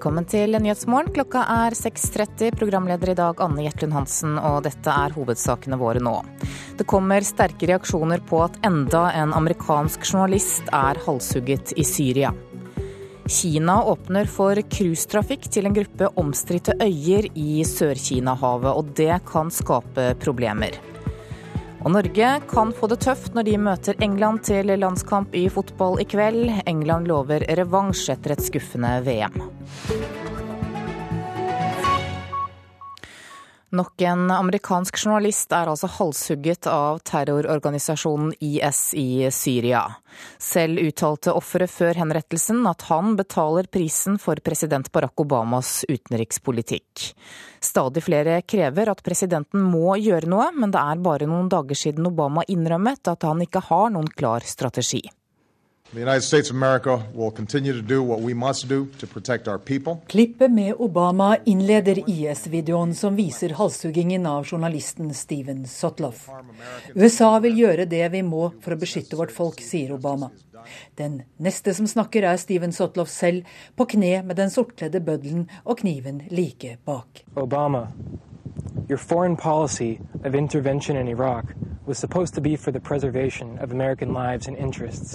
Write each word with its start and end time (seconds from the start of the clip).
Velkommen 0.00 0.24
til 0.24 0.56
Nyhetsmorgen. 0.56 1.10
Klokka 1.12 1.42
er 1.44 1.74
6.30. 1.76 2.54
Programleder 2.56 3.10
i 3.12 3.14
dag 3.18 3.42
Anne 3.44 3.66
Jetlund 3.66 3.92
Hansen, 3.92 4.38
og 4.40 4.62
dette 4.64 4.88
er 4.88 5.12
hovedsakene 5.12 5.76
våre 5.76 6.00
nå. 6.00 6.14
Det 6.78 6.86
kommer 6.88 7.20
sterke 7.20 7.68
reaksjoner 7.68 8.22
på 8.24 8.40
at 8.46 8.56
enda 8.64 9.10
en 9.12 9.34
amerikansk 9.36 10.08
journalist 10.08 10.72
er 10.72 10.96
halshugget 11.04 11.74
i 11.76 11.84
Syria. 11.84 12.32
Kina 13.28 13.76
åpner 13.92 14.24
for 14.24 14.56
cruisetrafikk 14.72 15.50
til 15.52 15.68
en 15.68 15.76
gruppe 15.76 16.08
omstridte 16.24 16.78
øyer 16.80 17.28
i 17.36 17.60
Sør-Kina-havet, 17.68 18.72
og 18.72 18.96
det 18.96 19.20
kan 19.28 19.52
skape 19.52 20.14
problemer. 20.24 20.80
Og 21.80 21.94
Norge 21.94 22.30
kan 22.50 22.72
få 22.76 22.88
det 22.92 23.00
tøft 23.06 23.36
når 23.36 23.46
de 23.48 23.56
møter 23.60 24.02
England 24.04 24.42
til 24.44 24.68
landskamp 24.82 25.34
i 25.36 25.46
fotball 25.52 26.00
i 26.02 26.04
kveld. 26.04 26.50
England 26.68 27.08
lover 27.08 27.46
revansj 27.56 28.10
etter 28.12 28.36
et 28.36 28.44
skuffende 28.44 28.98
VM. 29.06 29.40
Nok 33.72 34.00
en 34.02 34.30
amerikansk 34.34 34.96
journalist 34.98 35.52
er 35.54 35.68
altså 35.70 35.86
halshugget 35.94 36.66
av 36.66 36.98
terrororganisasjonen 37.06 38.32
IS 38.42 38.80
i 38.98 39.28
Syria. 39.30 39.84
Selv 40.42 40.82
uttalte 40.82 41.30
offeret 41.38 41.70
før 41.70 42.00
henrettelsen 42.02 42.66
at 42.66 42.82
han 42.88 43.14
betaler 43.20 43.70
prisen 43.70 44.18
for 44.18 44.42
president 44.42 44.90
Barack 44.90 45.22
Obamas 45.22 45.84
utenrikspolitikk. 45.86 47.12
Stadig 47.62 48.02
flere 48.08 48.40
krever 48.42 48.90
at 48.90 49.04
presidenten 49.06 49.62
må 49.62 49.94
gjøre 50.02 50.26
noe, 50.34 50.50
men 50.50 50.74
det 50.74 50.82
er 50.82 51.06
bare 51.06 51.30
noen 51.30 51.46
dager 51.52 51.78
siden 51.78 52.10
Obama 52.10 52.42
innrømmet 52.50 53.06
at 53.14 53.22
han 53.28 53.46
ikke 53.46 53.62
har 53.70 53.94
noen 53.94 54.10
klar 54.18 54.42
strategi. 54.42 55.04
Klippet 60.06 60.50
med 60.50 60.74
Obama 60.78 61.36
innleder 61.44 62.10
IS-videoen 62.10 62.94
som 62.94 63.16
viser 63.18 63.56
halshuggingen 63.58 64.26
av 64.26 64.46
journalisten 64.46 65.10
Steven 65.14 65.66
Sotloff. 65.66 66.28
USA 66.94 67.32
vil 67.42 67.58
gjøre 67.58 67.88
det 67.90 68.04
vi 68.14 68.22
må 68.22 68.52
for 68.62 68.76
å 68.76 68.78
beskytte 68.78 69.18
vårt 69.18 69.34
folk, 69.34 69.58
sier 69.58 69.90
Obama. 69.98 70.30
Den 70.94 71.24
neste 71.42 71.74
som 71.74 71.90
snakker 71.90 72.22
er 72.22 72.38
Steven 72.38 72.70
Sotloff 72.70 73.10
selv, 73.10 73.42
på 73.74 73.90
kne 73.90 74.20
med 74.22 74.38
den 74.38 74.54
sortkledde 74.54 75.02
bøddelen 75.02 75.48
og 75.64 75.82
kniven 75.82 76.22
like 76.30 76.76
bak. 76.86 77.24
Obama, 77.34 77.88
your 78.88 78.98
foreign 78.98 79.36
policy 79.36 80.00
of 80.24 80.34
intervention 80.34 80.96
in 80.96 81.08
Iraq 81.08 81.54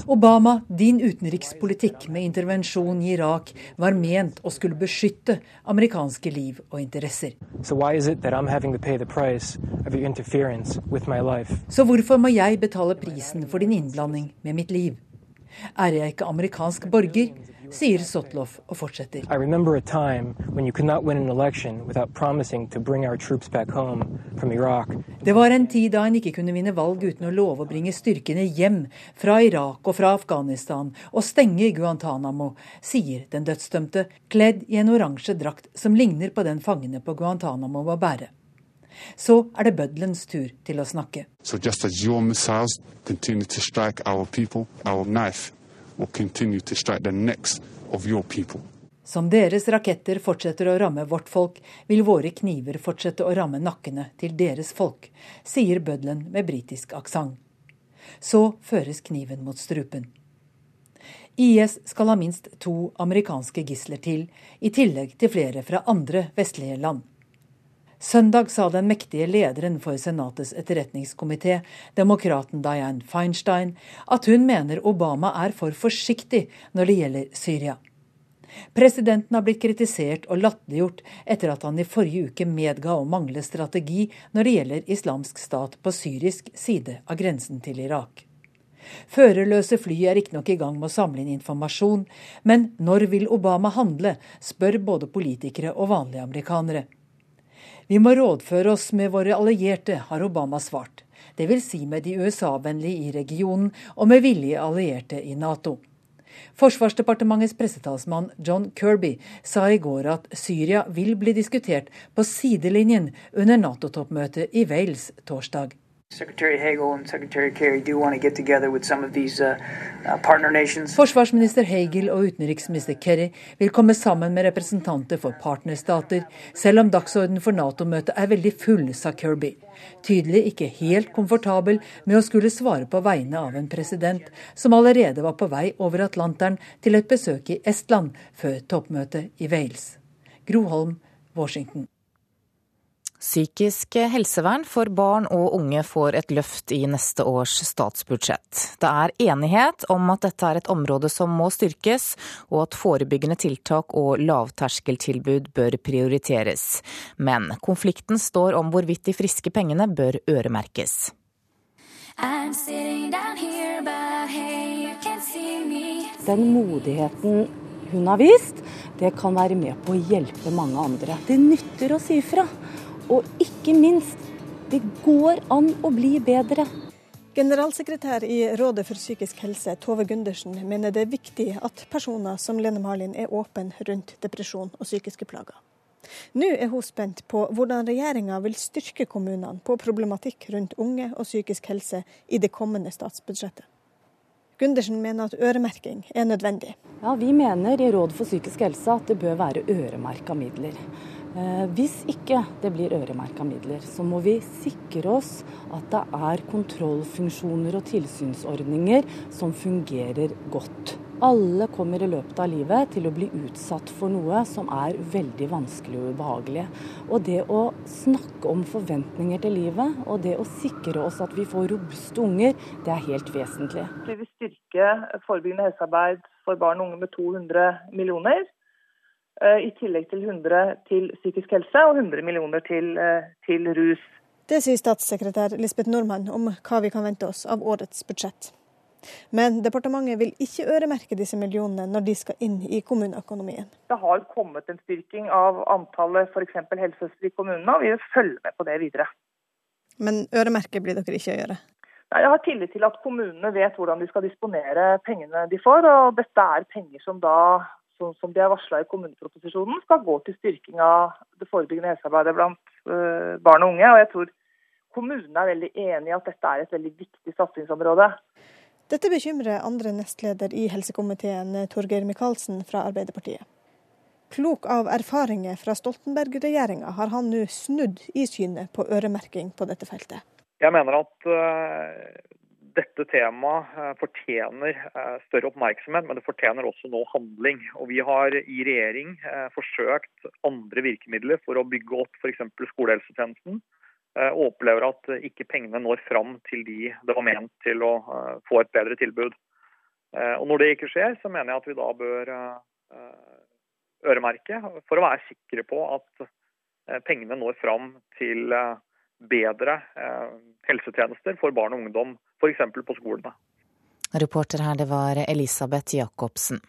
Obama, 0.08 0.62
din 0.68 1.00
utenrikspolitikk 1.00 2.10
med 2.10 2.24
intervensjon 2.24 3.02
i 3.02 3.14
Irak 3.14 3.54
var 3.78 3.96
ment 3.96 4.42
å 4.44 4.52
skulle 4.52 4.76
beskytte 4.76 5.38
amerikanske 5.72 6.34
liv 6.36 6.60
og 6.72 6.82
interesser. 6.82 7.38
Så 11.70 11.86
hvorfor 11.86 12.18
må 12.18 12.34
jeg 12.34 12.60
betale 12.60 12.96
prisen 13.00 13.48
for 13.48 13.64
din 13.64 13.72
innblanding 13.72 14.34
med 14.44 14.56
mitt 14.56 14.72
liv? 14.72 15.00
Er 15.80 15.96
jeg 15.96 16.18
ikke 16.18 16.28
amerikansk 16.28 16.90
borger? 16.92 17.32
Sier 17.76 18.04
Sotloff 18.06 18.60
og 18.66 18.78
fortsetter. 18.80 19.26
Det 25.26 25.36
var 25.36 25.56
en 25.56 25.68
tid 25.68 25.92
da 25.92 26.06
en 26.06 26.20
ikke 26.20 26.36
kunne 26.38 26.56
vinne 26.56 26.76
valg 26.78 27.04
uten 27.04 27.28
å 27.28 27.34
love 27.34 27.66
å 27.66 27.70
bringe 27.70 27.94
styrkene 27.96 28.46
hjem 28.46 28.80
fra 29.20 29.40
Irak 29.44 29.86
og 29.86 29.98
fra 29.98 30.14
Afghanistan 30.16 30.94
og 31.12 31.26
stenge 31.26 31.72
Guantánamo, 31.76 32.54
sier 32.82 33.26
den 33.32 33.48
dødsdømte, 33.48 34.08
kledd 34.32 34.66
i 34.72 34.80
en 34.82 34.94
oransje 34.94 35.36
drakt 35.38 35.70
som 35.78 35.96
ligner 35.98 36.32
på 36.32 36.46
den 36.48 36.64
fangene 36.64 37.04
på 37.04 37.18
Guantánamo 37.18 37.84
må 37.86 38.00
bære. 38.00 38.32
Så 39.20 39.46
er 39.58 39.68
det 39.68 39.76
bøddelens 39.76 40.26
tur 40.26 40.48
til 40.64 40.80
å 40.80 40.88
snakke. 40.88 41.26
So 41.44 41.58
just 41.58 41.86
as 41.86 42.04
your 42.04 42.22
missiles 42.22 42.80
continue 43.06 43.46
to 43.46 43.62
strike 43.62 44.02
our 44.06 44.26
people, 44.26 44.68
our 44.86 45.04
knife 45.04 45.52
will 45.98 46.08
continue 46.08 46.60
to 46.60 46.76
strike 46.76 47.04
the 47.04 47.12
necks 47.12 47.60
Som 49.06 49.30
deres 49.30 49.68
raketter 49.70 50.20
fortsetter 50.20 50.68
å 50.68 50.78
ramme 50.82 51.06
vårt 51.06 51.30
folk, 51.30 51.62
vil 51.88 52.02
våre 52.04 52.32
kniver 52.34 52.80
fortsette 52.82 53.26
å 53.26 53.34
ramme 53.38 53.60
nakkene 53.62 54.08
til 54.18 54.34
deres 54.38 54.74
folk, 54.74 55.12
sier 55.46 55.80
bøddelen 55.80 56.26
med 56.34 56.48
britisk 56.48 56.94
aksent. 56.98 57.38
Så 58.20 58.56
føres 58.62 59.02
kniven 59.06 59.44
mot 59.46 59.58
strupen. 59.58 60.08
IS 61.36 61.80
skal 61.86 62.10
ha 62.10 62.16
minst 62.16 62.48
to 62.60 62.92
amerikanske 63.02 63.64
gisler 63.68 64.02
til, 64.02 64.28
i 64.60 64.72
tillegg 64.74 65.18
til 65.20 65.30
flere 65.30 65.64
fra 65.68 65.84
andre 65.86 66.30
vestlige 66.38 66.78
land. 66.82 67.04
Søndag 68.06 68.52
sa 68.52 68.70
den 68.70 68.86
mektige 68.86 69.26
lederen 69.26 69.80
for 69.82 69.98
Senatets 69.98 70.52
etterretningskomité, 70.54 71.62
demokraten 71.98 72.62
Dianne 72.62 73.02
Feinstein, 73.02 73.72
at 74.06 74.28
hun 74.30 74.44
mener 74.46 74.84
Obama 74.86 75.32
er 75.42 75.56
for 75.58 75.74
forsiktig 75.74 76.44
når 76.78 76.86
det 76.86 76.96
gjelder 77.00 77.32
Syria. 77.34 77.74
Presidenten 78.78 79.34
har 79.34 79.42
blitt 79.48 79.64
kritisert 79.64 80.28
og 80.30 80.44
latterliggjort 80.44 81.02
etter 81.26 81.50
at 81.56 81.66
han 81.66 81.82
i 81.82 81.88
forrige 81.96 82.30
uke 82.30 82.46
medga 82.46 82.94
å 82.94 83.08
mangle 83.10 83.42
strategi 83.42 84.06
når 84.38 84.46
det 84.46 84.54
gjelder 84.54 84.92
islamsk 84.98 85.42
stat 85.42 85.80
på 85.82 85.94
syrisk 85.98 86.52
side 86.54 87.00
av 87.10 87.18
grensen 87.18 87.58
til 87.66 87.82
Irak. 87.88 88.28
Førerløse 89.10 89.80
fly 89.82 89.98
er 90.06 90.20
riktignok 90.20 90.52
i 90.54 90.60
gang 90.62 90.78
med 90.78 90.92
å 90.92 90.94
samle 90.94 91.24
inn 91.24 91.34
informasjon, 91.40 92.06
men 92.46 92.70
når 92.78 93.08
vil 93.16 93.26
Obama 93.34 93.74
handle, 93.74 94.14
spør 94.38 94.78
både 94.92 95.10
politikere 95.10 95.74
og 95.74 95.90
vanlige 95.90 96.28
amerikanere. 96.28 96.86
Vi 97.88 98.00
må 98.02 98.16
rådføre 98.18 98.72
oss 98.74 98.92
med 98.98 99.12
våre 99.14 99.36
allierte, 99.38 100.00
har 100.08 100.24
Obama 100.26 100.60
svart. 100.60 101.04
Dvs. 101.38 101.68
Si 101.70 101.86
med 101.86 102.04
de 102.04 102.16
USA-vennlige 102.18 103.10
i 103.10 103.12
regionen 103.14 103.70
og 103.94 104.10
med 104.10 104.24
villige 104.26 104.62
allierte 104.62 105.20
i 105.22 105.36
Nato. 105.38 105.78
Forsvarsdepartementets 106.58 107.54
pressetalsmann 107.54 108.32
John 108.38 108.72
Kirby 108.76 109.16
sa 109.44 109.68
i 109.70 109.78
går 109.78 110.10
at 110.12 110.28
Syria 110.34 110.84
vil 110.90 111.14
bli 111.20 111.36
diskutert 111.38 111.92
på 112.16 112.26
sidelinjen 112.26 113.12
under 113.34 113.62
Nato-toppmøtet 113.62 114.56
i 114.56 114.66
Wales 114.66 115.12
torsdag. 115.30 115.76
Uh, 116.16 116.24
uh. 120.08 120.88
Forsvarsminister 120.96 121.64
Hagel 121.68 122.10
og 122.14 122.30
utenriksminister 122.30 122.96
Kerry 123.04 123.26
vil 123.60 123.72
komme 123.76 123.94
sammen 123.94 124.32
med 124.34 124.46
representanter 124.48 125.20
for 125.20 125.36
partnerstater, 125.42 126.24
selv 126.56 126.80
om 126.80 126.92
dagsordenen 126.94 127.44
for 127.44 127.58
Nato-møtet 127.58 128.16
er 128.16 128.30
veldig 128.32 128.54
full, 128.62 128.94
sa 128.96 129.12
Kirby. 129.12 129.58
Tydelig 130.08 130.46
ikke 130.54 130.70
helt 130.78 131.12
komfortabel 131.16 131.82
med 132.06 132.20
å 132.20 132.24
skulle 132.24 132.54
svare 132.54 132.88
på 132.88 133.02
vegne 133.04 133.42
av 133.42 133.58
en 133.60 133.68
president 133.68 134.30
som 134.56 134.78
allerede 134.78 135.26
var 135.26 135.36
på 135.36 135.50
vei 135.52 135.74
over 135.84 136.06
Atlanteren 136.06 136.56
til 136.80 136.96
et 136.96 137.10
besøk 137.12 137.52
i 137.52 137.60
Estland 137.68 138.16
før 138.40 138.62
toppmøtet 138.72 139.36
i 139.44 139.52
Wales. 139.52 139.98
Groholm, 140.48 140.96
Washington. 141.36 141.90
Psykisk 143.26 143.96
helsevern 144.14 144.62
for 144.70 144.86
barn 144.94 145.26
og 145.34 145.56
unge 145.58 145.82
får 145.84 146.14
et 146.20 146.34
løft 146.38 146.70
i 146.76 146.84
neste 146.86 147.24
års 147.26 147.56
statsbudsjett. 147.66 148.60
Det 148.78 148.86
er 148.86 149.14
enighet 149.32 149.88
om 149.90 150.12
at 150.14 150.28
dette 150.28 150.46
er 150.46 150.60
et 150.60 150.70
område 150.70 151.10
som 151.10 151.34
må 151.34 151.48
styrkes, 151.50 152.12
og 152.54 152.68
at 152.68 152.78
forebyggende 152.78 153.40
tiltak 153.42 153.98
og 153.98 154.22
lavterskeltilbud 154.22 155.50
bør 155.58 155.80
prioriteres. 155.82 156.84
Men 157.18 157.50
konflikten 157.66 158.22
står 158.22 158.60
om 158.62 158.70
hvorvidt 158.70 159.10
de 159.10 159.18
friske 159.18 159.50
pengene 159.50 159.90
bør 159.90 160.22
øremerkes. 160.30 161.10
Den 166.30 166.48
modigheten 166.54 167.48
hun 167.92 168.08
har 168.08 168.18
vist, 168.22 168.62
det 169.00 169.16
kan 169.18 169.36
være 169.38 169.58
med 169.58 169.78
på 169.86 169.94
å 169.94 170.02
hjelpe 170.14 170.54
mange 170.54 170.78
andre. 170.82 171.18
Det 171.26 171.38
nytter 171.42 171.98
å 171.98 172.02
si 172.02 172.22
fra. 172.26 172.46
Og 173.10 173.26
ikke 173.42 173.76
minst, 173.78 174.18
det 174.72 174.82
går 175.06 175.44
an 175.54 175.70
å 175.86 175.92
bli 175.94 176.18
bedre. 176.26 176.66
Generalsekretær 177.36 178.24
i 178.24 178.40
Rådet 178.58 178.86
for 178.88 178.98
psykisk 178.98 179.42
helse, 179.44 179.76
Tove 179.84 180.06
Gundersen, 180.08 180.56
mener 180.66 180.94
det 180.96 181.04
er 181.04 181.12
viktig 181.12 181.50
at 181.60 181.84
personer 181.92 182.40
som 182.42 182.58
Lene 182.64 182.80
Marlin 182.80 183.14
er 183.14 183.34
åpen 183.34 183.74
rundt 183.90 184.16
depresjon 184.24 184.72
og 184.72 184.88
psykiske 184.88 185.28
plager. 185.30 185.58
Nå 186.34 186.48
er 186.54 186.70
hun 186.72 186.86
spent 186.86 187.26
på 187.28 187.44
hvordan 187.52 187.86
regjeringa 187.90 188.40
vil 188.46 188.56
styrke 188.58 189.08
kommunene 189.10 189.60
på 189.66 189.78
problematikk 189.82 190.48
rundt 190.56 190.78
unge 190.82 191.12
og 191.14 191.28
psykisk 191.28 191.70
helse 191.74 192.04
i 192.28 192.40
det 192.42 192.54
kommende 192.56 192.94
statsbudsjettet. 192.94 193.68
Gundersen 194.58 195.02
mener 195.04 195.28
at 195.28 195.36
øremerking 195.36 196.06
er 196.16 196.24
nødvendig. 196.24 196.78
Ja, 197.02 197.16
Vi 197.16 197.34
mener 197.34 197.82
i 197.82 197.92
Rådet 197.92 198.16
for 198.16 198.24
psykisk 198.24 198.60
helse 198.64 198.92
at 198.92 199.08
det 199.08 199.20
bør 199.20 199.36
være 199.36 199.66
øremerka 199.68 200.34
midler. 200.34 200.78
Eh, 201.36 201.66
hvis 201.76 201.98
ikke 202.08 202.38
det 202.64 202.70
blir 202.72 202.94
øremerka 202.96 203.44
midler, 203.44 203.82
så 203.84 204.06
må 204.08 204.22
vi 204.24 204.38
sikre 204.64 205.18
oss 205.18 205.42
at 205.76 205.90
det 205.92 206.04
er 206.16 206.44
kontrollfunksjoner 206.48 207.76
og 207.76 207.84
tilsynsordninger 207.90 209.04
som 209.36 209.52
fungerer 209.52 210.32
godt. 210.54 210.96
Alle 211.24 211.68
kommer 211.72 212.04
i 212.04 212.08
løpet 212.12 212.40
av 212.40 212.48
livet 212.52 212.90
til 212.96 213.08
å 213.08 213.12
bli 213.16 213.28
utsatt 213.36 213.92
for 214.00 214.12
noe 214.12 214.46
som 214.48 214.72
er 214.72 214.96
veldig 215.12 215.48
vanskelig 215.52 216.00
og 216.00 216.16
ubehagelig. 216.16 216.66
Og 217.10 217.28
det 217.28 217.42
å 217.52 217.62
snakke 217.88 218.52
om 218.52 218.64
forventninger 218.68 219.44
til 219.44 219.56
livet, 219.60 220.02
og 220.08 220.24
det 220.24 220.38
å 220.40 220.48
sikre 220.64 221.04
oss 221.04 221.22
at 221.24 221.36
vi 221.36 221.48
får 221.48 221.72
robuste 221.72 222.24
unger, 222.24 222.56
det 222.88 222.96
er 222.96 223.08
helt 223.12 223.32
vesentlig. 223.36 223.88
Vi 224.08 224.20
vil 224.22 224.32
styrke 224.38 224.92
forebyggende 225.28 225.68
helsearbeid 225.68 226.24
for 226.48 226.60
barn 226.60 226.84
og 226.84 226.94
unge 226.94 227.04
med 227.04 227.16
200 227.16 227.72
millioner. 227.92 228.44
Eh, 229.42 229.68
I 229.68 229.72
tillegg 229.80 230.10
til 230.10 230.24
100 230.24 230.76
til 230.88 231.10
psykisk 231.20 231.52
helse 231.52 231.82
og 231.90 231.98
100 231.98 232.24
millioner 232.24 232.60
til, 232.60 232.98
eh, 232.98 233.32
til 233.46 233.68
rus. 233.76 234.04
Det 234.50 234.62
sier 234.64 234.78
statssekretær 234.78 235.58
Lisbeth 235.58 235.90
Normann 235.90 236.30
om 236.30 236.48
hva 236.48 236.82
vi 236.82 236.90
kan 236.90 237.04
vente 237.04 237.28
oss 237.28 237.46
av 237.46 237.64
årets 237.64 238.04
budsjett. 238.08 238.52
Men 239.32 239.62
departementet 239.62 240.20
vil 240.20 240.32
ikke 240.40 240.68
øremerke 240.76 241.18
disse 241.18 241.38
millionene 241.38 241.86
når 241.92 242.06
de 242.06 242.16
skal 242.16 242.36
inn 242.40 242.62
i 242.70 242.82
kommuneøkonomien. 242.82 243.68
Det 243.90 244.00
har 244.00 244.26
kommet 244.34 244.70
en 244.70 244.80
styrking 244.86 245.30
av 245.30 245.64
antallet 245.68 246.30
f.eks. 246.32 246.54
helsesøstre 246.72 247.30
i 247.30 247.36
kommunene, 247.36 247.76
og 247.76 247.82
vi 247.82 247.92
vil 247.94 248.10
følge 248.14 248.38
med 248.44 248.58
på 248.58 248.64
det 248.64 248.80
videre. 248.80 249.08
Men 250.00 250.26
øremerke 250.34 250.82
blir 250.82 250.98
dere 250.98 251.20
ikke 251.20 251.36
å 251.36 251.40
gjøre? 251.42 251.58
Nei, 252.12 252.22
Jeg 252.22 252.30
har 252.30 252.42
tillit 252.46 252.72
til 252.72 252.84
at 252.84 253.02
kommunene 253.04 253.54
vet 253.54 253.76
hvordan 253.76 254.00
de 254.00 254.08
skal 254.08 254.26
disponere 254.26 255.00
pengene 255.06 255.48
de 255.50 255.60
får. 255.60 255.86
og 255.86 256.16
Dette 256.18 256.42
er 256.42 256.68
penger 256.74 257.02
som 257.02 257.20
da, 257.20 257.66
som 258.00 258.34
de 258.34 258.42
er 258.44 258.52
varsla 258.52 258.82
i 258.82 258.88
kommuneproposisjonen, 258.92 259.82
skal 259.86 260.04
gå 260.06 260.18
til 260.26 260.36
styrking 260.40 260.82
av 260.84 261.16
det 261.40 261.48
forebyggende 261.52 261.94
helsearbeidet 261.94 262.36
blant 262.38 262.60
uh, 262.90 263.36
barn 263.44 263.66
og 263.66 263.76
unge. 263.76 263.92
og 263.92 264.02
jeg 264.02 264.12
tror 264.12 264.34
kommunene 264.96 265.42
er 265.42 265.52
veldig 265.54 265.72
enig 265.74 266.12
i 266.12 266.16
at 266.16 266.30
dette 266.30 266.52
er 266.52 266.64
et 266.64 266.76
veldig 266.76 266.94
viktig 267.00 267.36
satsingsområde. 267.36 268.12
Dette 268.92 269.10
bekymrer 269.10 269.64
andre 269.66 269.96
nestleder 269.98 270.54
i 270.54 270.68
helsekomiteen, 270.70 271.58
Torgeir 271.74 272.06
Micaelsen 272.06 272.62
fra 272.70 272.86
Arbeiderpartiet. 272.86 273.44
Klok 274.36 274.66
av 274.70 274.88
erfaringer 274.92 275.58
fra 275.58 275.76
Stoltenberg-regjeringa 275.78 276.94
har 276.98 277.12
han 277.14 277.30
nå 277.32 277.44
snudd 277.50 278.02
i 278.14 278.26
synet 278.30 278.72
på 278.76 278.86
øremerking 278.92 279.52
på 279.58 279.68
dette 279.70 279.88
feltet. 279.90 280.22
Jeg 280.62 280.74
mener 280.74 281.02
at 281.02 281.28
uh, 281.30 282.36
dette 282.76 283.06
temaet 283.12 283.78
uh, 283.78 283.94
fortjener 284.00 284.76
uh, 284.96 285.16
større 285.28 285.52
oppmerksomhet, 285.52 286.08
men 286.08 286.20
det 286.20 286.26
fortjener 286.28 286.68
også 286.68 286.92
nå 286.92 287.04
handling. 287.14 287.64
Og 287.80 287.90
Vi 287.94 288.02
har 288.04 288.36
i 288.42 288.60
regjering 288.68 289.16
forsøkt 289.56 290.30
andre 290.48 290.86
virkemidler 290.86 291.42
for 291.46 291.60
å 291.60 291.68
bygge 291.68 292.04
opp 292.04 292.22
f.eks. 292.22 292.44
skolehelsetjenesten 292.74 293.62
Eh, 294.16 294.32
og 294.32 294.54
opplever 294.54 294.86
at 294.88 295.10
ikke 295.28 295.48
pengene 295.52 295.82
når 295.84 296.00
fram 296.08 296.38
til 296.48 296.64
de 296.68 296.94
det 297.04 297.16
var 297.18 297.26
ment 297.28 297.52
til 297.66 297.84
å 297.84 297.98
eh, 298.00 298.38
få 298.48 298.62
et 298.62 298.72
bedre 298.76 298.96
tilbud. 299.00 299.36
Eh, 300.16 300.36
og 300.40 300.48
Når 300.48 300.62
det 300.62 300.70
ikke 300.76 300.92
skjer, 300.94 301.18
så 301.20 301.32
mener 301.32 301.52
jeg 301.52 301.64
at 301.64 301.68
vi 301.70 301.78
da 301.82 301.90
bør 302.00 302.32
øremerke 304.06 304.60
for 304.88 305.02
å 305.02 305.04
være 305.04 305.24
sikre 305.26 305.64
på 305.68 305.80
at 305.98 307.02
pengene 307.10 307.36
når 307.36 307.58
fram 307.58 307.90
til 308.20 308.54
bedre 309.26 309.80
helsetjenester 310.70 311.40
for 311.42 311.56
barn 311.58 311.74
og 311.74 311.82
ungdom, 311.82 312.14
f.eks. 312.42 312.86
på 312.86 312.96
skolene. 313.00 313.34
Reporter 314.14 314.64
her, 314.64 314.76
det 314.76 314.86
var 314.86 315.20
Elisabeth 315.28 315.96
Jacobsen. 315.96 316.62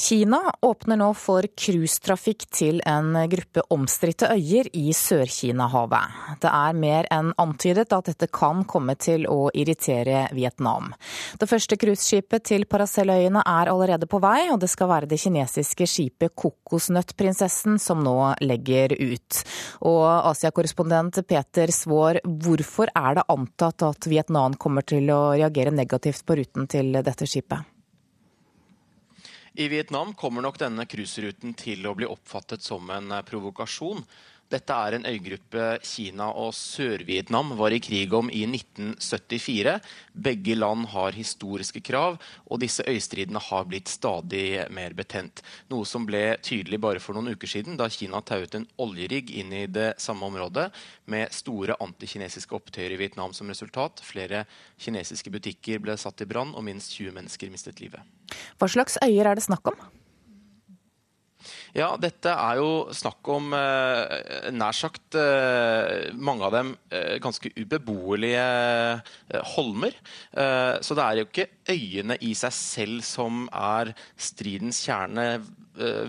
Kina 0.00 0.54
åpner 0.60 0.96
nå 0.96 1.10
for 1.14 1.44
cruisetrafikk 1.60 2.46
til 2.56 2.78
en 2.88 3.12
gruppe 3.28 3.60
omstridte 3.74 4.30
øyer 4.32 4.70
i 4.72 4.94
Sør-Kina-havet. 4.96 6.14
Det 6.40 6.48
er 6.48 6.78
mer 6.80 7.08
enn 7.12 7.34
antydet 7.42 7.92
at 7.92 8.06
dette 8.08 8.30
kan 8.32 8.62
komme 8.64 8.94
til 8.96 9.26
å 9.28 9.50
irritere 9.52 10.22
Vietnam. 10.32 10.88
Det 11.36 11.48
første 11.50 11.76
cruiseskipet 11.76 12.46
til 12.48 12.64
Paracelløyene 12.70 13.42
er 13.44 13.68
allerede 13.74 14.08
på 14.08 14.22
vei, 14.24 14.46
og 14.54 14.62
det 14.62 14.70
skal 14.72 14.88
være 14.88 15.10
det 15.10 15.20
kinesiske 15.20 15.88
skipet 15.92 16.32
Kokosnøttprinsessen 16.32 17.76
som 17.76 18.00
nå 18.06 18.16
legger 18.40 18.94
ut. 18.96 19.42
Og 19.90 20.06
Asia-korrespondent 20.30 21.20
Peter 21.28 21.74
Svaar, 21.76 22.22
hvorfor 22.24 22.88
er 22.94 23.20
det 23.20 23.26
antatt 23.36 23.84
at 23.90 24.08
Vietnam 24.08 24.56
kommer 24.56 24.80
til 24.80 25.12
å 25.12 25.20
reagere 25.34 25.76
negativt 25.76 26.24
på 26.24 26.38
ruten 26.40 26.70
til 26.72 26.96
dette 27.04 27.28
skipet? 27.28 27.68
I 29.54 29.66
Vietnam 29.68 30.14
kommer 30.14 30.44
nok 30.44 30.60
denne 30.62 30.86
cruiseruten 30.86 31.56
til 31.58 31.86
å 31.86 31.94
bli 31.98 32.06
oppfattet 32.06 32.62
som 32.62 32.90
en 32.94 33.10
eh, 33.10 33.24
provokasjon. 33.26 34.04
Dette 34.50 34.74
er 34.74 34.96
en 34.96 35.04
øygruppe 35.06 35.64
Kina 35.86 36.26
og 36.34 36.50
Sør-Vietnam 36.58 37.52
var 37.58 37.70
i 37.70 37.78
krig 37.78 38.10
om 38.16 38.26
i 38.34 38.40
1974. 38.48 39.76
Begge 40.26 40.56
land 40.56 40.88
har 40.90 41.14
historiske 41.14 41.82
krav, 41.86 42.16
og 42.50 42.58
disse 42.58 42.82
øystridene 42.82 43.38
har 43.46 43.68
blitt 43.70 43.92
stadig 43.92 44.64
mer 44.74 44.96
betent. 44.98 45.44
Noe 45.70 45.86
som 45.86 46.02
ble 46.08 46.34
tydelig 46.42 46.80
bare 46.82 47.02
for 47.02 47.14
noen 47.14 47.36
uker 47.36 47.52
siden, 47.52 47.78
da 47.78 47.86
Kina 47.94 48.24
tauet 48.26 48.58
en 48.58 48.66
oljerigg 48.82 49.30
inn 49.38 49.54
i 49.54 49.62
det 49.70 49.92
samme 50.02 50.26
området, 50.26 50.66
med 51.06 51.30
store 51.30 51.78
antikinesiske 51.78 52.58
opptøyer 52.58 52.96
i 52.96 53.00
Vietnam 53.04 53.30
som 53.36 53.54
resultat. 53.54 54.02
Flere 54.02 54.42
kinesiske 54.82 55.30
butikker 55.30 55.78
ble 55.78 55.94
satt 55.94 56.26
i 56.26 56.30
brann, 56.30 56.56
og 56.58 56.66
minst 56.66 56.98
20 56.98 57.14
mennesker 57.20 57.54
mistet 57.54 57.78
livet. 57.78 58.02
Hva 58.58 58.66
slags 58.66 58.98
øyer 59.06 59.30
er 59.30 59.38
det 59.38 59.46
snakk 59.46 59.70
om? 59.70 59.78
Ja, 61.76 61.92
dette 62.00 62.32
er 62.34 62.58
jo 62.58 62.70
snakk 62.94 63.28
om 63.30 63.52
eh, 63.54 64.50
nær 64.50 64.74
sagt 64.74 65.14
eh, 65.18 66.10
mange 66.18 66.48
av 66.48 66.54
dem 66.56 66.72
eh, 66.90 67.16
ganske 67.22 67.52
ubeboelige 67.54 68.42
eh, 68.42 69.38
holmer. 69.54 69.94
Eh, 70.34 70.74
så 70.82 70.96
det 70.98 71.06
er 71.06 71.20
jo 71.20 71.28
ikke 71.28 71.48
øyene 71.70 72.18
i 72.26 72.32
seg 72.38 72.56
selv 72.56 73.06
som 73.06 73.44
er 73.54 73.94
stridens 74.18 74.82
kjerne 74.82 75.28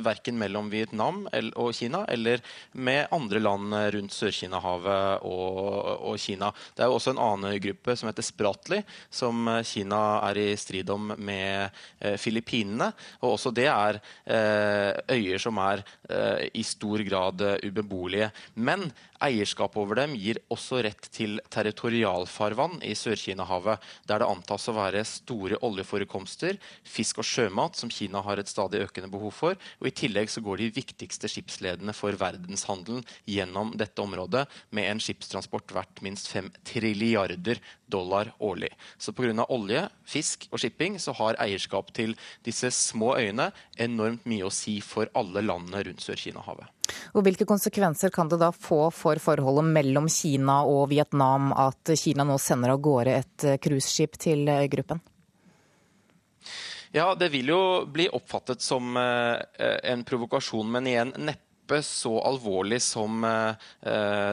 verken 0.01 0.37
mellom 0.39 0.69
Vietnam 0.71 1.23
og 1.59 1.73
Kina 1.77 2.01
eller 2.09 2.41
med 2.73 3.11
andre 3.13 3.41
land 3.41 3.75
rundt 3.95 4.15
Sør-Kina-havet 4.15 5.25
og, 5.27 5.69
og, 6.09 6.17
Kina. 6.19 6.51
Det 6.75 6.83
er 6.83 6.89
jo 6.89 6.97
også 6.97 7.13
en 7.13 7.21
annen 7.21 7.57
gruppe 7.61 7.95
som 7.97 8.09
heter 8.09 8.25
Spratly, 8.25 8.81
som 9.13 9.47
Kina 9.67 10.01
er 10.29 10.41
i 10.41 10.47
strid 10.59 10.89
om 10.93 11.13
med 11.17 11.69
eh, 11.99 12.17
Filippinene. 12.21 12.91
Og 13.21 13.35
også 13.35 13.53
det 13.55 13.67
er 13.71 14.01
eh, 14.25 14.91
øyer 15.17 15.41
som 15.41 15.59
er 15.61 15.83
eh, 16.09 16.49
i 16.57 16.65
stor 16.67 17.03
grad 17.07 17.45
ubeboelige. 17.63 18.31
Men 18.55 18.89
Eierskap 19.21 19.75
over 19.77 19.99
dem 19.99 20.15
gir 20.17 20.39
også 20.51 20.79
rett 20.81 21.05
til 21.13 21.37
territorialfarvann 21.53 22.79
i 22.87 22.95
Sør-Kina-havet, 22.97 23.81
der 24.09 24.23
det 24.23 24.29
antas 24.29 24.65
å 24.71 24.75
være 24.75 25.03
store 25.05 25.59
oljeforekomster, 25.61 26.57
fisk 26.81 27.21
og 27.21 27.27
sjømat, 27.29 27.77
som 27.77 27.91
Kina 27.93 28.23
har 28.25 28.41
et 28.41 28.49
stadig 28.49 28.81
økende 28.87 29.11
behov 29.13 29.35
for. 29.37 29.50
Og 29.81 29.89
I 29.89 29.95
tillegg 29.95 30.31
så 30.31 30.43
går 30.43 30.61
de 30.61 30.71
viktigste 30.75 31.29
skipsledene 31.31 31.95
for 31.97 32.15
verdenshandelen 32.19 33.05
gjennom 33.29 33.73
dette 33.79 34.03
området, 34.03 34.47
med 34.71 34.89
en 34.89 35.01
skipstransport 35.01 35.73
verdt 35.75 36.03
minst 36.05 36.29
5 36.31 36.51
trilliarder 36.67 37.61
dollar 37.91 38.33
årlig. 38.39 38.71
Så 38.97 39.13
pga. 39.13 39.45
olje, 39.49 39.87
fisk 40.07 40.47
og 40.51 40.59
shipping 40.59 40.97
så 40.99 41.13
har 41.17 41.39
eierskap 41.43 41.91
til 41.93 42.15
disse 42.45 42.71
små 42.71 43.15
øyene 43.19 43.51
enormt 43.77 44.25
mye 44.29 44.47
å 44.47 44.53
si 44.53 44.79
for 44.81 45.11
alle 45.17 45.43
landene 45.43 45.83
rundt 45.87 46.03
Sør-Kina-havet. 46.03 46.69
Og 47.15 47.23
Hvilke 47.25 47.47
konsekvenser 47.47 48.11
kan 48.13 48.29
det 48.31 48.41
da 48.41 48.51
få 48.51 48.89
for 48.95 49.19
forholdet 49.21 49.69
mellom 49.71 50.09
Kina 50.11 50.61
og 50.67 50.89
Vietnam 50.91 51.51
at 51.55 51.93
Kina 51.99 52.25
nå 52.27 52.37
sender 52.41 52.73
av 52.73 52.83
gårde 52.83 53.15
et 53.21 53.47
cruiseskip 53.63 54.19
til 54.19 54.49
gruppen? 54.71 55.01
Ja, 56.91 57.15
Det 57.15 57.29
vil 57.31 57.47
jo 57.53 57.61
bli 57.87 58.09
oppfattet 58.11 58.61
som 58.61 58.97
eh, 58.97 59.39
en 59.83 60.03
provokasjon, 60.03 60.67
men 60.71 60.89
igjen 60.91 61.15
neppe 61.17 61.47
så 61.87 62.17
alvorlig 62.27 62.81
som 62.83 63.23
uh, 63.23 63.53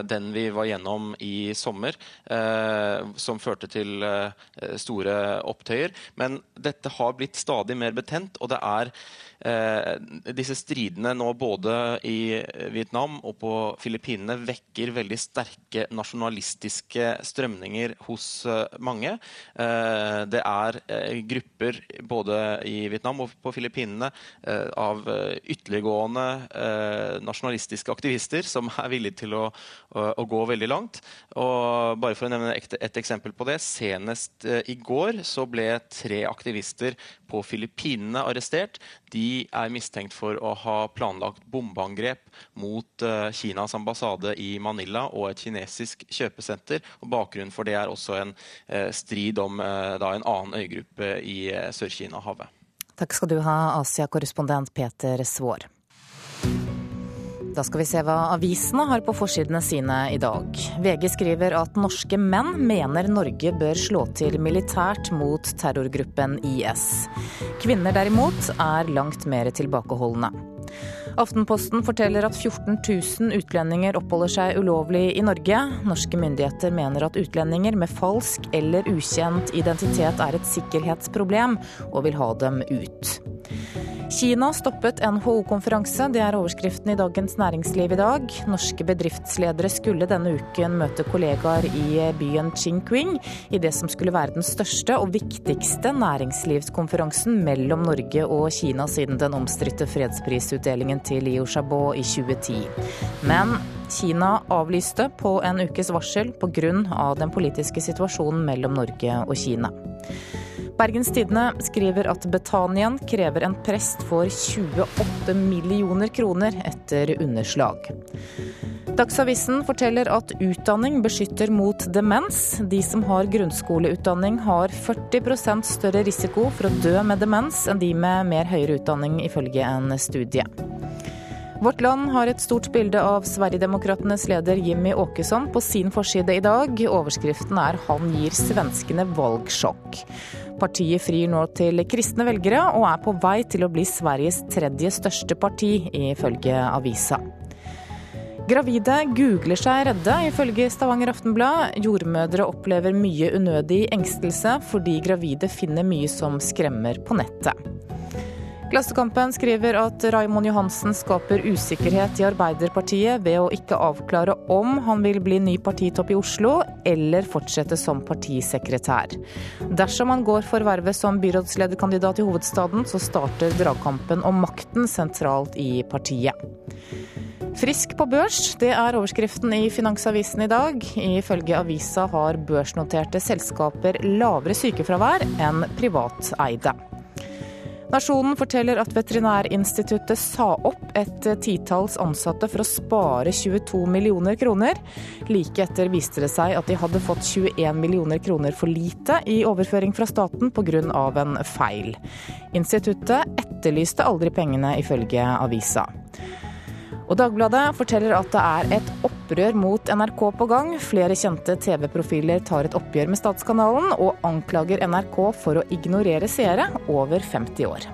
den 0.03 0.25
vi 0.35 0.49
var 0.51 0.65
gjennom 0.67 1.13
i 1.23 1.53
sommer, 1.55 1.95
uh, 2.27 3.13
som 3.15 3.39
førte 3.39 3.69
til 3.71 4.03
uh, 4.03 4.35
store 4.75 5.13
opptøyer. 5.47 5.95
Men 6.19 6.41
dette 6.59 6.91
har 6.97 7.15
blitt 7.15 7.39
stadig 7.39 7.77
mer 7.79 7.95
betent, 7.95 8.35
og 8.43 8.51
det 8.51 8.59
er 8.59 8.91
Eh, 8.91 9.28
disse 9.39 10.55
stridene 10.57 11.13
nå 11.15 11.29
både 11.39 11.73
i 12.03 12.41
Vietnam 12.73 13.19
og 13.23 13.37
på 13.39 13.53
Filippinene 13.79 14.35
vekker 14.43 14.91
veldig 14.95 15.19
sterke 15.19 15.85
nasjonalistiske 15.95 17.13
strømninger 17.25 17.95
hos 18.07 18.27
eh, 18.49 18.65
mange. 18.83 19.15
Eh, 19.55 20.19
det 20.29 20.41
er 20.43 20.79
grupper 21.29 21.79
både 22.09 22.39
i 22.67 22.89
Vietnam 22.91 23.23
og 23.23 23.33
på 23.43 23.53
Filippinene 23.55 24.09
av 24.79 25.01
ytterliggående 25.07 26.25
nasjonalistiske 27.23 27.91
aktivister 27.91 28.45
som 28.47 28.69
er 28.81 28.89
villige 28.91 29.21
til 29.23 29.35
å, 29.37 29.43
å, 29.95 30.25
gå 30.29 30.41
veldig 30.49 30.69
langt. 30.69 30.99
Og 31.39 31.99
bare 32.01 32.17
for 32.17 32.27
å 32.27 32.31
nevne 32.33 32.55
et 32.55 32.99
eksempel 33.01 33.33
på 33.35 33.47
det. 33.49 33.59
Senest 33.63 34.45
i 34.45 34.75
går 34.79 35.21
så 35.27 35.45
ble 35.49 35.67
tre 35.91 36.23
aktivister 36.29 36.97
på 37.29 37.43
Filippinene 37.45 38.23
arrestert. 38.25 38.79
De 39.13 39.47
er 39.51 39.73
mistenkt 39.73 40.15
for 40.15 40.39
å 40.43 40.53
ha 40.63 40.77
planlagt 40.93 41.45
bombeangrep 41.49 42.21
mot 42.59 43.05
uh, 43.05 43.29
Kinas 43.35 43.75
ambassade 43.77 44.35
i 44.41 44.51
Manila 44.61 45.07
og 45.09 45.31
et 45.31 45.43
kinesisk 45.43 46.05
kjøpesenter. 46.09 46.83
Og 47.03 47.11
bakgrunnen 47.11 47.53
for 47.53 47.67
det 47.67 47.77
er 47.79 47.91
også 47.91 48.19
en 48.19 48.35
uh, 48.35 48.89
strid 48.95 49.41
om 49.41 49.59
da, 49.59 50.13
en 50.13 50.25
annen 50.27 50.55
øygruppe 50.59 51.17
i 51.25 51.49
Sør-Kina-havet. 51.75 52.47
Takk 52.99 53.15
skal 53.15 53.31
du 53.31 53.37
ha, 53.45 53.57
Asia-korrespondent 53.79 54.73
Peter 54.75 55.23
Svaar. 55.27 55.67
Da 57.59 57.63
skal 57.67 57.81
vi 57.81 57.85
se 57.89 57.99
hva 58.07 58.13
avisene 58.37 58.85
har 58.87 59.01
på 59.03 59.11
forsidene 59.19 59.59
sine 59.59 59.95
i 60.13 60.19
dag. 60.21 60.55
VG 60.79 61.09
skriver 61.11 61.57
at 61.59 61.75
norske 61.75 62.15
menn 62.15 62.53
mener 62.69 63.09
Norge 63.11 63.51
bør 63.59 63.75
slå 63.75 64.05
til 64.15 64.37
militært 64.39 65.09
mot 65.11 65.43
terrorgruppen 65.59 66.37
IS. 66.47 66.85
Kvinner 67.59 67.91
derimot 67.97 68.53
er 68.55 68.87
langt 68.95 69.27
mer 69.27 69.51
tilbakeholdne. 69.51 70.31
Aftenposten 71.19 71.83
forteller 71.83 72.23
at 72.29 72.37
14 72.37 72.77
000 72.79 73.35
utlendinger 73.41 73.99
oppholder 73.99 74.31
seg 74.37 74.61
ulovlig 74.61 75.09
i 75.19 75.25
Norge. 75.27 75.59
Norske 75.83 76.21
myndigheter 76.21 76.71
mener 76.71 77.09
at 77.09 77.19
utlendinger 77.19 77.75
med 77.75 77.91
falsk 77.91 78.47
eller 78.55 78.87
ukjent 78.87 79.51
identitet 79.51 80.23
er 80.23 80.39
et 80.39 80.47
sikkerhetsproblem, 80.47 81.59
og 81.91 82.07
vil 82.07 82.15
ha 82.21 82.31
dem 82.39 82.63
ut. 82.69 83.19
Kina 84.09 84.49
stoppet 84.53 85.03
NHO-konferanse, 85.05 86.07
det 86.09 86.21
er 86.25 86.33
overskriften 86.33 86.89
i 86.91 86.97
Dagens 86.97 87.35
Næringsliv 87.37 87.93
i 87.93 87.99
dag. 87.99 88.25
Norske 88.49 88.85
bedriftsledere 88.87 89.69
skulle 89.69 90.07
denne 90.09 90.33
uken 90.39 90.79
møte 90.81 91.05
kollegaer 91.05 91.67
i 91.69 92.07
byen 92.17 92.49
Qingqing 92.57 93.19
i 93.53 93.61
det 93.61 93.71
som 93.77 93.91
skulle 93.91 94.13
være 94.15 94.33
den 94.39 94.45
største 94.45 94.97
og 94.97 95.13
viktigste 95.13 95.93
næringslivskonferansen 95.93 97.37
mellom 97.45 97.85
Norge 97.85 98.25
og 98.25 98.49
Kina 98.55 98.89
siden 98.89 99.21
den 99.21 99.37
omstridte 99.37 99.85
fredsprisutdelingen 99.89 101.05
til 101.05 101.29
Liu 101.29 101.45
Xiaobo 101.45 101.93
i 101.93 102.01
2010. 102.01 102.65
Men 103.29 103.59
Kina 103.93 104.39
avlyste 104.49 105.11
på 105.21 105.37
en 105.45 105.61
ukes 105.69 105.93
varsel 105.93 106.33
pga. 106.33 107.15
den 107.17 107.31
politiske 107.31 107.81
situasjonen 107.81 108.45
mellom 108.45 108.73
Norge 108.73 109.23
og 109.27 109.35
Kina. 109.37 109.69
Bergens 110.79 111.09
Tidende 111.11 111.49
skriver 111.59 112.07
at 112.07 112.23
Betanien 112.31 112.95
krever 113.03 113.43
en 113.43 113.55
prest 113.65 113.99
for 114.07 114.29
28 114.31 115.33
millioner 115.35 116.07
kroner 116.07 116.55
etter 116.63 117.11
underslag. 117.19 117.89
Dagsavisen 118.95 119.65
forteller 119.67 120.07
at 120.11 120.31
utdanning 120.39 121.01
beskytter 121.03 121.51
mot 121.51 121.83
demens. 121.93 122.61
De 122.71 122.79
som 122.83 123.03
har 123.11 123.27
grunnskoleutdanning 123.27 124.39
har 124.47 124.71
40 124.71 125.63
større 125.67 126.05
risiko 126.07 126.47
for 126.49 126.69
å 126.69 126.75
dø 126.79 126.95
med 127.03 127.19
demens 127.19 127.65
enn 127.67 127.83
de 127.83 127.91
med 127.93 128.31
mer 128.31 128.47
høyere 128.47 128.79
utdanning, 128.79 129.19
ifølge 129.27 129.67
en 129.67 129.91
studie. 129.99 130.47
Vårt 131.59 131.81
Land 131.81 132.11
har 132.13 132.29
et 132.31 132.39
stort 132.39 132.69
bilde 132.71 133.01
av 133.03 133.25
Sverigedemokraternas 133.27 134.29
leder 134.31 134.55
Jimmy 134.63 134.93
Åkesson 134.95 135.49
på 135.51 135.59
sin 135.61 135.89
forside 135.91 136.37
i 136.37 136.39
dag. 136.39 136.79
Overskriften 136.87 137.57
er 137.59 137.75
'Han 137.87 138.13
gir 138.15 138.31
svenskene 138.31 139.03
valgsjokk'. 139.03 140.05
Partiet 140.59 141.01
frir 141.01 141.27
nå 141.27 141.53
til 141.53 141.83
kristne 141.83 142.23
velgere, 142.23 142.63
og 142.73 142.87
er 142.87 143.03
på 143.03 143.11
vei 143.21 143.43
til 143.43 143.65
å 143.65 143.71
bli 143.71 143.83
Sveriges 143.83 144.41
tredje 144.49 144.87
største 144.87 145.35
parti, 145.35 145.89
ifølge 145.91 146.55
avisa. 146.55 147.19
Gravide 148.47 149.13
googler 149.13 149.57
seg 149.57 149.85
redde, 149.87 150.15
ifølge 150.31 150.71
Stavanger 150.71 151.09
Aftenblad. 151.09 151.75
Jordmødre 151.75 152.47
opplever 152.47 152.93
mye 152.93 153.35
unødig 153.35 153.89
engstelse 153.91 154.61
fordi 154.61 155.01
gravide 155.01 155.49
finner 155.49 155.83
mye 155.83 156.07
som 156.07 156.39
skremmer 156.39 157.03
på 157.03 157.17
nettet. 157.19 157.53
Klassekampen 158.69 159.31
skriver 159.33 159.73
at 159.79 160.03
Raimond 160.13 160.45
Johansen 160.45 160.93
skaper 160.93 161.41
usikkerhet 161.41 162.19
i 162.21 162.25
Arbeiderpartiet 162.27 163.23
ved 163.25 163.39
å 163.41 163.47
ikke 163.53 163.77
avklare 163.81 164.35
om 164.53 164.75
han 164.85 165.01
vil 165.01 165.17
bli 165.25 165.39
ny 165.41 165.55
partitopp 165.65 166.11
i 166.13 166.17
Oslo, 166.19 166.59
eller 166.85 167.25
fortsette 167.25 167.73
som 167.79 168.03
partisekretær. 168.05 169.15
Dersom 169.73 170.13
han 170.13 170.21
går 170.27 170.45
for 170.45 170.61
vervet 170.67 170.97
som 170.97 171.17
byrådslederkandidat 171.23 172.21
i 172.21 172.27
hovedstaden, 172.27 172.85
så 172.85 173.01
starter 173.01 173.57
dragkampen 173.57 174.21
om 174.27 174.43
makten 174.45 174.85
sentralt 174.91 175.57
i 175.57 175.81
partiet. 175.89 176.37
Frisk 177.57 177.97
på 177.97 178.05
børs, 178.11 178.53
det 178.61 178.69
er 178.75 178.99
overskriften 178.99 179.55
i 179.57 179.63
Finansavisen 179.73 180.45
i 180.45 180.51
dag. 180.51 180.85
Ifølge 181.17 181.57
avisa 181.57 182.05
har 182.13 182.37
børsnoterte 182.37 183.17
selskaper 183.23 183.97
lavere 184.05 184.53
sykefravær 184.55 185.25
enn 185.41 185.65
privateide. 185.81 186.77
Nasjonen 187.89 188.35
forteller 188.37 188.77
at 188.77 188.91
Veterinærinstituttet 188.93 190.19
sa 190.21 190.51
opp 190.53 190.91
et 190.97 191.25
titalls 191.41 191.95
ansatte 191.97 192.45
for 192.51 192.61
å 192.61 192.67
spare 192.67 193.33
22 193.33 193.81
millioner 193.89 194.37
kroner. 194.37 194.77
Like 195.31 195.63
etter 195.65 195.89
viste 195.89 196.21
det 196.21 196.29
seg 196.29 196.53
at 196.53 196.69
de 196.69 196.77
hadde 196.77 197.01
fått 197.01 197.25
21 197.25 197.79
millioner 197.81 198.21
kroner 198.21 198.53
for 198.53 198.69
lite 198.69 199.17
i 199.25 199.39
overføring 199.41 199.95
fra 199.97 200.05
staten 200.05 200.53
pga. 200.53 200.83
en 201.23 201.37
feil. 201.43 201.95
Instituttet 202.53 203.25
etterlyste 203.41 204.05
aldri 204.05 204.29
pengene, 204.29 204.77
ifølge 204.77 205.25
avisa. 205.25 205.87
Og 207.09 207.17
Dagbladet 207.17 207.71
forteller 207.73 208.13
at 208.13 208.29
det 208.33 208.41
er 208.41 208.75
et 208.77 208.91
opprør 209.07 209.55
mot 209.57 209.93
NRK 210.01 210.25
på 210.37 210.49
gang. 210.51 210.75
Flere 210.83 211.17
kjente 211.17 211.57
TV-profiler 211.57 212.43
tar 212.45 212.69
et 212.69 212.77
oppgjør 212.77 213.09
med 213.09 213.21
statskanalen, 213.21 213.95
og 213.97 214.21
anklager 214.29 214.85
NRK 214.85 215.23
for 215.41 215.57
å 215.57 215.65
ignorere 215.73 216.29
seere 216.29 216.69
over 216.85 217.25
50 217.25 217.71
år. 217.71 217.89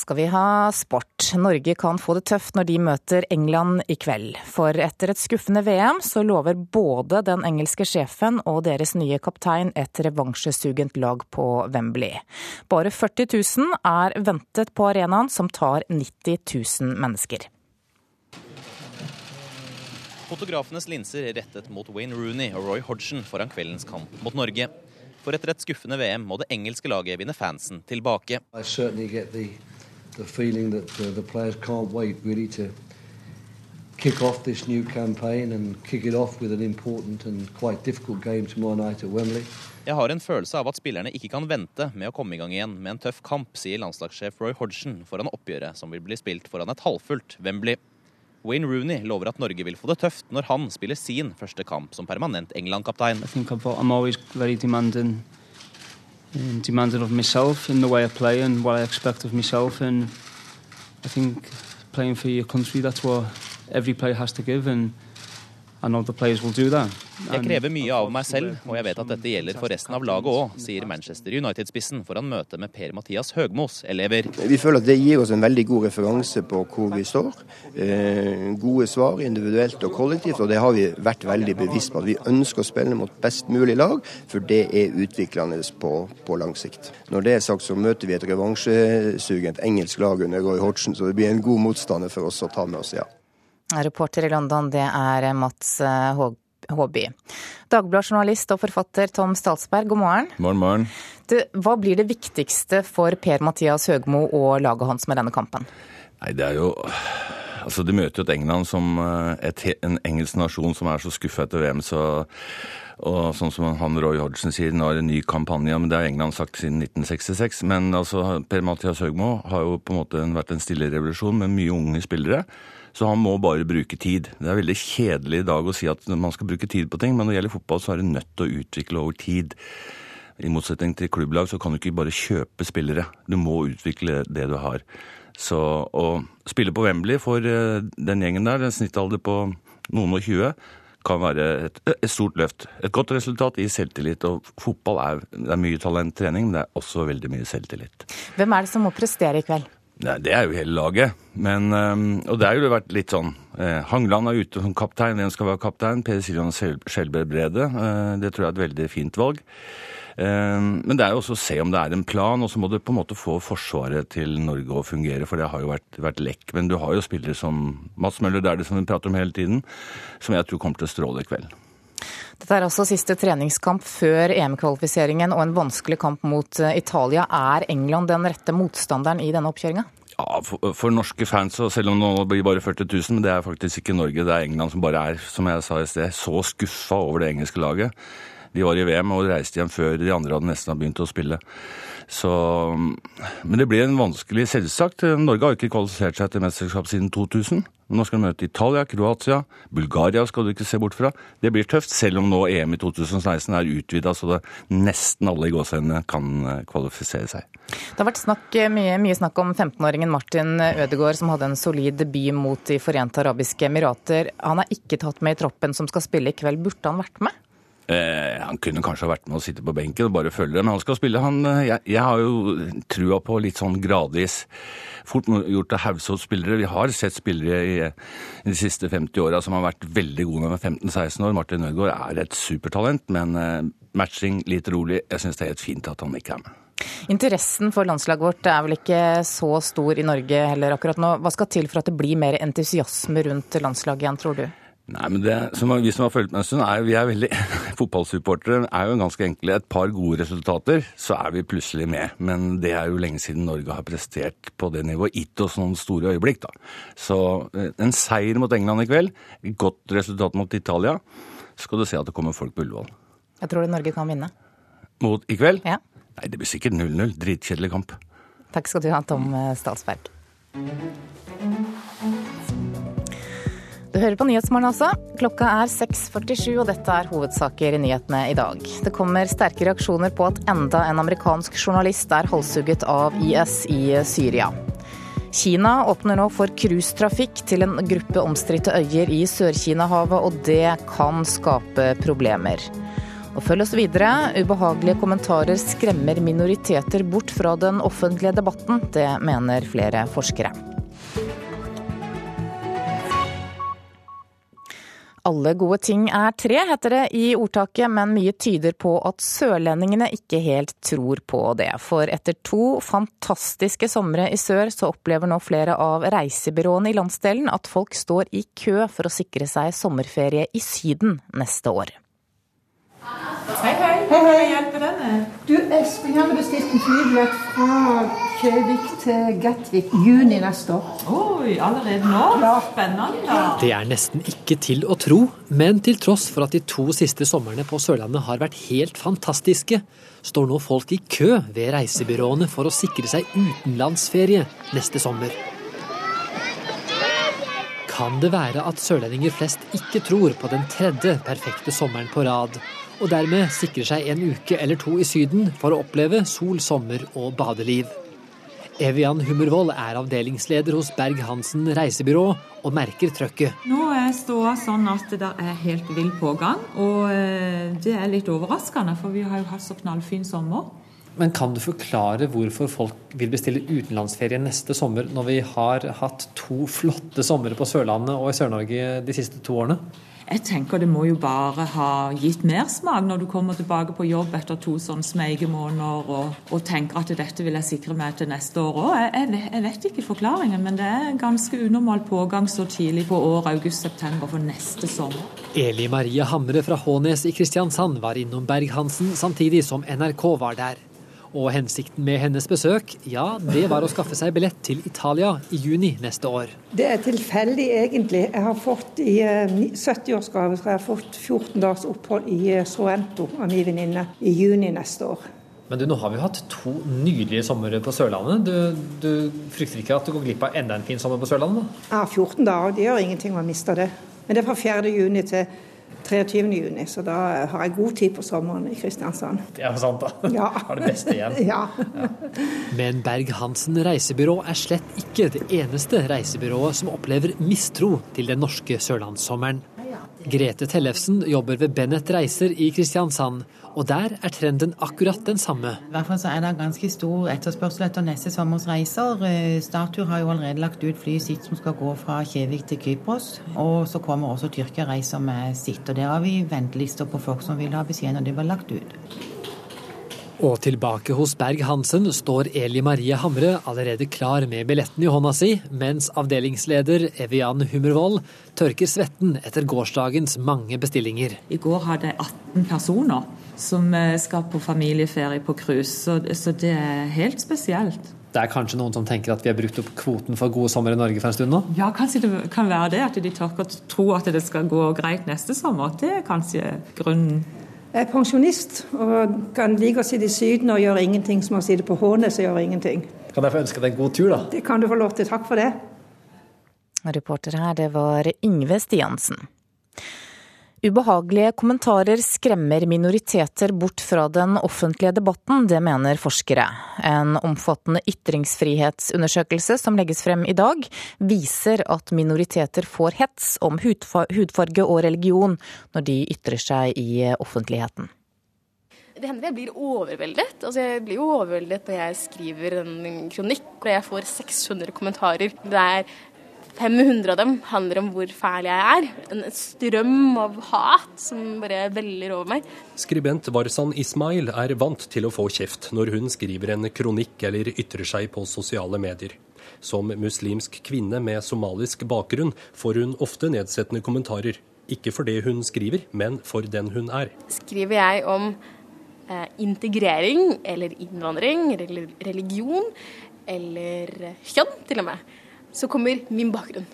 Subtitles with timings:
[0.00, 1.30] Skal vi ha sport.
[1.36, 4.38] Norge kan få det tøft når de møter England i kveld.
[4.48, 9.72] For etter et skuffende VM så lover både den engelske sjefen og deres nye kaptein
[9.78, 12.18] et revansjesugent lag på Wembley.
[12.72, 16.40] Bare 40 000 er ventet på arenaen, som tar 90
[16.80, 17.48] 000 mennesker.
[20.30, 24.68] Fotografenes linser rettet mot Wayne Rooney og Roy Hodgson foran kveldens kamp mot Norge.
[25.24, 28.40] For etter et skuffende VM må det engelske laget vinne fansen tilbake
[30.16, 32.70] the feeling that uh, the players can't wait really to
[34.00, 38.20] kick off this new campaign and kick it off with an important and quite difficult
[38.24, 39.44] game tomorrow night at Wembley.
[39.84, 42.52] Jeg har en følelse av at spillerne ikke kan vente med å komme i gang
[42.52, 46.48] igjen med en tøff kamp, sier landslagssjef Roy Hodgson foran oppgjøret som vil bli spilt
[46.52, 47.76] foran et halvfullt Wembley.
[48.44, 51.92] Wayne Rooney lover at Norge vil få det tøft når han spiller sin første kamp
[51.96, 53.20] som permanent England-kaptein.
[56.34, 59.80] And demanding of myself in the way I play and what I expect of myself.
[59.80, 60.04] And
[61.04, 61.48] I think
[61.92, 63.24] playing for your country, that's what
[63.72, 64.66] every player has to give.
[64.66, 64.92] And
[67.30, 70.04] Jeg krever mye av meg selv, og jeg vet at dette gjelder for resten av
[70.04, 74.28] laget òg, sier Manchester United-spissen foran møtet med Per-Mathias Høgmos elever.
[74.28, 77.38] Vi føler at det gir oss en veldig god referanse på hvor vi står.
[77.72, 82.02] Eh, gode svar individuelt og kollektivt, og det har vi vært veldig bevisst på.
[82.02, 85.94] At vi ønsker å spille mot best mulig lag, for det er utviklende på,
[86.26, 86.92] på lang sikt.
[87.08, 91.08] Når det er sagt, så møter vi et revansjesugent engelsk lag under Roy Hodgson, så
[91.08, 93.08] det blir en god motstander for oss å ta med oss, ja.
[93.76, 96.20] Reporter i London, det er Mats eh,
[96.70, 97.06] Håby.
[97.70, 100.28] Dagbladjournalist og forfatter Tom Statsberg, god morgen.
[100.38, 100.88] Morgen, morgen.
[101.30, 105.66] Du, hva blir det viktigste for Per-Mathias Høgmo og laget hans med denne kampen?
[106.20, 106.74] Nei, det er jo
[107.60, 108.96] altså De møter jo et England som
[109.44, 111.82] et, en engelsk nasjon som er så skuffa etter VM.
[111.84, 112.00] så
[113.00, 115.78] og sånn som han Roy Hodgson sier, nå er det en ny kampanje.
[115.78, 117.62] men Det har England sagt siden 1966.
[117.64, 121.72] Men altså, Per-Mathias Høgmo har jo på en måte vært en stille revolusjon med mye
[121.72, 122.44] unge spillere.
[122.96, 124.32] Så han må bare bruke tid.
[124.40, 127.14] Det er veldig kjedelig i dag å si at man skal bruke tid på ting,
[127.14, 129.56] men når det gjelder fotball, så er det nødt til å utvikle over tid.
[130.40, 133.06] I motsetning til klubblag så kan du ikke bare kjøpe spillere.
[133.28, 134.84] Du må utvikle det du har.
[135.40, 136.06] Så å
[136.48, 139.36] spille på Wembley for eh, den gjengen der, en snittalder på
[139.94, 140.52] noen og tjue,
[141.06, 142.66] kan være et, et, stort løft.
[142.84, 144.24] Et godt resultat i selvtillit.
[144.28, 148.04] Og fotball er, det er mye talenttrening, men det er også veldig mye selvtillit.
[148.36, 149.68] Hvem er det som må prestere i kveld?
[150.00, 151.18] Nei, det er jo hele laget.
[151.36, 155.20] Men, og det har jo vært litt sånn eh, Hangland er ute som kaptein.
[155.20, 156.04] Hvem skal være kaptein?
[156.06, 157.68] Peder Siljan Skjelbred Brede.
[157.68, 159.42] Eh, det tror jeg er et veldig fint valg.
[160.20, 162.60] Ehm, men det er jo også å se om det er en plan, og så
[162.60, 165.72] må du på en måte få forsvaret til Norge å fungere, for det har jo
[165.72, 166.52] vært, vært lekk.
[166.56, 169.18] Men du har jo spillere som Mats Møller det er det som vi prater om
[169.18, 169.64] hele tiden,
[170.20, 171.48] som jeg tror kommer til å stråle i kveld.
[172.40, 177.26] Dette er altså siste treningskamp før EM-kvalifiseringen og en vanskelig kamp mot eh, Italia.
[177.28, 179.84] Er England den rette motstanderen i denne oppkjøringa?
[180.14, 183.34] Ja, for, for, norske fans, og selv om nå blir bare 40 000, men det
[183.34, 184.24] er faktisk ikke Norge.
[184.24, 187.30] Det er England som bare er, som jeg sa i sted, så skuffa over det
[187.34, 188.08] engelske laget.
[188.56, 191.38] De var i VM og reiste hjem før de andre hadde nesten begynt å spille.
[192.10, 192.30] Så,
[193.46, 195.04] men det blir en vanskelig, selvsagt.
[195.20, 197.62] Norge har ikke kvalifisert seg til mesterskap siden 2000.
[197.90, 199.40] Nå skal de møte Italia, Kroatia,
[199.74, 201.10] Bulgaria skal du ikke se bort fra.
[201.42, 204.40] Det blir tøft, selv om nå EM i 2016 er utvida så det
[204.70, 207.60] nesten alle i gåsehendene kan eh, kvalifisere seg.
[207.70, 211.98] Det har vært snakk, mye, mye, snakk om 15-åringen Martin Ødegaard som hadde en solid
[211.98, 214.32] debut mot De forente arabiske emirater.
[214.42, 216.62] Han er ikke tatt med i troppen som skal spille i kveld.
[216.62, 217.38] Burde han vært med?
[217.90, 220.76] Eh, han kunne kanskje vært med å sitte på benken og bare følge det, men
[220.76, 221.22] han skal spille.
[221.24, 224.44] Han, eh, jeg, jeg, har jo trua på litt sånn gradvis
[225.10, 226.60] fort gjort av hause opp spillere.
[226.60, 230.52] Vi har sett spillere i, i de siste 50 åra som har vært veldig gode
[230.52, 231.34] med 15-16 år.
[231.34, 233.60] Martin Ødegaard er et supertalent, men eh,
[233.98, 235.02] matching litt rolig.
[235.10, 236.58] Jeg syns det er helt fint at han ikke er med.
[237.12, 241.16] Interessen for landslaget vårt er vel ikke så stor i Norge heller akkurat nå.
[241.24, 244.46] Hva skal til for at det blir mer entusiasme rundt landslaget igjen, tror du?
[244.90, 247.28] Nei, men det, som Vi som har fulgt med en stund, er, vi er veldig
[247.78, 249.56] Fotballsupportere er jo ganske enkle.
[249.60, 252.16] Et par gode resultater, så er vi plutselig med.
[252.18, 255.14] Men det er jo lenge siden Norge har prestert på det nivået.
[255.14, 256.50] Gitt oss noen store øyeblikk, da.
[256.98, 257.18] Så
[257.54, 259.14] eh, en seier mot England i kveld,
[259.60, 260.98] godt resultat mot Italia,
[261.54, 262.90] så skal du se at det kommer folk på Ullevål.
[263.40, 264.30] Jeg tror det Norge kan vinne.
[265.04, 265.62] Mot i kveld?
[265.64, 265.78] Ja.
[266.18, 267.14] Nei, det blir sikkert 0-0.
[267.20, 267.94] Dritkjedelig kamp.
[268.52, 270.10] Takk skal du ha, Tom eh, Statsberg.
[273.90, 274.92] Du hører på Nyhetsmorgen altså.
[275.18, 278.62] Klokka er 6.47, og dette er hovedsaker i nyhetene i dag.
[278.84, 283.98] Det kommer sterke reaksjoner på at enda en amerikansk journalist er halshugget av IS i
[284.06, 284.52] Syria.
[285.34, 291.26] Kina åpner nå for cruisetrafikk til en gruppe omstridte øyer i Sør-Kina-havet, og det kan
[291.26, 292.62] skape problemer.
[293.34, 294.30] Og følg oss videre.
[294.38, 298.82] Ubehagelige kommentarer skremmer minoriteter bort fra den offentlige debatten.
[298.94, 300.69] Det mener flere forskere.
[305.28, 310.08] Alle gode ting er tre, heter det i ordtaket, men mye tyder på at sørlendingene
[310.16, 311.70] ikke helt tror på det.
[311.84, 317.52] For etter to fantastiske somre i sør, så opplever nå flere av reisebyråene i landsdelen
[317.52, 321.92] at folk står i kø for å sikre seg sommerferie i Syden neste år.
[323.00, 324.06] Hei, hei.
[324.10, 324.40] hei, hei.
[324.50, 325.36] hjelper deg med?
[325.48, 327.76] Du, jeg har bestilt en flybillett fra
[328.40, 331.04] Kjøvik til Gatvik juni neste år.
[331.08, 332.24] Oi, allerede nå?
[332.42, 332.50] Ja.
[332.66, 333.36] Spennende.
[333.62, 337.24] Det er nesten ikke til å tro, men til tross for at de to siste
[337.28, 339.80] somrene på Sørlandet har vært helt fantastiske,
[340.20, 344.44] står nå folk i kø ved reisebyråene for å sikre seg utenlandsferie
[344.76, 345.32] neste sommer.
[347.88, 352.60] Kan det være at sørlendinger flest ikke tror på den tredje perfekte sommeren på rad,
[353.00, 357.06] og dermed sikrer seg en uke eller to i Syden for å oppleve sol, sommer
[357.16, 357.88] og badeliv?
[358.80, 363.66] Evian Hummervoll er avdelingsleder hos Berg-Hansen reisebyrå og merker trøkket.
[363.68, 368.28] Nå er ståa sånn at det er helt vill pågang, og eh, det er litt
[368.32, 370.70] overraskende, for vi har jo hatt så knallfin sommer.
[371.20, 376.30] Men kan du forklare hvorfor folk vil bestille utenlandsferie neste sommer, når vi har hatt
[376.38, 379.80] to flotte somre på Sørlandet og i Sør-Norge de siste to årene?
[380.30, 384.36] Jeg tenker det må jo bare ha gitt mersmak når du kommer tilbake på jobb
[384.38, 388.62] etter to sånne smeigemåneder og, og tenker at dette vil jeg sikre meg til neste
[388.62, 388.92] år òg.
[389.00, 393.50] Jeg, jeg, vet ikke forklaringen, men det er ganske unormal pågang så tidlig på år
[393.56, 395.26] august-september, for neste sommer.
[395.58, 400.78] Eli Marie Hamre fra Hånes i Kristiansand var innom Berg-Hansen samtidig som NRK var der.
[401.30, 405.60] Og hensikten med hennes besøk, ja, det var å skaffe seg billett til Italia i
[405.62, 406.50] juni neste år.
[406.74, 408.24] Det er tilfeldig, egentlig.
[408.32, 413.46] Jeg har fått i 70-årsgave så jeg har fått 14 dagers opphold i Sorrento av
[413.46, 415.30] min venninne i juni neste år.
[415.70, 418.42] Men du, nå har vi hatt to nydelige somre på Sørlandet.
[418.42, 421.62] Du, du, frykter ikke at du går glipp av enda en fin sommer på Sørlandet?
[421.62, 422.00] da?
[422.00, 422.74] Ja, 14 dager.
[422.74, 423.86] Det gjør ingenting om man mister det.
[424.26, 424.90] Men det er fra 4.
[424.90, 425.46] juni til
[426.10, 426.42] 23.
[426.58, 427.16] juni, så da
[427.50, 429.42] har jeg god tid på sommeren i Kristiansand.
[429.56, 430.30] Det er sant, da.
[430.34, 430.50] Ja.
[430.66, 431.38] Har det beste igjen.
[431.50, 431.64] Ja.
[432.76, 438.78] Men Berg-Hansen reisebyrå er slett ikke det eneste reisebyrået som opplever mistro til den norske
[438.82, 439.62] sørlandssommeren.
[440.28, 445.76] Grete Tellefsen jobber ved Bennett Reiser i Kristiansand, og der er trenden akkurat den samme.
[445.88, 449.16] I hvert fall så er det ganske stor etterspørsel etter neste sommers reiser.
[449.64, 452.78] Statur Startur har jo allerede lagt ut flyet sitt som skal gå fra Kjevik til
[452.78, 453.40] Kypros.
[453.56, 455.88] Og så kommer også Tyrkia reiser med sitt.
[455.88, 458.72] Og der har vi ventelister på folk som vil ha beskjed når det blir lagt
[458.72, 458.96] ut.
[460.40, 465.50] Og tilbake hos Berg-Hansen står Eli Marie Hamre allerede klar med billetten i hånda si,
[465.68, 468.22] mens avdelingsleder Evian Hummervoll
[468.56, 471.34] tørker svetten etter gårsdagens mange bestillinger.
[471.52, 473.28] I går hadde jeg 18 personer
[473.60, 478.14] som eh, skal på familieferie på cruise, så, så det er helt spesielt.
[478.32, 480.96] Det er kanskje noen som tenker at vi har brukt opp kvoten for gode sommer
[480.96, 481.64] i Norge for en stund nå?
[481.76, 484.88] Ja, kanskje det kan være det, at de tør å tro at det skal gå
[484.96, 485.92] greit neste sommer.
[486.00, 487.42] Det er kanskje grunnen.
[487.90, 491.62] Jeg er pensjonist og kan like å sitte i Syden og gjøre ingenting som å
[491.64, 493.00] sitte på Hånes og gjøre ingenting.
[493.34, 494.38] Kan jeg få ønske deg en god tur, da?
[494.52, 495.26] Det kan du få lov til.
[495.26, 495.72] Takk for det.
[497.16, 499.42] Reporter her, det var Yngve Stiansen.
[500.80, 506.64] Ubehagelige kommentarer skremmer minoriteter bort fra den offentlige debatten, det mener forskere.
[507.04, 510.80] En omfattende ytringsfrihetsundersøkelse som legges frem i dag,
[511.20, 515.58] viser at minoriteter får hets om hudfarge og religion
[515.92, 518.08] når de ytrer seg i offentligheten.
[519.20, 520.62] Det hender jeg blir overveldet.
[520.64, 525.52] Altså, jeg blir jo overveldet når jeg skriver en kronikk og jeg får 600 kommentarer.
[525.60, 526.14] Det er
[526.80, 529.08] 500 av dem handler om hvor fæl jeg er.
[529.34, 532.70] En strøm av hat som bare veller over meg.
[532.96, 537.68] Skribent Warsan Ismail er vant til å få kjeft når hun skriver en kronikk eller
[537.74, 539.36] ytrer seg på sosiale medier.
[539.84, 544.56] Som muslimsk kvinne med somalisk bakgrunn får hun ofte nedsettende kommentarer.
[544.90, 547.28] Ikke for det hun skriver, men for den hun er.
[547.60, 548.54] Skriver jeg om
[549.28, 552.88] eh, integrering eller innvandring eller religion
[553.50, 555.30] eller kjønn til og med,
[555.72, 556.86] så kommer min bakgrunn.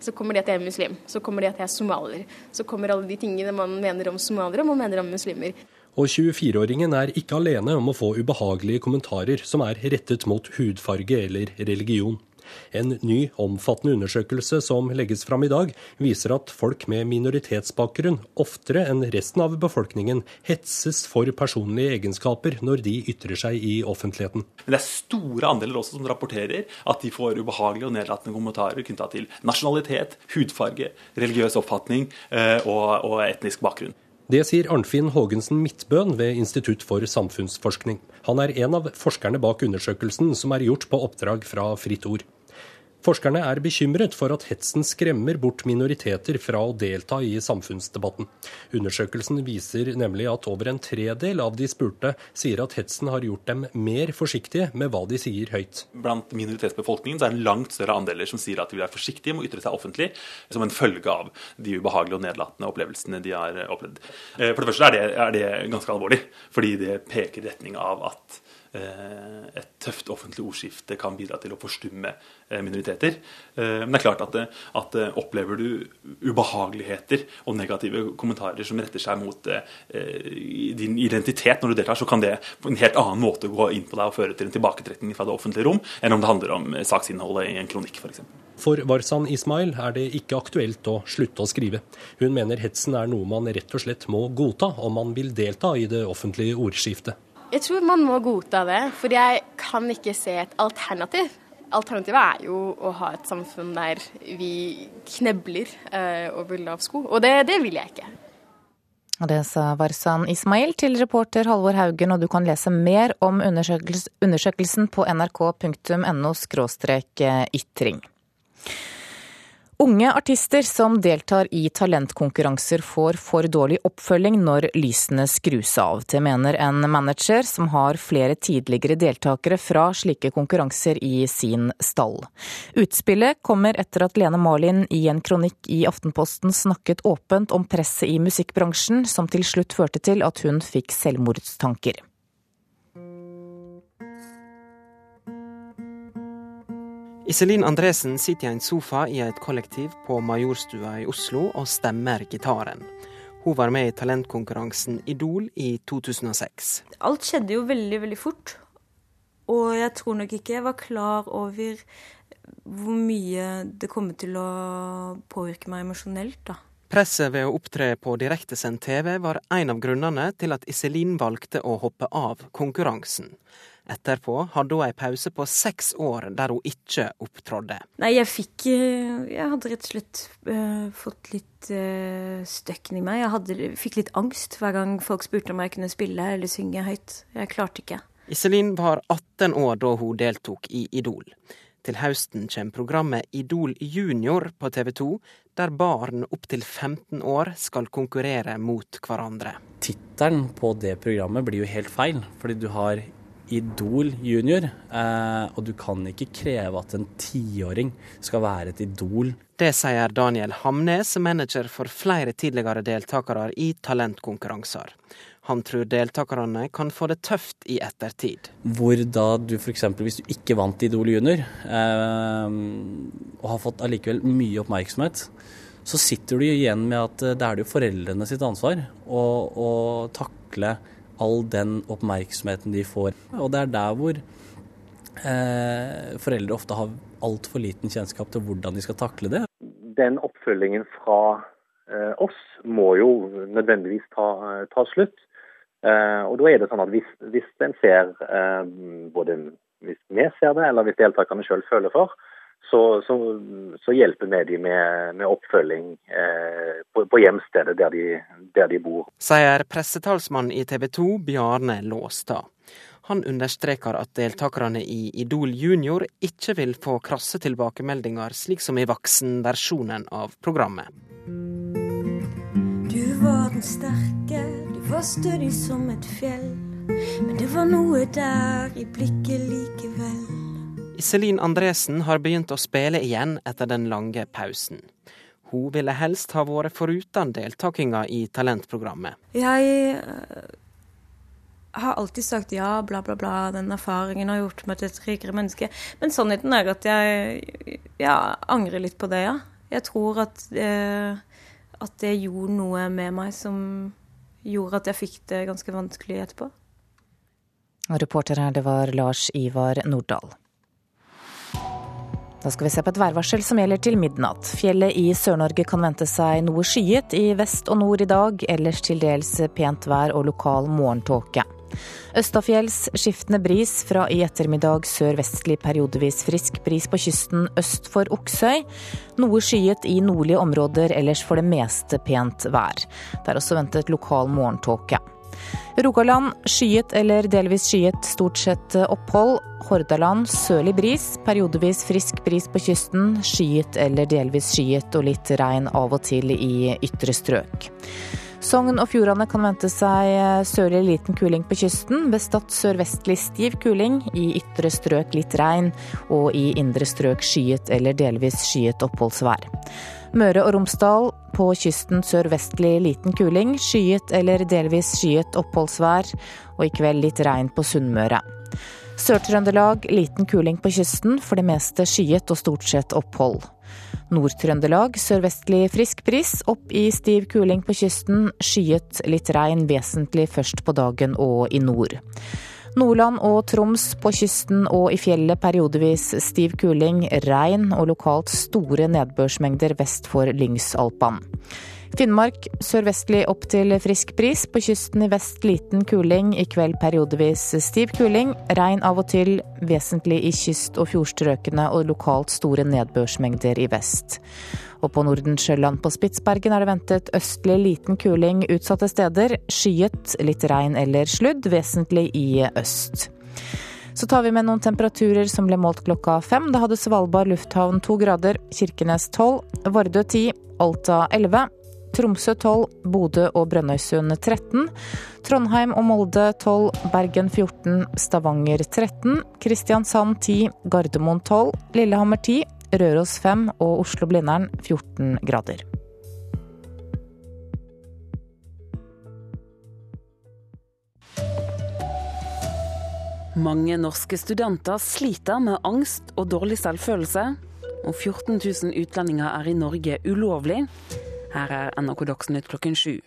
[0.00, 0.96] Så kommer det at jeg er muslim.
[1.06, 2.26] Så kommer det at jeg er somalier.
[2.52, 5.54] Så kommer alle de tingene man mener om somaliere, og man mener om muslimer.
[5.94, 11.20] Og 24-åringen er ikke alene om å få ubehagelige kommentarer som er rettet mot hudfarge
[11.28, 12.18] eller religion.
[12.76, 18.86] En ny, omfattende undersøkelse som legges fram i dag, viser at folk med minoritetsbakgrunn oftere
[18.90, 24.46] enn resten av befolkningen hetses for personlige egenskaper når de ytrer seg i offentligheten.
[24.64, 28.86] Men det er store andeler også som rapporterer at de får ubehagelige og nedlatende kommentarer
[28.86, 33.94] knytta til nasjonalitet, hudfarge, religiøs oppfatning eh, og, og etnisk bakgrunn.
[34.32, 37.98] Det sier Arnfinn Haagensen Midtbøen ved Institutt for samfunnsforskning.
[38.24, 42.24] Han er en av forskerne bak undersøkelsen som er gjort på oppdrag fra Fritt Ord.
[43.04, 48.30] Forskerne er bekymret for at hetsen skremmer bort minoriteter fra å delta i samfunnsdebatten.
[48.78, 53.44] Undersøkelsen viser nemlig at over en tredel av de spurte sier at hetsen har gjort
[53.50, 55.84] dem mer forsiktige med hva de sier høyt.
[55.92, 59.36] Blant minoritetsbefolkningen er det en langt større andeler som sier at de vil være forsiktige
[59.36, 60.08] med å ytre seg offentlig,
[60.48, 61.28] som en følge av
[61.60, 64.00] de ubehagelige og nedlatende opplevelsene de har opplevd.
[64.40, 66.22] Eh, for det første er det, er det ganske alvorlig,
[66.56, 68.40] fordi det peker i retning av at
[68.74, 73.18] et tøft offentlig ordskifte kan bidra til å forstumme eh, minoriteter.
[73.54, 74.38] Eh, men det er klart at,
[74.80, 75.68] at opplever du
[76.24, 79.50] ubehageligheter og negative kommentarer som retter seg mot
[79.94, 83.84] din identitet når du deltar, så kan det på en helt annen måte gå inn
[83.88, 86.54] på deg og føre til en tilbaketrekning fra det offentlige rom, enn om det handler
[86.56, 88.24] om saksinnholdet i en kronikk f.eks.
[88.60, 91.82] For Warsan Ismail er det ikke aktuelt å slutte å skrive.
[92.20, 95.74] Hun mener hetsen er noe man rett og slett må godta om man vil delta
[95.78, 97.18] i det offentlige ordskiftet.
[97.54, 101.28] Jeg tror man må godta det, for jeg kan ikke se et alternativ.
[101.74, 104.00] Alternativet er jo å ha et samfunn der
[104.40, 108.10] vi knebler eh, over lav sko, og det, det vil jeg ikke.
[109.22, 113.38] Og Det sa Warsan Ismail til reporter Halvor Haugen, og du kan lese mer om
[113.38, 116.34] undersøkelsen på nrk.no
[117.54, 118.02] ytring.
[119.78, 126.04] Unge artister som deltar i talentkonkurranser får for dårlig oppfølging når lysene skrus av.
[126.06, 132.20] Det mener en manager som har flere tidligere deltakere fra slike konkurranser i sin stall.
[132.78, 138.08] Utspillet kommer etter at Lene Marlin i en kronikk i Aftenposten snakket åpent om presset
[138.08, 141.98] i musikkbransjen, som til slutt førte til at hun fikk selvmordstanker.
[147.26, 152.26] Iselin Andresen sitter i en sofa i et kollektiv på Majorstua i Oslo og stemmer
[152.28, 152.82] gitaren.
[153.46, 156.74] Hun var med i talentkonkurransen Idol i 2006.
[157.00, 158.58] Alt skjedde jo veldig, veldig fort.
[159.48, 161.80] Og jeg tror nok ikke jeg var klar over
[162.64, 164.48] hvor mye det kommer til å
[165.32, 166.60] påvirke meg emosjonelt, da.
[166.92, 171.64] Presset ved å opptre på direktesendt TV var en av grunnene til at Iselin valgte
[171.64, 173.32] å hoppe av konkurransen.
[173.84, 177.76] Etterpå hadde hun ei pause på seks år der hun ikke opptrådde.
[178.00, 183.04] Nei, jeg fikk eh, Jeg hadde rett og slett uh, fått litt uh, støkken i
[183.04, 183.20] meg.
[183.20, 186.84] Jeg hadde, fikk litt angst hver gang folk spurte om jeg kunne spille eller synge
[186.86, 187.18] høyt.
[187.36, 188.00] Jeg klarte ikke.
[188.32, 191.26] Iselin var 18 år da hun deltok i Idol.
[191.84, 195.08] Til høsten kommer programmet Idol junior på TV 2,
[195.60, 199.58] der barn opptil 15 år skal konkurrere mot hverandre.
[199.84, 203.04] Tittelen på det programmet blir jo helt feil, fordi du har
[203.52, 207.92] Idol junior, eh, og du kan ikke kreve at en tiåring
[208.24, 209.34] skal være et idol.
[209.60, 214.94] Det sier Daniel Hamnes, manager for flere tidligere deltakere i talentkonkurranser.
[215.50, 218.48] Han tror deltakerne kan få det tøft i ettertid.
[218.64, 219.84] Hvor da du f.eks.
[220.00, 222.56] hvis du ikke vant Idol junior, eh,
[223.42, 225.28] og har fått allikevel mye oppmerksomhet,
[225.84, 229.70] så sitter du igjen med at eh, det er jo foreldrene sitt ansvar å, å
[230.16, 230.78] takle
[231.22, 233.14] all den oppmerksomheten de får.
[233.38, 238.84] Og det er der hvor eh, foreldre ofte har altfor liten kjennskap til hvordan de
[238.84, 239.44] skal takle det.
[239.98, 241.20] Den oppfølgingen fra
[241.90, 243.10] eh, oss må jo
[243.54, 244.28] nødvendigvis ta,
[244.74, 245.16] ta slutt.
[245.84, 248.62] Eh, og da er det sånn at hvis, hvis en ser, eh,
[249.14, 249.36] både
[249.84, 252.14] hvis vi ser det, eller hvis deltakerne sjøl føler for,
[252.70, 253.16] så, så,
[253.84, 258.06] så, hjelper vi dem med, med oppfølging eh, på, på, hjemstedet der de,
[258.56, 259.06] der de bor.
[259.22, 262.50] Sier pressetalsmann i TV 2 Bjarne Låstad.
[263.08, 268.86] Han understreker at deltakerne i Idol junior ikke vil få krasse tilbakemeldinger, slik som i
[268.88, 270.88] voksenversjonen av programmet.
[272.88, 274.40] Du var den sterke,
[274.72, 276.48] du var stødig som et fjell.
[277.26, 280.43] Men det var noe der i blikket likevel.
[281.04, 284.78] Iselin Andresen har begynt å spille igjen etter den lange pausen.
[285.50, 289.18] Hun ville helst ha vært foruten deltakinga i talentprogrammet.
[289.36, 289.66] Jeg
[289.98, 290.46] eh,
[291.76, 293.32] har alltid sagt ja, bla, bla, bla.
[293.52, 295.68] Den erfaringen har gjort meg til et rikere menneske.
[296.00, 298.14] Men sannheten er at jeg ja,
[298.48, 299.34] angrer litt på det, ja.
[299.74, 301.20] Jeg tror at, eh,
[301.84, 303.58] at det gjorde noe med meg som
[304.40, 306.48] gjorde at jeg fikk det ganske vanskelig etterpå.
[307.92, 310.32] Reporter her, det var Lars Ivar Nordahl.
[312.44, 314.44] Da skal vi se på et værvarsel som gjelder til midnatt.
[314.60, 318.82] Fjellet i Sør-Norge kan vente seg noe skyet i vest og nord i dag, ellers
[318.84, 321.46] til dels pent vær og lokal morgentåke.
[322.20, 328.60] Østafjells skiftende bris, fra i ettermiddag sørvestlig periodevis frisk bris på kysten øst for Oksøy.
[329.24, 332.84] Noe skyet i nordlige områder, ellers for det meste pent vær.
[333.16, 335.00] Det er også ventet lokal morgentåke.
[335.84, 339.40] Rogaland skyet eller delvis skyet, stort sett opphold.
[339.64, 343.14] Hordaland sørlig bris, periodevis frisk bris på kysten.
[343.24, 347.70] Skyet eller delvis skyet og litt regn av og til i ytre strøk.
[348.44, 352.10] Sogn og Fjordane kan vente seg sørlig liten kuling på kysten.
[352.12, 354.02] Ved Stad sørvestlig stiv kuling.
[354.12, 355.72] I ytre strøk litt regn,
[356.12, 359.48] og i indre strøk skyet eller delvis skyet oppholdsvær.
[360.14, 363.56] Møre og Romsdal på kysten sørvestlig liten kuling.
[363.58, 366.06] Skyet eller delvis skyet oppholdsvær,
[366.54, 368.20] og i kveld litt regn på Sunnmøre.
[368.94, 373.42] Sør-Trøndelag liten kuling på kysten, for det meste skyet og stort sett opphold.
[374.14, 378.28] Nord-Trøndelag sørvestlig frisk bris, opp i stiv kuling på kysten.
[378.38, 381.98] Skyet, litt regn vesentlig først på dagen og i nord.
[382.74, 388.88] Nordland og Troms på kysten og i fjellet periodevis stiv kuling, regn og lokalt store
[388.90, 391.20] nedbørsmengder vest for Lyngsalpan.
[391.94, 394.42] Finnmark sørvestlig opp til frisk bris.
[394.50, 396.32] På kysten i vest liten kuling.
[396.34, 398.32] I kveld periodevis stiv kuling.
[398.58, 404.18] Regn av og til, vesentlig i kyst- og fjordstrøkene og lokalt store nedbørsmengder i vest.
[404.84, 409.38] Og på Nordensjøland på Spitsbergen er det ventet østlig liten kuling utsatte steder.
[409.48, 413.08] Skyet, litt regn eller sludd, vesentlig i øst.
[413.94, 416.50] Så tar vi med noen temperaturer som ble målt klokka fem.
[416.52, 420.26] Da hadde Svalbard lufthavn to grader, Kirkenes tolv, Vardø ti,
[420.60, 421.46] Alta elleve.
[421.94, 424.66] Tromsø 12, Bodø og Brønnøysund 13.
[425.24, 429.20] Trondheim og Molde 12, Bergen 14, Stavanger 13.
[429.40, 432.42] Kristiansand 10, Gardermoen 12, Lillehammer 10,
[432.74, 435.60] Røros 5 og Oslo-Blindern 14 grader.
[443.38, 447.24] Mange norske studenter sliter med angst og dårlig selvfølelse.
[447.84, 450.64] Og 14 000 utlendinger er i Norge ulovlig.
[451.34, 452.98] Her er NRK Dagsnytt klokken sju.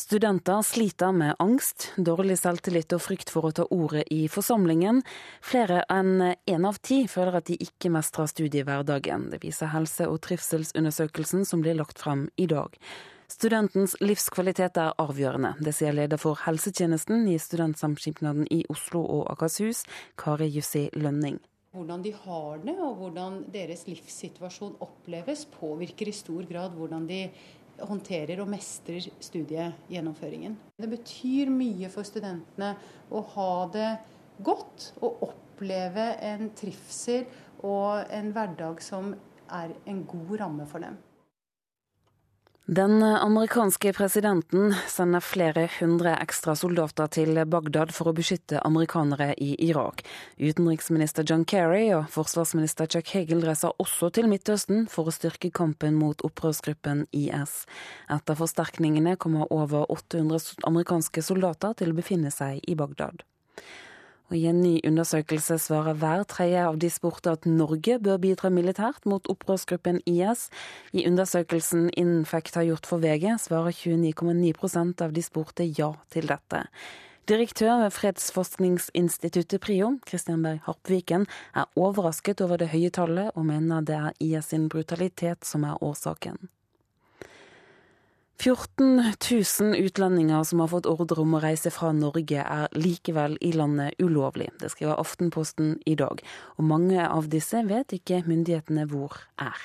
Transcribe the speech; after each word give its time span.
Studenter 0.00 0.62
sliter 0.62 1.12
med 1.12 1.34
angst, 1.38 1.90
dårlig 1.96 2.38
selvtillit 2.40 2.94
og 2.96 3.02
frykt 3.04 3.28
for 3.28 3.44
å 3.44 3.50
ta 3.52 3.66
ordet 3.68 4.06
i 4.08 4.22
forsamlingen. 4.32 5.02
Flere 5.44 5.82
enn 5.92 6.22
én 6.48 6.64
av 6.64 6.78
ti 6.80 7.02
føler 7.04 7.36
at 7.36 7.50
de 7.50 7.58
ikke 7.60 7.90
mestrer 7.92 8.30
studiehverdagen. 8.32 9.28
Det 9.34 9.42
viser 9.44 9.68
helse- 9.74 10.08
og 10.08 10.22
trivselsundersøkelsen 10.24 11.44
som 11.44 11.60
blir 11.60 11.76
lagt 11.76 12.00
frem 12.00 12.30
i 12.40 12.48
dag. 12.48 12.80
Studentens 13.28 13.98
livskvalitet 14.00 14.80
er 14.80 14.96
avgjørende. 14.96 15.52
Det 15.60 15.76
sier 15.76 15.92
leder 15.92 16.16
for 16.16 16.40
helsetjenesten 16.46 17.28
i 17.28 17.36
Studentsamskipnaden 17.36 18.48
i 18.48 18.64
Oslo 18.72 19.04
og 19.04 19.28
Akershus, 19.36 19.84
Kari 20.16 20.48
Jussi 20.48 20.88
Lønning. 20.96 21.42
Hvordan 21.76 22.00
de 22.02 22.16
har 22.24 22.64
det 22.64 22.78
og 22.82 22.96
hvordan 22.98 23.42
deres 23.52 23.84
livssituasjon 23.86 24.78
oppleves, 24.80 25.44
påvirker 25.60 26.08
i 26.08 26.16
stor 26.16 26.48
grad 26.48 26.72
hvordan 26.74 27.04
de 27.06 27.26
håndterer 27.88 28.42
og 28.42 28.50
mestrer 28.50 29.06
studiegjennomføringen. 29.22 30.56
Det 30.80 30.90
betyr 30.90 31.52
mye 31.52 31.90
for 31.92 32.06
studentene 32.06 32.74
å 33.10 33.22
ha 33.34 33.52
det 33.74 33.90
godt 34.44 34.90
og 35.04 35.24
oppleve 35.28 36.06
en 36.24 36.50
trivsel 36.56 37.26
og 37.66 38.10
en 38.12 38.32
hverdag 38.34 38.82
som 38.84 39.12
er 39.50 39.74
en 39.90 40.04
god 40.08 40.34
ramme 40.40 40.66
for 40.70 40.84
dem. 40.84 40.96
Den 42.66 43.02
amerikanske 43.02 43.92
presidenten 43.92 44.74
sender 44.88 45.20
flere 45.24 45.64
hundre 45.80 46.12
ekstra 46.20 46.52
soldater 46.54 47.08
til 47.10 47.40
Bagdad 47.50 47.90
for 47.96 48.10
å 48.10 48.14
beskytte 48.14 48.60
amerikanere 48.62 49.32
i 49.42 49.54
Irak. 49.64 50.04
Utenriksminister 50.38 51.26
John 51.26 51.46
Kerry 51.48 51.88
og 51.96 52.06
forsvarsminister 52.12 52.86
Chuck 52.86 53.10
Hagel 53.16 53.42
reiser 53.48 53.74
også 53.82 54.12
til 54.14 54.28
Midtøsten 54.30 54.86
for 54.92 55.08
å 55.08 55.16
styrke 55.16 55.50
kampen 55.50 55.98
mot 55.98 56.22
opprørsgruppen 56.22 57.06
IS. 57.16 57.64
Etter 58.12 58.38
forsterkningene 58.38 59.16
kommer 59.16 59.50
over 59.50 59.88
800 59.90 60.60
amerikanske 60.68 61.24
soldater 61.26 61.74
til 61.80 61.90
å 61.90 61.98
befinne 61.98 62.30
seg 62.30 62.60
i 62.68 62.78
Bagdad. 62.78 63.24
Og 64.30 64.36
I 64.38 64.44
en 64.46 64.60
ny 64.62 64.76
undersøkelse 64.86 65.56
svarer 65.58 65.96
hver 65.98 66.22
tredje 66.30 66.62
av 66.62 66.78
de 66.78 66.86
spurte 66.92 67.32
at 67.34 67.48
Norge 67.50 67.96
bør 67.98 68.20
bidra 68.22 68.50
militært 68.54 69.08
mot 69.10 69.26
opprørsgruppen 69.32 69.98
IS. 70.06 70.46
I 70.94 71.02
undersøkelsen 71.10 71.88
Infect 71.98 72.54
har 72.54 72.68
gjort 72.68 72.86
for 72.86 73.02
VG, 73.02 73.26
svarer 73.42 73.74
29,9 73.74 75.02
av 75.02 75.16
de 75.16 75.24
spurte 75.26 75.66
ja 75.66 75.90
til 76.14 76.30
dette. 76.30 76.62
Direktør 77.30 77.82
ved 77.82 77.90
fredsforskningsinstituttet 77.94 79.60
PRIO, 79.62 79.96
Kristian 80.06 80.46
Berg 80.46 80.62
Harpviken, 80.66 81.26
er 81.54 81.66
overrasket 81.74 82.40
over 82.46 82.62
det 82.62 82.70
høye 82.70 82.90
tallet, 82.94 83.34
og 83.34 83.50
mener 83.50 83.82
det 83.82 83.98
er 83.98 84.16
IS 84.22 84.54
sin 84.54 84.70
brutalitet 84.70 85.46
som 85.46 85.66
er 85.66 85.82
årsaken. 85.82 86.38
14 88.40 89.02
000 89.60 89.76
utlendinger 89.76 90.44
som 90.44 90.60
har 90.60 90.70
fått 90.72 90.86
ordre 90.88 91.20
om 91.20 91.34
å 91.36 91.40
reise 91.42 91.68
fra 91.74 91.90
Norge, 91.92 92.40
er 92.40 92.70
likevel 92.72 93.34
i 93.44 93.50
landet 93.52 94.00
ulovlig. 94.00 94.46
Det 94.56 94.70
skriver 94.72 94.96
Aftenposten 94.96 95.74
i 95.84 95.92
dag. 96.00 96.22
Og 96.56 96.64
mange 96.64 97.04
av 97.04 97.28
disse 97.28 97.60
vet 97.68 97.92
ikke 97.98 98.22
myndighetene 98.24 98.86
hvor 98.88 99.18
er. 99.36 99.60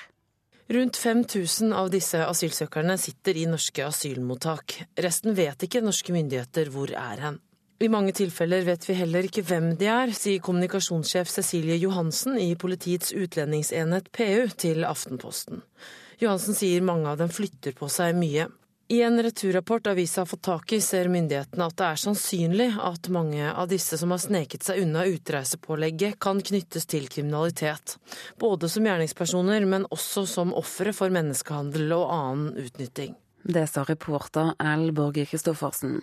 Rundt 0.68 1.00
5000 1.00 1.72
av 1.72 1.88
disse 1.94 2.20
asylsøkerne 2.20 2.98
sitter 3.00 3.38
i 3.40 3.46
norske 3.48 3.86
asylmottak. 3.86 4.76
Resten 5.00 5.32
vet 5.38 5.64
ikke 5.64 5.80
norske 5.80 6.12
myndigheter 6.12 6.68
hvor 6.74 6.92
er 6.92 7.24
hen. 7.24 7.40
I 7.80 7.88
mange 7.92 8.12
tilfeller 8.16 8.68
vet 8.68 8.84
vi 8.88 8.98
heller 8.98 9.24
ikke 9.24 9.46
hvem 9.46 9.72
de 9.80 9.88
er, 9.88 10.12
sier 10.12 10.44
kommunikasjonssjef 10.44 11.32
Cecilie 11.32 11.80
Johansen 11.80 12.36
i 12.40 12.52
Politiets 12.60 13.16
utlendingsenhet 13.16 14.12
PU 14.12 14.52
til 14.60 14.84
Aftenposten. 14.84 15.64
Johansen 16.20 16.56
sier 16.56 16.84
mange 16.84 17.08
av 17.08 17.24
dem 17.24 17.32
flytter 17.32 17.76
på 17.76 17.88
seg 17.92 18.16
mye. 18.20 18.50
I 18.88 19.02
en 19.02 19.22
returrapport 19.22 19.86
avisa 19.86 20.20
har 20.20 20.26
fått 20.26 20.42
tak 20.42 20.72
i, 20.72 20.80
ser 20.80 21.08
myndighetene 21.10 21.66
at 21.66 21.74
det 21.74 21.86
er 21.88 21.98
sannsynlig 21.98 22.68
at 22.78 23.08
mange 23.10 23.48
av 23.50 23.66
disse 23.72 23.98
som 23.98 24.12
har 24.14 24.20
sneket 24.22 24.62
seg 24.62 24.84
unna 24.84 25.02
utreisepålegget, 25.10 26.20
kan 26.22 26.38
knyttes 26.38 26.86
til 26.86 27.08
kriminalitet. 27.10 27.96
Både 28.38 28.70
som 28.70 28.86
gjerningspersoner, 28.86 29.66
men 29.66 29.88
også 29.90 30.22
som 30.30 30.54
ofre 30.54 30.94
for 30.94 31.10
menneskehandel 31.10 31.96
og 31.98 32.12
annen 32.14 32.52
utnytting. 32.62 33.16
Det 33.42 33.66
sa 33.70 33.82
reporter 33.88 34.54
L. 34.62 34.92
Borge 34.94 35.26
Christoffersen. 35.26 35.98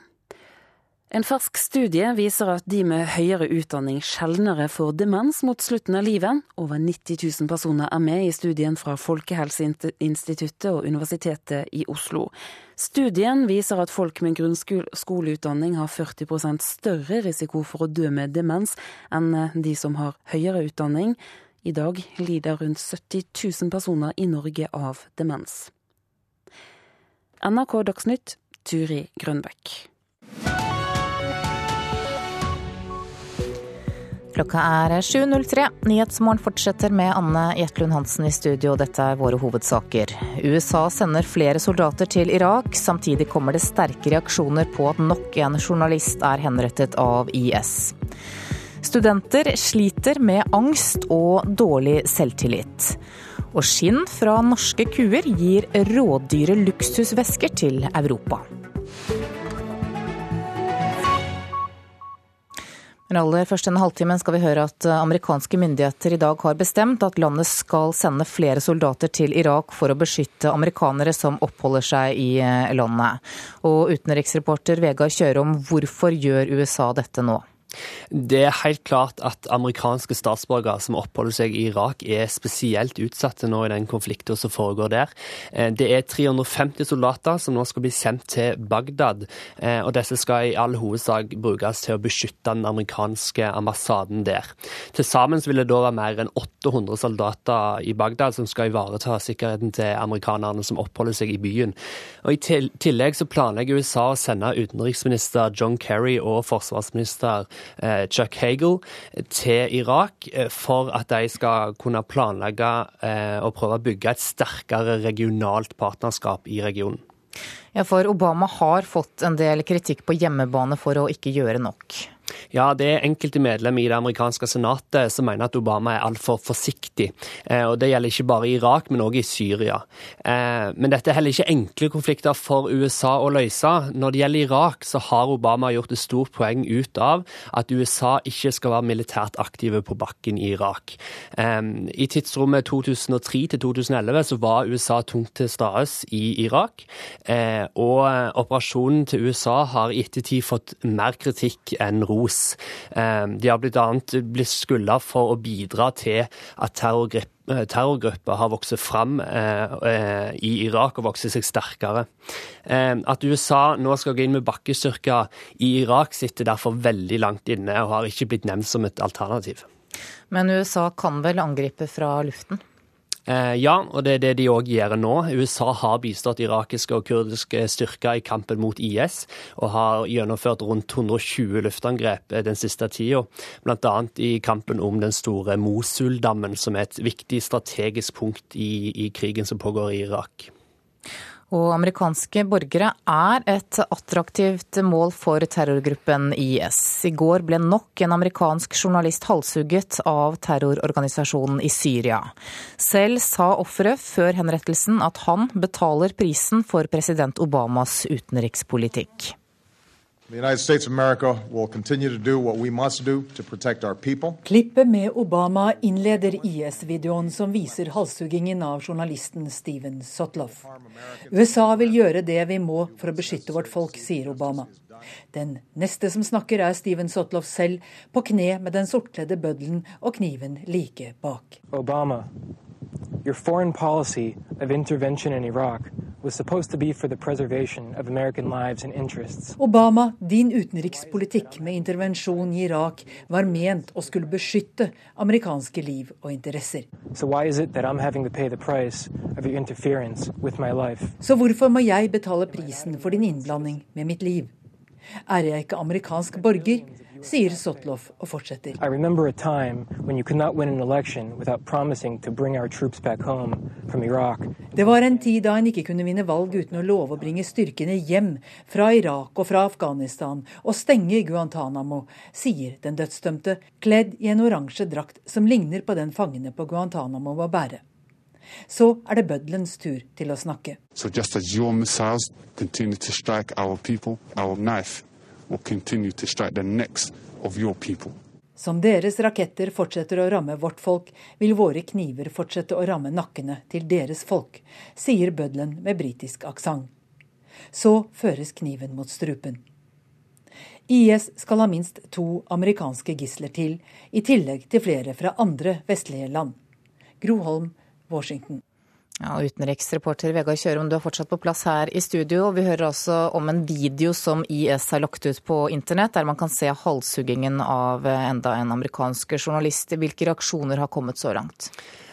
En 1.13 1.21
fersk 1.21 1.60
studie 1.62 2.08
viser 2.17 2.49
at 2.49 2.63
de 2.65 2.80
med 2.89 3.04
høyere 3.13 3.45
utdanning 3.54 3.99
sjeldnere 4.02 4.65
får 4.65 4.95
demens 4.97 5.43
mot 5.45 5.62
slutten 5.62 5.93
av 5.99 6.08
livet. 6.08 6.39
Over 6.58 6.82
90 6.82 7.19
000 7.43 7.49
personer 7.52 7.91
er 7.93 8.02
med 8.02 8.23
i 8.26 8.32
studien 8.34 8.73
fra 8.73 8.95
Folkehelseinstituttet 8.97 10.71
og 10.71 10.88
Universitetet 10.89 11.69
i 11.69 11.84
Oslo. 11.86 12.32
Studien 12.73 13.45
viser 13.45 13.84
at 13.84 13.93
folk 13.93 14.23
med 14.26 14.39
grunnskoleutdanning 14.41 15.78
har 15.78 15.93
40% 15.93 16.65
større 16.65 17.21
risiko 17.30 17.62
for 17.62 17.86
å 17.86 17.91
dø 17.93 18.10
med 18.10 18.34
demens 18.34 18.73
enn 19.13 19.30
de 19.54 19.78
som 19.78 20.02
har 20.02 20.17
høyere 20.34 20.65
utdanning. 20.65 21.13
I 21.62 21.78
dag 21.78 22.02
lider 22.17 22.58
rundt 22.58 22.82
70 22.82 23.30
000 23.38 23.69
personer 23.69 24.17
i 24.17 24.26
Norge 24.26 24.65
av 24.73 25.06
demens. 25.13 25.67
NRK 27.45 27.82
Dagsnytt, 27.93 28.39
Turi 28.65 29.04
Grønbekk. 29.21 29.78
Klokka 34.34 34.58
er 34.58 34.93
7.03. 35.02 35.67
Nyhetsmorgen 35.86 36.39
fortsetter 36.41 36.89
med 36.89 37.13
Anne 37.13 37.54
Jetlund 37.58 37.93
Hansen 37.93 38.26
i 38.26 38.32
studio. 38.34 38.74
Dette 38.76 39.06
er 39.12 39.19
våre 39.19 39.38
hovedsaker. 39.38 40.10
USA 40.41 40.88
sender 40.89 41.28
flere 41.28 41.62
soldater 41.62 42.10
til 42.10 42.32
Irak. 42.34 42.72
Samtidig 42.74 43.28
kommer 43.30 43.54
det 43.54 43.62
sterke 43.62 44.10
reaksjoner 44.15 44.72
på 44.74 44.88
at 44.89 45.02
nok 45.04 45.38
en 45.38 45.60
journalist 45.62 46.26
er 46.26 46.41
henrettet 46.41 46.98
av 46.98 47.30
IS. 47.30 47.93
Studenter 48.82 49.52
sliter 49.60 50.17
med 50.17 50.50
angst 50.50 51.06
og 51.13 51.46
dårlig 51.46 52.02
selvtillit. 52.10 52.89
Og 53.54 53.62
skinn 53.62 54.02
fra 54.10 54.39
norske 54.41 54.89
kuer 54.98 55.30
gir 55.30 55.69
rådyre 55.93 56.58
luksusvesker 56.65 57.54
til 57.54 57.84
Europa. 57.93 58.41
Men 63.11 63.19
aller 63.19 63.45
først 63.45 63.67
denne 63.67 63.81
halvtimen 63.83 64.19
skal 64.21 64.37
vi 64.37 64.43
høre 64.45 64.65
at 64.69 64.87
eh, 64.87 64.95
amerikanske 64.95 65.59
myndigheter 65.59 66.15
i 66.15 66.19
dag 66.21 66.39
har 66.47 66.57
bestemt 66.59 67.03
at 67.05 67.19
landet 67.21 67.49
skal 67.49 67.91
sende 67.97 68.25
flere 68.27 68.63
soldater 68.63 69.11
til 69.11 69.35
Irak 69.37 69.75
for 69.75 69.91
å 69.91 69.97
beskytte 69.99 70.53
amerikanere 70.53 71.13
som 71.15 71.39
oppholder 71.43 71.85
seg 71.85 72.19
i 72.19 72.29
eh, 72.41 72.71
landet. 72.77 73.23
Og 73.67 73.91
utenriksreporter 73.93 74.81
Vegard 74.83 75.13
Kjørom, 75.13 75.57
hvorfor 75.67 76.15
gjør 76.15 76.55
USA 76.55 76.93
dette 76.97 77.25
nå? 77.25 77.41
Det 78.09 78.43
er 78.47 78.59
helt 78.63 78.83
klart 78.88 79.21
at 79.25 79.47
amerikanske 79.53 80.15
statsborgere 80.17 80.79
som 80.83 80.97
oppholder 80.99 81.38
seg 81.39 81.55
i 81.55 81.67
Irak, 81.71 82.03
er 82.03 82.29
spesielt 82.31 82.99
utsatte 83.01 83.49
nå 83.49 83.63
i 83.65 83.71
den 83.73 83.88
konflikten 83.89 84.38
som 84.39 84.53
foregår 84.53 84.91
der. 84.93 85.13
Eh, 85.51 85.71
det 85.73 85.89
er 85.91 86.05
350 86.07 86.89
soldater 86.93 87.39
som 87.41 87.57
nå 87.57 87.65
skal 87.67 87.86
bli 87.86 87.93
sendt 87.93 88.27
til 88.36 88.57
Bagdad, 88.57 89.25
eh, 89.57 89.81
og 89.81 89.93
disse 89.97 90.17
skal 90.19 90.51
i 90.51 90.57
all 90.59 90.77
hovedsak 90.79 91.36
brukes 91.41 91.83
til 91.86 91.97
å 91.97 92.03
beskytte 92.03 92.51
den 92.51 92.65
amerikanske 92.69 93.49
ambassaden 93.53 94.25
der. 94.27 94.47
Til 94.93 95.07
sammen 95.07 95.41
vil 95.45 95.62
det 95.62 95.67
da 95.71 95.81
være 95.88 95.97
mer 95.97 96.21
enn 96.23 96.31
800 96.39 96.99
soldater 96.99 97.83
i 97.83 97.95
Bagdad 97.97 98.38
som 98.38 98.47
skal 98.49 98.71
ivareta 98.71 99.17
sikkerheten 99.21 99.73
til 99.75 99.93
amerikanerne 99.97 100.63
som 100.65 100.79
oppholder 100.81 101.17
seg 101.17 101.33
i 101.33 101.41
byen. 101.41 101.73
Og 102.23 102.36
I 102.38 102.69
tillegg 102.83 103.17
så 103.17 103.27
planlegger 103.29 103.79
USA 103.79 104.09
å 104.12 104.19
sende 104.19 104.53
utenriksminister 104.55 105.53
John 105.57 105.77
Kerry 105.81 106.17
og 106.19 106.43
forsvarsminister 106.47 107.47
Chuck 108.10 108.38
Hagel 108.41 108.80
til 109.34 109.73
Irak 109.80 110.30
eh, 110.34 110.49
for 110.54 110.91
at 110.95 111.10
de 111.13 111.30
skal 111.32 111.76
kunne 111.82 112.04
planlegge 112.06 112.71
eh, 113.06 113.39
og 113.43 113.56
prøve 113.58 113.80
å 113.80 113.84
bygge 113.84 114.13
et 114.13 114.23
sterkere 114.23 114.99
regionalt 115.04 115.78
partnerskap 115.80 116.49
i 116.52 116.62
regionen. 116.65 117.02
Ja, 117.73 117.82
for 117.88 118.06
Obama 118.06 118.45
har 118.60 118.86
fått 118.86 119.23
en 119.26 119.38
del 119.39 119.63
kritikk 119.65 120.04
på 120.06 120.13
hjemmebane 120.13 120.78
for 120.78 120.99
å 121.02 121.08
ikke 121.10 121.34
gjøre 121.34 121.62
nok. 121.63 121.95
Ja, 122.53 122.71
det 122.77 122.88
er 122.88 123.05
enkelte 123.05 123.41
medlemmer 123.43 123.83
i 123.83 123.89
det 123.89 123.97
amerikanske 123.97 124.47
senatet 124.49 125.12
som 125.13 125.27
mener 125.27 125.48
at 125.48 125.58
Obama 125.58 125.95
er 125.95 126.06
altfor 126.08 126.39
forsiktig. 126.41 127.12
Eh, 127.50 127.65
og 127.67 127.79
Det 127.79 127.89
gjelder 127.89 128.12
ikke 128.12 128.27
bare 128.29 128.48
i 128.48 128.56
Irak, 128.58 128.89
men 128.91 129.02
òg 129.02 129.17
i 129.19 129.25
Syria. 129.25 129.81
Eh, 130.23 130.71
men 130.77 130.91
dette 130.93 131.12
er 131.12 131.17
heller 131.17 131.33
ikke 131.33 131.50
enkle 131.52 131.89
konflikter 131.89 132.37
for 132.37 132.69
USA 132.71 133.17
å 133.19 133.31
løse. 133.33 133.73
Når 133.93 134.12
det 134.12 134.21
gjelder 134.21 134.48
Irak, 134.48 134.85
så 134.85 135.02
har 135.10 135.33
Obama 135.33 135.71
gjort 135.73 135.91
et 135.91 136.00
stort 136.02 136.31
poeng 136.31 136.65
ut 136.65 136.98
av 136.98 137.25
at 137.54 137.71
USA 137.71 138.19
ikke 138.25 138.54
skal 138.54 138.75
være 138.77 138.89
militært 138.91 139.39
aktive 139.41 139.81
på 139.81 139.98
bakken 139.98 140.37
i 140.37 140.54
Irak. 140.54 140.95
Eh, 141.37 141.62
I 141.93 142.08
tidsrommet 142.08 142.65
2003 142.69 143.48
til 143.54 143.60
2011 143.60 144.23
så 144.23 144.39
var 144.39 144.69
USA 144.69 145.02
tungt 145.02 145.35
til 145.35 145.50
stede 145.50 145.63
i 146.12 146.45
Irak. 146.45 146.83
Og 147.79 148.04
operasjonen 148.37 149.06
til 149.10 149.25
USA 149.27 149.63
har 149.65 149.91
i 149.91 150.02
ettertid 150.04 150.43
fått 150.45 150.73
mer 150.83 151.15
kritikk 151.19 151.73
enn 151.81 152.04
ros. 152.13 152.55
De 152.93 153.49
har 153.49 153.59
bl.a. 153.61 153.87
blitt 154.21 154.53
skylda 154.53 154.99
for 155.03 155.33
å 155.33 155.39
bidra 155.41 155.89
til 155.97 156.23
at 156.23 156.77
terrorgrupper 156.77 158.39
har 158.39 158.51
vokst 158.53 158.77
fram 158.79 159.19
i 159.19 160.51
Irak 160.67 160.99
og 161.01 161.09
vokst 161.09 161.27
seg 161.33 161.43
sterkere. 161.47 162.05
At 162.69 163.25
USA 163.25 163.75
nå 163.75 163.97
skal 163.99 164.15
gå 164.17 164.23
inn 164.27 164.37
med 164.37 164.47
bakkestyrker 164.47 165.27
i 165.59 165.81
Irak, 165.83 166.15
sitter 166.15 166.47
derfor 166.53 166.77
veldig 166.77 167.19
langt 167.23 167.49
inne 167.51 167.75
og 167.83 167.91
har 167.97 168.09
ikke 168.09 168.29
blitt 168.33 168.47
nevnt 168.49 168.69
som 168.69 168.85
et 168.87 169.01
alternativ. 169.03 169.65
Men 170.33 170.49
USA 170.49 170.89
kan 170.97 171.21
vel 171.25 171.41
angripe 171.43 171.85
fra 171.91 172.21
luften? 172.25 172.61
Eh, 173.24 173.54
ja, 173.56 173.78
og 173.88 174.04
det 174.04 174.17
er 174.17 174.24
det 174.24 174.32
de 174.42 174.50
òg 174.52 174.67
gjør 174.67 174.98
nå. 175.00 175.13
USA 175.40 175.71
har 175.80 176.02
bistått 176.04 176.42
irakiske 176.44 176.98
og 176.98 177.06
kurdiske 177.08 177.62
styrker 177.71 178.19
i 178.19 178.24
kampen 178.26 178.60
mot 178.60 178.80
IS, 178.84 179.24
og 179.56 179.71
har 179.76 180.08
gjennomført 180.12 180.65
rundt 180.67 180.92
120 180.92 181.63
luftangrep 181.63 182.36
eh, 182.36 182.44
den 182.44 182.60
siste 182.60 182.90
tida. 182.92 183.24
Bl.a. 183.63 183.96
i 184.19 184.36
kampen 184.44 184.84
om 184.84 185.00
den 185.04 185.15
store 185.15 185.56
Mosul-dammen, 185.58 186.58
som 186.60 186.76
er 186.76 186.90
et 186.90 187.00
viktig 187.04 187.40
strategisk 187.44 188.19
punkt 188.19 188.60
i, 188.60 188.92
i 189.06 189.10
krigen 189.15 189.48
som 189.48 189.62
pågår 189.62 189.94
i 189.94 190.04
Irak. 190.04 190.50
Og 191.54 191.69
amerikanske 191.75 192.43
borgere 192.49 192.89
er 193.10 193.43
et 193.49 193.77
attraktivt 193.83 194.79
mål 194.81 195.12
for 195.13 195.43
terrorgruppen 195.45 196.31
IS. 196.33 196.79
I 197.06 197.12
går 197.13 197.45
ble 197.45 197.60
nok 197.62 198.01
en 198.01 198.15
amerikansk 198.15 198.73
journalist 198.79 199.27
halshugget 199.29 199.99
av 200.10 200.39
terrororganisasjonen 200.41 201.62
i 201.62 201.69
Syria. 201.69 202.23
Selv 202.77 203.21
sa 203.21 203.51
offeret 203.62 204.01
før 204.01 204.33
henrettelsen 204.41 205.04
at 205.06 205.21
han 205.27 205.51
betaler 205.54 206.17
prisen 206.17 206.65
for 206.65 206.89
president 206.89 207.37
Obamas 207.43 208.01
utenrikspolitikk. 208.10 209.35
Klippet 214.44 214.88
med 214.88 215.10
Obama 215.15 215.74
innleder 215.82 216.46
IS-videoen 216.46 217.32
som 217.32 217.52
viser 217.52 217.92
halshuggingen 217.92 218.63
av 218.63 218.82
journalisten 218.82 219.50
Steven 219.52 220.00
Sotloff. 220.04 220.63
USA 221.32 221.67
vil 221.76 221.92
gjøre 221.98 222.24
det 222.24 222.40
vi 222.54 222.60
må 222.63 222.86
for 222.96 223.12
å 223.12 223.17
beskytte 223.17 223.52
vårt 223.52 223.67
folk, 223.67 224.00
sier 224.00 224.32
Obama. 224.32 224.65
Den 225.36 225.58
neste 225.76 226.08
som 226.13 226.24
snakker 226.24 226.63
er 226.63 226.74
Steven 226.80 227.12
Sotloff 227.12 227.46
selv, 227.50 227.84
på 228.15 228.24
kne 228.32 228.62
med 228.63 228.71
den 228.80 228.88
sortkledde 228.88 229.36
bøddelen 229.44 229.84
og 230.00 230.15
kniven 230.21 230.62
like 230.71 231.17
bak. 231.19 231.60
Obama, 231.76 232.24
your 233.25 233.34
foreign 233.34 233.73
policy 233.73 234.36
of 234.60 234.71
intervention 234.71 235.34
in 235.34 235.44
Iraq 235.44 235.81
was 236.23 236.36
supposed 236.36 236.71
to 236.71 236.77
be 236.77 236.94
for 236.94 237.08
the 237.08 237.17
preservation 237.17 237.94
of 237.96 238.08
American 238.08 238.50
lives 238.50 238.84
and 238.84 238.94
interests. 238.94 239.56
Obama, 239.60 240.13
din 240.19 240.52
utenrikspolitikk 240.52 241.60
med 241.60 241.75
intervensjon 241.75 242.54
i 242.54 242.63
Irak 242.63 243.04
var 243.27 243.44
ment 243.44 243.92
å 243.96 244.02
skulle 244.02 244.27
beskytte 244.31 244.92
amerikanske 245.15 245.84
liv 245.84 246.13
og 246.21 246.31
interesser. 246.31 246.88
So 247.13 247.27
why 247.27 247.46
is 247.48 247.60
it 247.60 247.73
that 247.73 247.86
I'm 247.86 248.00
having 248.00 248.23
to 248.23 248.29
pay 248.29 248.48
the 248.48 248.58
price 248.58 249.10
of 249.38 249.46
your 249.46 249.58
interference 249.58 250.31
with 250.42 250.60
my 250.60 250.71
life? 250.71 251.12
Så 251.19 251.36
hvorfor 251.36 251.67
må 251.67 251.84
jeg 251.84 252.12
betale 252.12 252.48
prisen 252.48 253.00
for 253.00 253.10
din 253.10 253.23
innblanding 253.23 253.84
med 253.94 254.06
mitt 254.06 254.23
liv? 254.23 254.48
Er 255.27 255.49
jeg 255.49 255.67
ikke 255.67 255.81
amerikansk 255.81 256.41
borger? 256.43 256.83
sier 257.23 257.54
Sotloff 257.56 258.10
og 258.19 258.27
fortsetter. 258.27 258.75
Det 264.73 264.87
var 264.89 265.06
en 265.08 265.17
tid 265.21 265.43
da 265.45 265.56
en 265.58 265.69
ikke 265.71 265.85
kunne 265.89 266.08
vinne 266.08 266.27
valg 266.27 266.56
uten 266.56 266.81
å 266.81 266.85
love 266.85 267.15
å 267.15 267.21
bringe 267.21 267.45
styrkene 267.47 267.95
hjem 268.10 268.33
fra 268.71 268.91
Irak 268.95 269.39
og 269.39 269.47
fra 269.49 269.63
Afghanistan 269.69 270.43
og 270.63 270.75
stenge 270.77 271.23
Guantánamo, 271.27 272.04
sier 272.33 272.77
den 272.83 272.99
dødsdømte, 272.99 273.60
kledd 273.83 274.17
i 274.19 274.31
en 274.33 274.43
oransje 274.43 274.89
drakt 274.89 275.23
som 275.29 275.47
ligner 275.47 275.85
på 275.85 275.95
den 275.99 276.12
fangene 276.12 276.51
på 276.51 276.67
Guantánamo 276.67 277.37
må 277.37 277.47
bære. 277.47 277.83
Så 278.67 278.98
er 279.10 279.19
det 279.19 279.27
bøddelens 279.29 279.77
tur 279.77 280.02
til 280.15 280.31
å 280.31 280.37
snakke. 280.39 280.77
So 280.94 281.10
just 281.10 281.35
as 281.35 281.56
your 281.56 281.73
missiles 281.73 282.31
continue 282.56 282.96
to 282.96 283.12
strike 283.12 283.54
our 283.58 283.77
people, 283.77 284.17
our 284.37 284.56
knife 284.56 285.04
will 285.48 285.62
continue 285.63 286.12
to 286.12 286.27
strike 286.27 286.56
the 286.56 286.63
necks 286.63 287.12
of 287.41 287.58
your 287.58 287.73
people. 287.73 288.12
Som 288.56 288.81
deres 288.81 289.19
raketter 289.19 289.71
fortsetter 289.73 290.19
å 290.21 290.29
ramme 290.29 290.56
vårt 290.56 290.79
folk, 290.79 291.10
vil 291.39 291.56
våre 291.58 291.81
kniver 291.81 292.29
fortsette 292.31 292.77
å 292.77 292.85
ramme 292.85 293.10
nakkene 293.12 293.63
til 293.67 293.87
deres 293.89 294.23
folk, 294.23 294.62
sier 294.96 295.33
bøddelen 295.35 295.79
med 295.83 295.98
britisk 296.00 296.46
aksent. 296.48 296.87
Så 297.71 298.06
føres 298.13 298.54
kniven 298.54 298.96
mot 298.96 299.10
strupen. 299.10 299.58
IS 300.87 301.29
skal 301.39 301.63
ha 301.63 301.67
minst 301.67 302.00
to 302.12 302.44
amerikanske 302.52 303.15
gisler 303.17 303.52
til, 303.56 303.77
i 304.12 304.21
tillegg 304.21 304.67
til 304.69 304.83
flere 304.83 305.13
fra 305.17 305.33
andre 305.41 305.79
vestlige 305.87 306.27
land. 306.31 306.54
Groholm, 307.23 307.71
Washington. 308.13 308.61
Ja, 309.19 309.35
Utenriksreporter 309.45 310.33
Vegard 310.33 310.57
Kjørum, 310.57 310.87
du 310.89 310.95
er 310.97 311.03
fortsatt 311.03 311.29
på 311.29 311.37
plass 311.37 311.61
her 311.69 311.91
i 311.93 312.01
studio. 312.01 312.47
Vi 312.55 312.63
hører 312.65 312.87
også 312.87 313.17
om 313.37 313.51
en 313.51 313.61
video 313.69 314.09
som 314.17 314.41
IS 314.49 314.87
har 314.91 315.03
lagt 315.03 315.27
ut 315.27 315.41
på 315.45 315.59
internett, 315.71 316.15
der 316.17 316.25
man 316.25 316.39
kan 316.39 316.49
se 316.49 316.71
halshuggingen 316.73 317.61
av 317.61 318.07
enda 318.09 318.55
en 318.57 318.73
amerikansk 318.73 319.37
journalist. 319.37 319.93
Hvilke 319.93 320.25
reaksjoner 320.31 320.81
har 320.81 320.89
kommet 320.89 321.21
så 321.21 321.35
langt? 321.37 321.69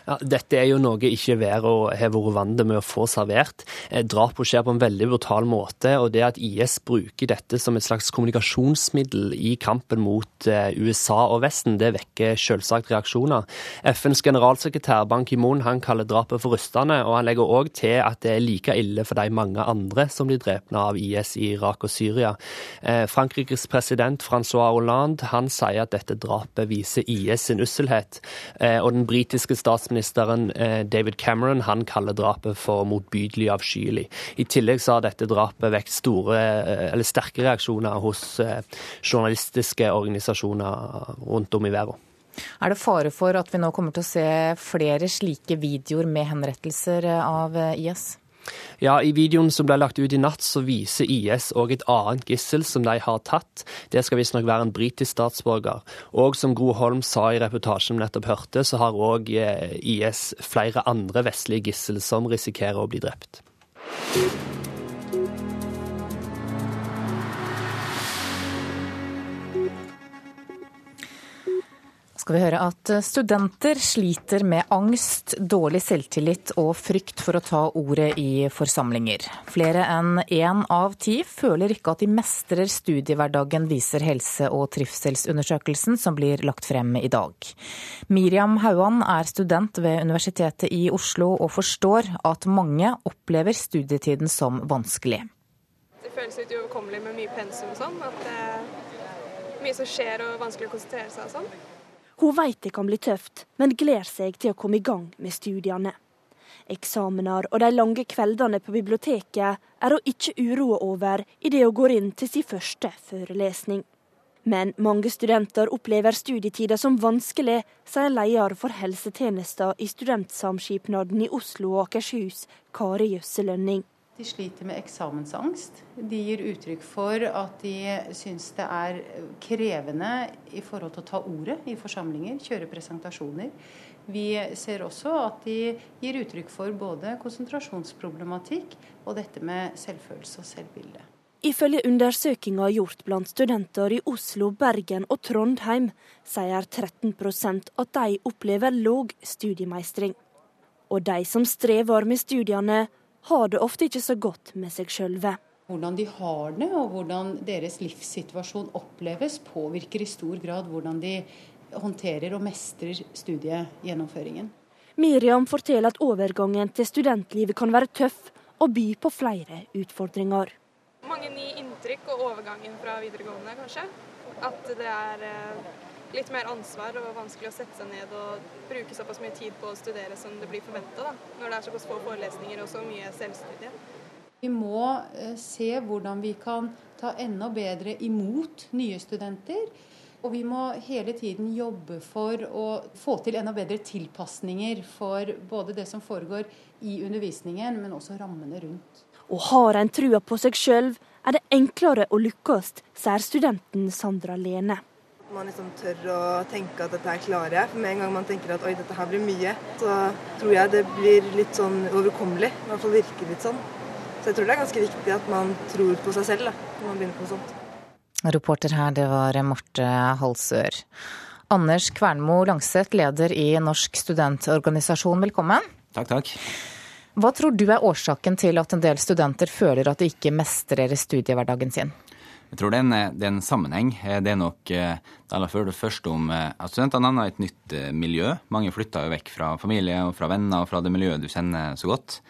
Ja, 0.07 0.17
dette 0.23 0.57
er 0.57 0.67
jo 0.71 0.79
noe 0.81 0.99
ikke 1.11 1.37
å 1.61 1.75
har 1.93 2.13
vært 2.13 2.35
vant 2.35 2.63
med 2.65 2.79
å 2.79 2.85
få 2.85 3.07
servert. 3.11 3.65
Drapene 3.91 4.49
skjer 4.49 4.65
på 4.65 4.75
en 4.75 4.81
veldig 4.81 5.09
brutal 5.13 5.47
måte, 5.49 5.93
og 6.01 6.11
det 6.15 6.23
at 6.25 6.41
IS 6.41 6.79
bruker 6.87 7.31
dette 7.31 7.61
som 7.61 7.77
et 7.77 7.85
slags 7.85 8.11
kommunikasjonsmiddel 8.15 9.35
i 9.37 9.55
kampen 9.61 10.03
mot 10.03 10.49
eh, 10.49 10.73
USA 10.79 11.27
og 11.35 11.43
Vesten, 11.45 11.79
det 11.81 11.93
vekker 11.97 12.39
selvsagt 12.41 12.91
reaksjoner. 12.93 13.47
FNs 13.93 14.25
generalsekretær 14.25 15.07
Ban 15.11 15.27
Ki-moon 15.29 15.65
han 15.67 15.83
kaller 15.85 16.09
drapet 16.09 16.43
for 16.43 16.57
rystende, 16.57 17.01
og 17.05 17.19
han 17.19 17.29
legger 17.29 17.55
òg 17.61 17.73
til 17.77 17.99
at 18.05 18.23
det 18.25 18.35
er 18.37 18.45
like 18.45 18.77
ille 18.81 19.05
for 19.07 19.21
de 19.21 19.29
mange 19.35 19.63
andre 19.63 20.09
som 20.13 20.31
blir 20.31 20.41
drepne 20.43 20.81
av 20.91 20.99
IS 21.01 21.37
i 21.37 21.53
Irak 21.55 21.85
og 21.87 21.93
Syria. 21.93 22.35
Eh, 22.83 23.05
Frankrikes 23.11 23.67
president 23.71 24.25
Francois 24.25 24.73
Hollande 24.75 25.31
han 25.35 25.51
sier 25.53 25.85
at 25.85 25.95
dette 25.95 26.17
drapet 26.21 26.71
viser 26.71 27.07
IS 27.11 27.49
sin 27.51 27.61
usselhet, 27.63 28.21
og 28.61 28.93
den 28.95 29.07
britiske 29.09 29.57
statsministeren 29.57 30.00
statsministeren 30.03 30.51
eh, 30.51 30.85
David 30.85 31.17
Cameron 31.17 31.61
han 31.61 31.85
kaller 31.85 32.13
drapet 32.13 32.59
for 32.59 32.85
motbydelig 32.85 33.51
avskyelig. 33.51 34.09
I 34.37 34.45
tillegg 34.45 34.81
så 34.81 34.97
har 34.99 35.05
dette 35.05 35.27
drapet 35.27 35.73
vekt 35.73 35.93
store, 35.93 36.39
eh, 36.39 36.93
eller 36.93 37.05
sterke 37.05 37.43
reaksjoner 37.45 38.01
hos 38.01 38.41
eh, 38.41 38.63
journalistiske 39.03 39.91
organisasjoner 39.91 41.17
rundt 41.27 41.55
om 41.55 41.67
i 41.67 41.71
verden. 41.71 41.99
Er 42.63 42.71
det 42.71 42.79
fare 42.79 43.11
for 43.11 43.37
at 43.37 43.51
vi 43.53 43.59
nå 43.61 43.73
kommer 43.75 43.93
til 43.93 44.05
å 44.05 44.07
se 44.07 44.27
flere 44.57 45.09
slike 45.11 45.59
videoer 45.61 46.07
med 46.07 46.29
henrettelser 46.31 47.05
av 47.21 47.57
IS? 47.77 48.20
Ja, 48.81 48.99
I 49.03 49.13
videoen 49.17 49.51
som 49.53 49.69
ble 49.69 49.77
lagt 49.81 50.01
ut 50.01 50.13
i 50.13 50.21
natt, 50.21 50.45
så 50.45 50.63
viser 50.65 51.09
IS 51.11 51.51
òg 51.59 51.75
et 51.75 51.85
annet 51.91 52.25
gissel 52.31 52.65
som 52.67 52.87
de 52.87 52.97
har 53.03 53.21
tatt. 53.29 53.65
Det 53.93 54.03
skal 54.07 54.21
visstnok 54.21 54.49
være 54.49 54.69
en 54.69 54.75
britisk 54.75 55.13
statsborger. 55.13 55.85
Og 56.17 56.39
som 56.39 56.57
Gro 56.57 56.73
Holm 56.79 57.05
sa 57.07 57.31
i 57.35 57.43
reportasjen 57.43 57.99
vi 57.99 58.05
nettopp 58.05 58.31
hørte, 58.31 58.65
så 58.65 58.81
har 58.81 58.97
òg 58.97 59.31
eh, 59.35 59.77
IS 59.81 60.31
flere 60.41 60.87
andre 60.91 61.27
vestlige 61.29 61.71
gissel 61.71 62.01
som 62.05 62.29
risikerer 62.31 62.81
å 62.81 62.89
bli 62.91 63.03
drept. 63.05 63.43
Skal 72.21 72.37
vi 72.37 72.43
høre 72.43 72.61
at 72.61 72.91
studenter 73.05 73.79
sliter 73.81 74.45
med 74.45 74.69
angst, 74.75 75.35
dårlig 75.41 75.81
selvtillit 75.83 76.53
og 76.61 76.75
frykt 76.77 77.23
for 77.25 77.39
å 77.39 77.43
ta 77.45 77.63
ordet 77.79 78.13
i 78.21 78.47
forsamlinger. 78.53 79.25
Flere 79.51 79.87
enn 79.89 80.21
én 80.27 80.63
av 80.73 80.99
ti 81.01 81.21
føler 81.27 81.73
ikke 81.75 81.95
at 81.95 82.05
de 82.05 82.11
mestrer 82.13 82.69
studiehverdagen, 82.71 83.69
viser 83.71 84.05
helse- 84.05 84.51
og 84.53 84.69
trivselsundersøkelsen 84.77 85.97
som 86.01 86.19
blir 86.19 86.45
lagt 86.45 86.69
frem 86.69 86.93
i 87.01 87.09
dag. 87.09 87.35
Miriam 88.13 88.59
Hauan 88.65 89.01
er 89.07 89.29
student 89.31 89.81
ved 89.81 90.05
Universitetet 90.05 90.69
i 90.73 90.91
Oslo 90.93 91.33
og 91.39 91.53
forstår 91.57 92.13
at 92.27 92.49
mange 92.51 92.93
opplever 93.09 93.57
studietiden 93.57 94.29
som 94.29 94.61
vanskelig. 94.69 95.23
Det 96.05 96.13
føles 96.15 96.41
litt 96.43 96.53
uoverkommelig 96.57 97.05
med 97.05 97.21
mye 97.23 97.35
pensum 97.37 97.73
og 97.73 97.79
sånn. 97.81 98.01
At 98.05 98.25
det 98.27 98.39
er 98.45 99.61
mye 99.65 99.77
som 99.77 99.89
skjer 99.89 100.25
og 100.25 100.41
vanskelig 100.41 100.69
å 100.69 100.75
konsentrere 100.75 101.13
seg 101.13 101.29
og 101.29 101.37
sånn. 101.39 101.53
Hun 102.21 102.35
vet 102.37 102.61
det 102.61 102.71
kan 102.77 102.87
bli 102.87 102.99
tøft, 103.01 103.47
men 103.57 103.73
gleder 103.73 104.05
seg 104.05 104.35
til 104.37 104.53
å 104.53 104.59
komme 104.63 104.77
i 104.77 104.85
gang 104.85 105.07
med 105.17 105.33
studiene. 105.33 105.95
Eksamener 106.71 107.47
og 107.49 107.63
de 107.63 107.71
lange 107.73 108.05
kveldene 108.05 108.61
på 108.61 108.75
biblioteket 108.75 109.57
er 109.81 109.95
hun 109.95 110.11
ikke 110.13 110.35
uroa 110.37 110.83
over 110.85 111.25
idet 111.41 111.65
hun 111.65 111.79
går 111.79 111.95
inn 111.97 112.11
til 112.13 112.29
sin 112.29 112.45
første 112.45 112.93
forelesning. 113.09 113.81
Men 114.45 114.75
mange 114.77 115.09
studenter 115.13 115.73
opplever 115.73 116.17
studietida 116.17 116.77
som 116.81 116.99
vanskelig, 117.01 117.63
sier 117.89 118.13
leder 118.13 118.55
for 118.57 118.73
helsetjenester 118.73 119.81
i 119.81 119.89
Studentsamskipnaden 119.89 121.25
i 121.25 121.29
Oslo 121.33 121.75
og 121.75 121.89
Akershus, 121.89 122.47
Kari 122.73 123.15
Jøsse 123.15 123.45
Lønning. 123.49 123.83
De 124.21 124.25
sliter 124.25 124.67
med 124.69 124.77
eksamensangst. 124.77 125.79
De 125.97 126.19
gir 126.21 126.43
uttrykk 126.45 126.83
for 126.85 127.23
at 127.25 127.63
de 127.65 127.73
syns 128.13 128.51
det 128.53 128.67
er 128.67 128.99
krevende 129.41 130.11
i 130.53 130.61
forhold 130.61 130.93
til 130.93 131.01
å 131.01 131.07
ta 131.09 131.21
ordet 131.25 131.57
i 131.73 131.77
forsamlinger, 131.81 132.37
kjøre 132.45 132.69
presentasjoner. 132.69 133.49
Vi 134.13 134.27
ser 134.61 134.85
også 134.85 135.15
at 135.23 135.41
de 135.49 135.57
gir 136.03 136.21
uttrykk 136.21 136.53
for 136.53 136.77
både 136.77 137.15
konsentrasjonsproblematikk 137.23 138.77
og 139.07 139.17
dette 139.23 139.41
med 139.41 139.81
selvfølelse 139.81 140.45
og 140.45 140.51
selvbilde. 140.51 141.09
Ifølge 141.41 141.81
undersøkelser 141.89 142.77
gjort 142.77 143.09
blant 143.09 143.33
studenter 143.33 143.97
i 143.97 144.05
Oslo, 144.05 144.53
Bergen 144.53 145.09
og 145.09 145.25
Trondheim, 145.25 145.95
sier 146.29 146.69
13% 146.69 147.73
at 147.73 147.97
de 147.97 148.21
opplever 148.29 148.77
låg 148.85 149.17
studiemeistring. 149.25 150.13
Og 150.93 151.07
de 151.09 151.23
som 151.25 151.49
strever 151.49 152.05
med 152.05 152.21
studiene, 152.21 152.83
har 153.29 153.49
det 153.53 153.61
ofte 153.61 153.87
ikke 153.89 154.03
så 154.03 154.17
godt 154.17 154.55
med 154.55 154.73
seg 154.73 154.93
sjølve. 154.93 155.37
Hvordan 155.71 155.97
de 155.99 156.07
har 156.09 156.57
det 156.59 156.71
og 156.75 156.95
hvordan 156.95 157.37
deres 157.47 157.79
livssituasjon 157.83 158.73
oppleves, 158.75 159.39
påvirker 159.53 160.03
i 160.03 160.09
stor 160.09 160.41
grad 160.43 160.71
hvordan 160.71 160.99
de 161.03 161.21
håndterer 161.79 162.35
og 162.35 162.43
mestrer 162.43 163.05
studiegjennomføringen. 163.15 164.51
Miriam 165.01 165.47
forteller 165.47 165.93
at 165.93 166.01
overgangen 166.03 166.73
til 166.75 166.89
studentlivet 166.89 167.57
kan 167.57 167.71
være 167.73 167.93
tøff 167.95 168.33
og 168.61 168.75
by 168.75 168.89
på 169.01 169.13
flere 169.15 169.63
utfordringer. 169.79 170.51
Mange 171.09 171.31
nye 171.33 171.55
inntrykk 171.63 172.11
og 172.13 172.25
overgangen 172.33 172.75
fra 172.83 172.99
videregående, 173.01 173.55
kanskje. 173.63 173.87
At 174.45 174.67
det 174.67 174.91
er 174.91 175.25
eh, 175.31 175.71
litt 176.15 176.31
mer 176.35 176.49
ansvar 176.51 176.97
og 176.99 177.15
vanskelig 177.17 177.51
å 177.51 177.55
sette 177.55 177.79
seg 177.79 177.91
ned 177.93 178.13
og 178.17 178.43
bruke 178.71 178.97
såpass 178.97 179.21
mye 179.23 179.35
tid 179.37 179.55
på 179.61 179.71
å 179.71 179.79
studere 179.79 180.17
som 180.19 180.35
det 180.41 180.49
blir 180.51 180.65
forventa, 180.67 181.15
når 181.41 181.47
det 181.47 181.59
er 181.59 181.67
såpass 181.69 181.87
få 181.91 182.01
forelesninger 182.07 182.63
og 182.63 182.71
så 182.71 182.83
mye 182.87 183.13
selvstudie. 183.17 183.71
Vi 184.41 184.49
må 184.49 184.85
eh, 185.15 185.37
se 185.37 185.75
hvordan 185.85 186.23
vi 186.25 186.33
kan 186.41 186.71
ta 187.01 187.13
enda 187.21 187.51
bedre 187.53 187.97
imot 188.05 188.71
nye 188.77 188.99
studenter. 189.01 189.69
Og 190.21 190.35
vi 190.35 190.43
må 190.45 190.67
hele 190.85 191.15
tiden 191.17 191.55
jobbe 191.57 191.97
for 192.05 192.43
å 192.45 192.65
få 193.01 193.17
til 193.25 193.39
enda 193.41 193.55
bedre 193.57 193.79
tilpasninger 193.81 194.83
for 194.85 195.33
både 195.49 195.79
det 195.79 195.87
som 195.89 196.03
foregår 196.05 196.45
i 196.85 196.99
undervisningen, 197.07 197.81
men 197.81 197.95
også 197.97 198.19
rammene 198.21 198.61
rundt. 198.61 199.07
Og 199.33 199.41
har 199.49 199.79
en 199.81 199.89
trua 199.89 200.21
på 200.21 200.37
seg 200.43 200.59
sjøl, 200.59 200.93
er 201.25 201.37
det 201.37 201.45
enklere 201.57 202.09
å 202.13 202.21
lykkes, 202.21 202.83
sier 202.97 203.25
studenten 203.25 203.89
Sandra 203.95 204.37
Lene. 204.37 204.81
Man 205.31 205.47
liksom 205.47 205.69
tør 205.79 206.09
å 206.11 206.21
tenke 206.51 206.83
at 206.83 206.91
dette 206.91 207.07
her 207.07 207.21
klarer 207.23 207.55
jeg. 207.55 207.71
For 207.71 207.79
med 207.79 207.93
en 207.93 208.01
gang 208.03 208.15
man 208.17 208.25
tenker 208.27 208.51
at 208.51 208.65
oi, 208.67 208.73
dette 208.75 208.97
her 208.99 209.07
blir 209.07 209.21
mye, 209.23 209.53
så 209.79 209.99
tror 210.41 210.55
jeg 210.57 210.73
det 210.73 210.81
blir 210.97 211.29
litt 211.37 211.55
sånn 211.55 211.85
overkommelig. 211.87 212.49
I 212.51 212.71
hvert 212.73 212.83
fall 212.83 212.97
virker 212.97 213.31
litt 213.31 213.47
sånn. 213.47 213.61
Så 214.25 214.33
jeg 214.33 214.39
tror 214.41 214.49
det 214.49 214.57
er 214.57 214.61
ganske 214.65 214.83
viktig 214.89 215.15
at 215.15 215.31
man 215.31 215.55
tror 215.71 215.95
på 216.03 216.17
seg 216.19 216.27
selv 216.33 216.51
da, 216.51 216.55
når 216.81 216.89
man 216.89 216.99
begynner 216.99 217.15
på 217.15 217.29
noe 217.29 217.33
sånt. 217.37 217.55
Reporter 218.41 218.75
her, 218.75 218.91
det 218.99 219.07
var 219.13 219.39
Marte 219.47 219.93
Halsør. 220.19 220.83
Anders 221.55 221.93
Kvernmo 221.95 222.43
Langseth, 222.51 222.99
leder 222.99 223.31
i 223.31 223.49
Norsk 223.63 224.03
studentorganisasjon, 224.03 225.23
velkommen. 225.29 225.73
Takk, 225.95 226.11
takk. 226.11 226.35
Hva 227.23 227.31
tror 227.39 227.55
du 227.55 227.69
er 227.71 227.87
årsaken 227.87 228.35
til 228.39 228.59
at 228.59 228.75
en 228.75 228.83
del 228.83 228.99
studenter 228.99 229.51
føler 229.51 229.95
at 229.95 230.03
de 230.03 230.11
ikke 230.11 230.35
mestrer 230.35 230.99
studiehverdagen 230.99 231.71
sin? 231.71 231.95
Jeg 232.51 232.59
tror 232.59 232.73
det 232.73 232.81
er, 232.81 232.87
en, 232.87 233.15
det 233.15 233.27
er 233.27 233.31
en, 233.31 233.45
sammenheng. 233.45 233.93
Eh, 234.03 234.19
det 234.25 234.33
er 234.33 234.39
nok 234.41 234.71
eh, 234.75 234.99
det 234.99 235.37
aller 235.37 235.73
første 235.77 236.11
om 236.11 236.31
eh, 236.35 236.51
at 236.51 236.73
studentene 236.73 237.13
i 237.23 237.31
et 237.31 237.43
nytt 237.43 237.75
miljø. 237.95 238.33
Mange 238.51 238.73
flytter 238.75 239.07
jo 239.07 239.13
vekk 239.15 239.31
fra 239.37 239.53
familie 239.61 240.01
og 240.09 240.17
fra 240.19 240.31
venner 240.33 240.65
og 240.65 240.71
fra 240.71 240.83
det 240.83 240.91
miljøet 240.91 241.23
du 241.23 241.31
kjenner 241.31 241.79
så 241.79 241.93
godt. 241.93 242.21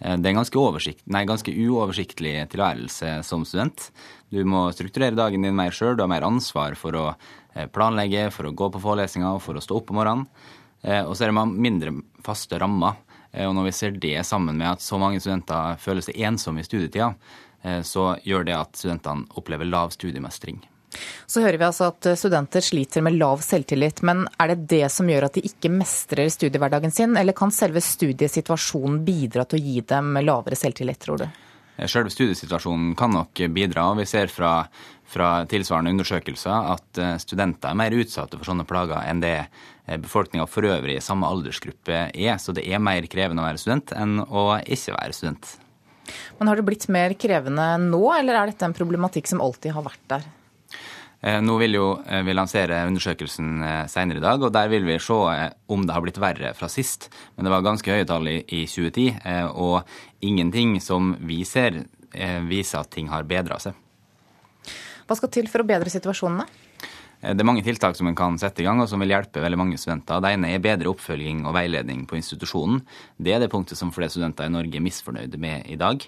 Det 0.00 0.24
er 0.24 0.30
en 0.30 0.38
ganske, 0.38 0.92
nei, 1.12 1.20
ganske 1.28 1.52
uoversiktlig 1.52 2.32
tilværelse 2.48 3.18
som 3.26 3.42
student. 3.44 3.90
Du 4.32 4.38
må 4.48 4.62
strukturere 4.72 5.12
dagen 5.12 5.44
din 5.44 5.56
mer 5.56 5.74
sjøl. 5.76 5.92
Du 5.92 6.00
har 6.00 6.08
mer 6.08 6.24
ansvar 6.24 6.72
for 6.80 6.96
å 6.96 7.02
planlegge, 7.74 8.30
for 8.32 8.48
å 8.48 8.54
gå 8.56 8.70
på 8.72 8.80
forelesninger 8.80 9.28
og 9.28 9.42
for 9.44 9.60
å 9.60 9.64
stå 9.64 9.76
opp 9.76 9.92
om 9.92 10.00
morgenen. 10.00 10.24
Og 11.04 11.12
så 11.12 11.26
er 11.26 11.34
det 11.34 11.44
mindre 11.52 11.92
faste 12.24 12.56
rammer. 12.64 12.96
Og 13.44 13.52
når 13.58 13.68
vi 13.68 13.76
ser 13.76 14.00
det 14.00 14.16
sammen 14.24 14.56
med 14.56 14.70
at 14.70 14.86
så 14.86 14.96
mange 14.96 15.20
studenter 15.20 15.76
føler 15.84 16.08
seg 16.08 16.16
ensomme 16.30 16.64
i 16.64 16.70
studietida, 16.70 17.12
Eh, 17.12 17.49
så 17.84 18.04
gjør 18.24 18.46
det 18.48 18.54
at 18.56 18.78
studentene 18.78 19.26
opplever 19.36 19.68
lav 19.68 19.90
studiemestring. 19.92 20.62
Så 21.26 21.42
hører 21.44 21.58
vi 21.60 21.66
altså 21.66 21.90
at 21.92 22.08
studenter 22.18 22.64
sliter 22.64 23.04
med 23.04 23.18
lav 23.20 23.42
selvtillit, 23.44 24.00
men 24.06 24.24
er 24.42 24.52
det 24.52 24.64
det 24.72 24.86
som 24.90 25.08
gjør 25.10 25.28
at 25.28 25.36
de 25.36 25.44
ikke 25.46 25.70
mestrer 25.70 26.32
studiehverdagen 26.32 26.94
sin, 26.94 27.14
eller 27.20 27.36
kan 27.36 27.52
selve 27.54 27.82
studiesituasjonen 27.84 29.04
bidra 29.06 29.44
til 29.46 29.60
å 29.60 29.62
gi 29.68 29.84
dem 29.92 30.18
lavere 30.24 30.58
selvtillit, 30.58 30.98
tror 31.04 31.22
du? 31.22 31.28
Eh, 31.80 31.86
selve 31.86 32.10
studiesituasjonen 32.10 32.94
kan 32.98 33.14
nok 33.14 33.44
bidra, 33.54 33.90
og 33.90 34.00
vi 34.00 34.08
ser 34.10 34.32
fra, 34.32 34.66
fra 35.06 35.30
tilsvarende 35.50 35.94
undersøkelser 35.94 36.72
at 36.74 37.00
eh, 37.00 37.16
studenter 37.22 37.70
er 37.70 37.78
mer 37.78 37.96
utsatte 37.96 38.38
for 38.38 38.50
sånne 38.50 38.66
plager 38.68 39.00
enn 39.06 39.22
det 39.24 39.36
befolkninga 39.90 40.44
for 40.46 40.66
øvrig 40.68 40.98
i 40.98 41.02
samme 41.02 41.26
aldersgruppe 41.26 42.04
er. 42.10 42.36
Så 42.38 42.54
det 42.54 42.66
er 42.68 42.82
mer 42.82 43.06
krevende 43.10 43.42
å 43.42 43.48
være 43.48 43.58
student 43.58 43.94
enn 43.96 44.20
å 44.22 44.52
ikke 44.62 44.94
være 44.94 45.16
student. 45.16 45.48
Men 46.38 46.50
har 46.50 46.60
det 46.60 46.66
blitt 46.66 46.86
mer 46.92 47.14
krevende 47.18 47.66
nå, 47.82 48.02
eller 48.16 48.38
er 48.38 48.52
dette 48.52 48.68
en 48.68 48.76
problematikk 48.76 49.30
som 49.30 49.42
alltid 49.44 49.74
har 49.76 49.86
vært 49.86 50.06
der? 50.12 50.28
Eh, 51.20 51.36
nå 51.44 51.58
vil 51.60 51.76
jo 51.76 51.88
eh, 52.06 52.22
vi 52.24 52.32
lansere 52.32 52.78
undersøkelsen 52.88 53.60
eh, 53.66 53.82
senere 53.92 54.22
i 54.22 54.24
dag, 54.24 54.40
og 54.40 54.54
der 54.56 54.70
vil 54.72 54.86
vi 54.88 54.96
se 55.02 55.18
om 55.68 55.84
det 55.84 55.96
har 55.96 56.04
blitt 56.04 56.20
verre 56.22 56.54
fra 56.56 56.70
sist. 56.72 57.10
Men 57.36 57.46
det 57.46 57.52
var 57.52 57.66
ganske 57.66 57.92
høye 57.92 58.08
tall 58.08 58.30
i 58.30 58.64
2010, 58.64 59.20
og 59.52 59.82
ingenting 60.24 60.78
som 60.80 61.14
vi 61.20 61.42
ser 61.44 61.82
viser 62.48 62.80
at 62.80 62.90
ting 62.90 63.06
har 63.12 63.28
bedra 63.28 63.60
seg. 63.62 63.76
Hva 65.06 65.16
skal 65.18 65.30
til 65.34 65.48
for 65.50 65.62
å 65.62 65.66
bedre 65.68 65.92
situasjonen, 65.92 66.42
da? 66.42 66.46
Eh, 66.46 66.69
det 67.20 67.42
er 67.42 67.46
mange 67.48 67.64
tiltak 67.64 67.98
som 67.98 68.08
en 68.08 68.16
kan 68.16 68.38
sette 68.40 68.62
i 68.62 68.64
gang, 68.64 68.80
og 68.80 68.88
som 68.88 69.02
vil 69.02 69.12
hjelpe 69.12 69.42
veldig 69.44 69.58
mange 69.60 69.78
studenter. 69.80 70.22
Det 70.24 70.30
ene 70.32 70.54
er 70.54 70.62
bedre 70.64 70.88
oppfølging 70.88 71.42
og 71.44 71.52
veiledning 71.52 72.06
på 72.08 72.16
institusjonen. 72.16 72.80
Det 73.20 73.34
er 73.36 73.42
det 73.42 73.50
punktet 73.52 73.76
som 73.76 73.92
flere 73.92 74.08
studenter 74.12 74.48
i 74.48 74.54
Norge 74.54 74.78
er 74.78 74.84
misfornøyde 74.84 75.40
med 75.40 75.68
i 75.68 75.76
dag. 75.80 76.06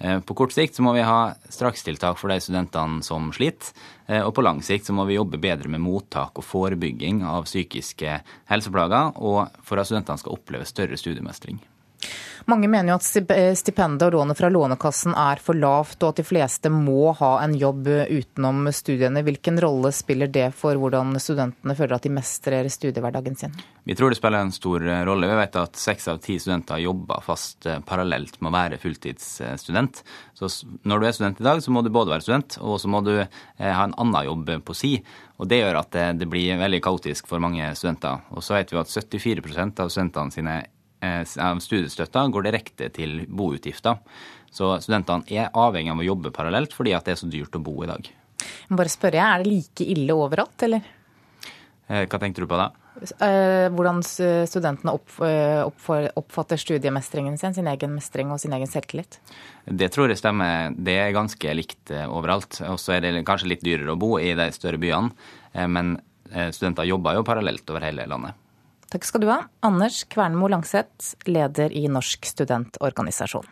Eh, 0.00 0.20
på 0.20 0.34
kort 0.36 0.52
sikt 0.52 0.76
så 0.76 0.84
må 0.84 0.94
vi 0.96 1.04
ha 1.04 1.34
strakstiltak 1.52 2.16
for 2.20 2.32
de 2.32 2.38
studentene 2.40 3.04
som 3.04 3.28
sliter. 3.36 3.72
Eh, 4.06 4.22
og 4.24 4.32
på 4.36 4.44
lang 4.44 4.62
sikt 4.64 4.88
så 4.88 4.96
må 4.96 5.04
vi 5.08 5.18
jobbe 5.18 5.40
bedre 5.40 5.68
med 5.68 5.84
mottak 5.84 6.40
og 6.40 6.46
forebygging 6.46 7.20
av 7.28 7.48
psykiske 7.48 8.20
helseplager, 8.48 9.12
og 9.16 9.52
for 9.64 9.80
at 9.80 9.88
studentene 9.88 10.20
skal 10.20 10.36
oppleve 10.38 10.68
større 10.68 11.00
studiemestring. 11.00 11.60
Mange 12.50 12.66
mener 12.66 12.90
jo 12.90 12.96
at 12.98 13.30
eh, 13.36 13.52
stipendet 13.54 14.08
og 14.08 14.16
lånet 14.16 14.38
fra 14.38 14.48
Lånekassen 14.50 15.12
er 15.14 15.38
for 15.42 15.58
lavt, 15.58 16.00
og 16.02 16.08
at 16.08 16.20
de 16.22 16.24
fleste 16.26 16.70
må 16.72 17.12
ha 17.20 17.28
en 17.44 17.52
jobb 17.54 17.86
utenom 18.10 18.66
studiene. 18.74 19.22
Hvilken 19.26 19.60
rolle 19.62 19.92
spiller 19.94 20.30
det 20.32 20.48
for 20.58 20.78
hvordan 20.80 21.14
studentene 21.22 21.76
føler 21.78 21.94
at 21.94 22.08
de 22.08 22.12
mestrer 22.16 22.66
studiehverdagen 22.72 23.38
sin? 23.38 23.54
Vi 23.86 23.94
tror 23.94 24.10
det 24.10 24.18
spiller 24.18 24.42
en 24.42 24.54
stor 24.54 24.82
eh, 24.82 25.04
rolle. 25.06 25.28
Vi 25.30 25.36
vet 25.38 25.60
at 25.60 25.78
seks 25.78 26.10
av 26.10 26.18
ti 26.24 26.40
studenter 26.42 26.82
jobber 26.82 27.22
fast 27.22 27.70
eh, 27.70 27.78
parallelt 27.86 28.40
med 28.40 28.50
å 28.50 28.56
være 28.56 28.80
fulltidsstudent. 28.82 30.02
Så 30.34 30.50
når 30.82 30.98
du 30.98 31.06
er 31.06 31.16
student 31.20 31.44
i 31.44 31.48
dag, 31.52 31.62
så 31.62 31.76
må 31.76 31.84
du 31.86 31.92
både 31.94 32.16
være 32.16 32.26
student, 32.26 32.58
og 32.64 32.80
så 32.82 32.90
må 32.90 33.04
du 33.06 33.14
ha 33.20 33.84
en 33.84 33.94
annen 33.94 34.26
jobb 34.26 34.52
på 34.66 34.74
si. 34.74 34.96
Og 35.38 35.46
Det 35.48 35.62
gjør 35.62 35.80
at 35.84 35.94
det, 36.18 36.26
blir 36.28 36.58
veldig 36.58 36.82
kaotisk 36.82 37.30
for 37.30 37.42
mange 37.42 37.70
studenter. 37.78 38.26
Og 38.34 38.42
så 38.42 38.58
vet 38.58 38.74
vi 38.74 38.82
at 38.82 38.90
74% 38.90 39.84
av 39.84 39.92
studentene 39.92 40.34
sine 40.34 40.60
av 41.00 41.60
studiestøtta 41.64 42.26
går 42.28 42.44
direkte 42.48 42.90
til 42.92 43.22
boutgifter. 43.28 44.00
Så 44.50 44.72
studentene 44.82 45.24
er 45.30 45.52
avhengig 45.56 45.92
av 45.92 46.02
å 46.02 46.06
jobbe 46.06 46.32
parallelt 46.34 46.74
fordi 46.76 46.92
det 46.92 47.14
er 47.14 47.20
så 47.20 47.28
dyrt 47.30 47.56
å 47.56 47.62
bo 47.62 47.76
i 47.84 47.90
dag. 47.90 48.10
Bare 48.70 48.90
spørre, 48.90 49.18
Er 49.18 49.42
det 49.42 49.50
like 49.50 49.84
ille 49.84 50.14
overalt, 50.14 50.62
eller? 50.62 50.82
Eh, 51.88 52.06
hva 52.06 52.18
tenkte 52.18 52.42
du 52.42 52.46
på 52.50 52.58
da? 52.58 52.70
Eh, 53.00 53.68
hvordan 53.72 54.02
studentene 54.04 54.92
oppfatter 54.92 56.60
studiemestringen 56.60 57.38
sin, 57.38 57.54
sin 57.54 57.70
egen 57.70 57.94
mestring 57.94 58.30
og 58.30 58.40
sin 58.40 58.52
egen 58.52 58.68
selvtillit? 58.68 59.20
Det 59.64 59.90
tror 59.94 60.10
jeg 60.10 60.20
stemmer. 60.20 60.74
Det 60.76 60.98
er 60.98 61.16
ganske 61.16 61.54
likt 61.54 61.94
overalt. 62.06 62.60
Og 62.68 62.78
så 62.82 62.96
er 62.96 63.06
det 63.06 63.24
kanskje 63.28 63.54
litt 63.54 63.64
dyrere 63.64 63.94
å 63.94 64.00
bo 64.00 64.18
i 64.18 64.34
de 64.34 64.50
større 64.52 64.80
byene. 64.82 65.14
Men 65.66 65.96
studenter 66.54 66.86
jobber 66.86 67.16
jo 67.16 67.26
parallelt 67.26 67.70
over 67.70 67.86
hele 67.88 68.06
landet. 68.10 68.36
Takk 68.90 69.04
skal 69.06 69.22
du 69.22 69.28
ha, 69.30 69.44
Anders 69.62 70.02
Kvernmo 70.10 70.48
Langseth, 70.50 71.14
leder 71.30 71.70
i 71.72 71.84
Norsk 71.88 72.26
studentorganisasjon. 72.26 73.46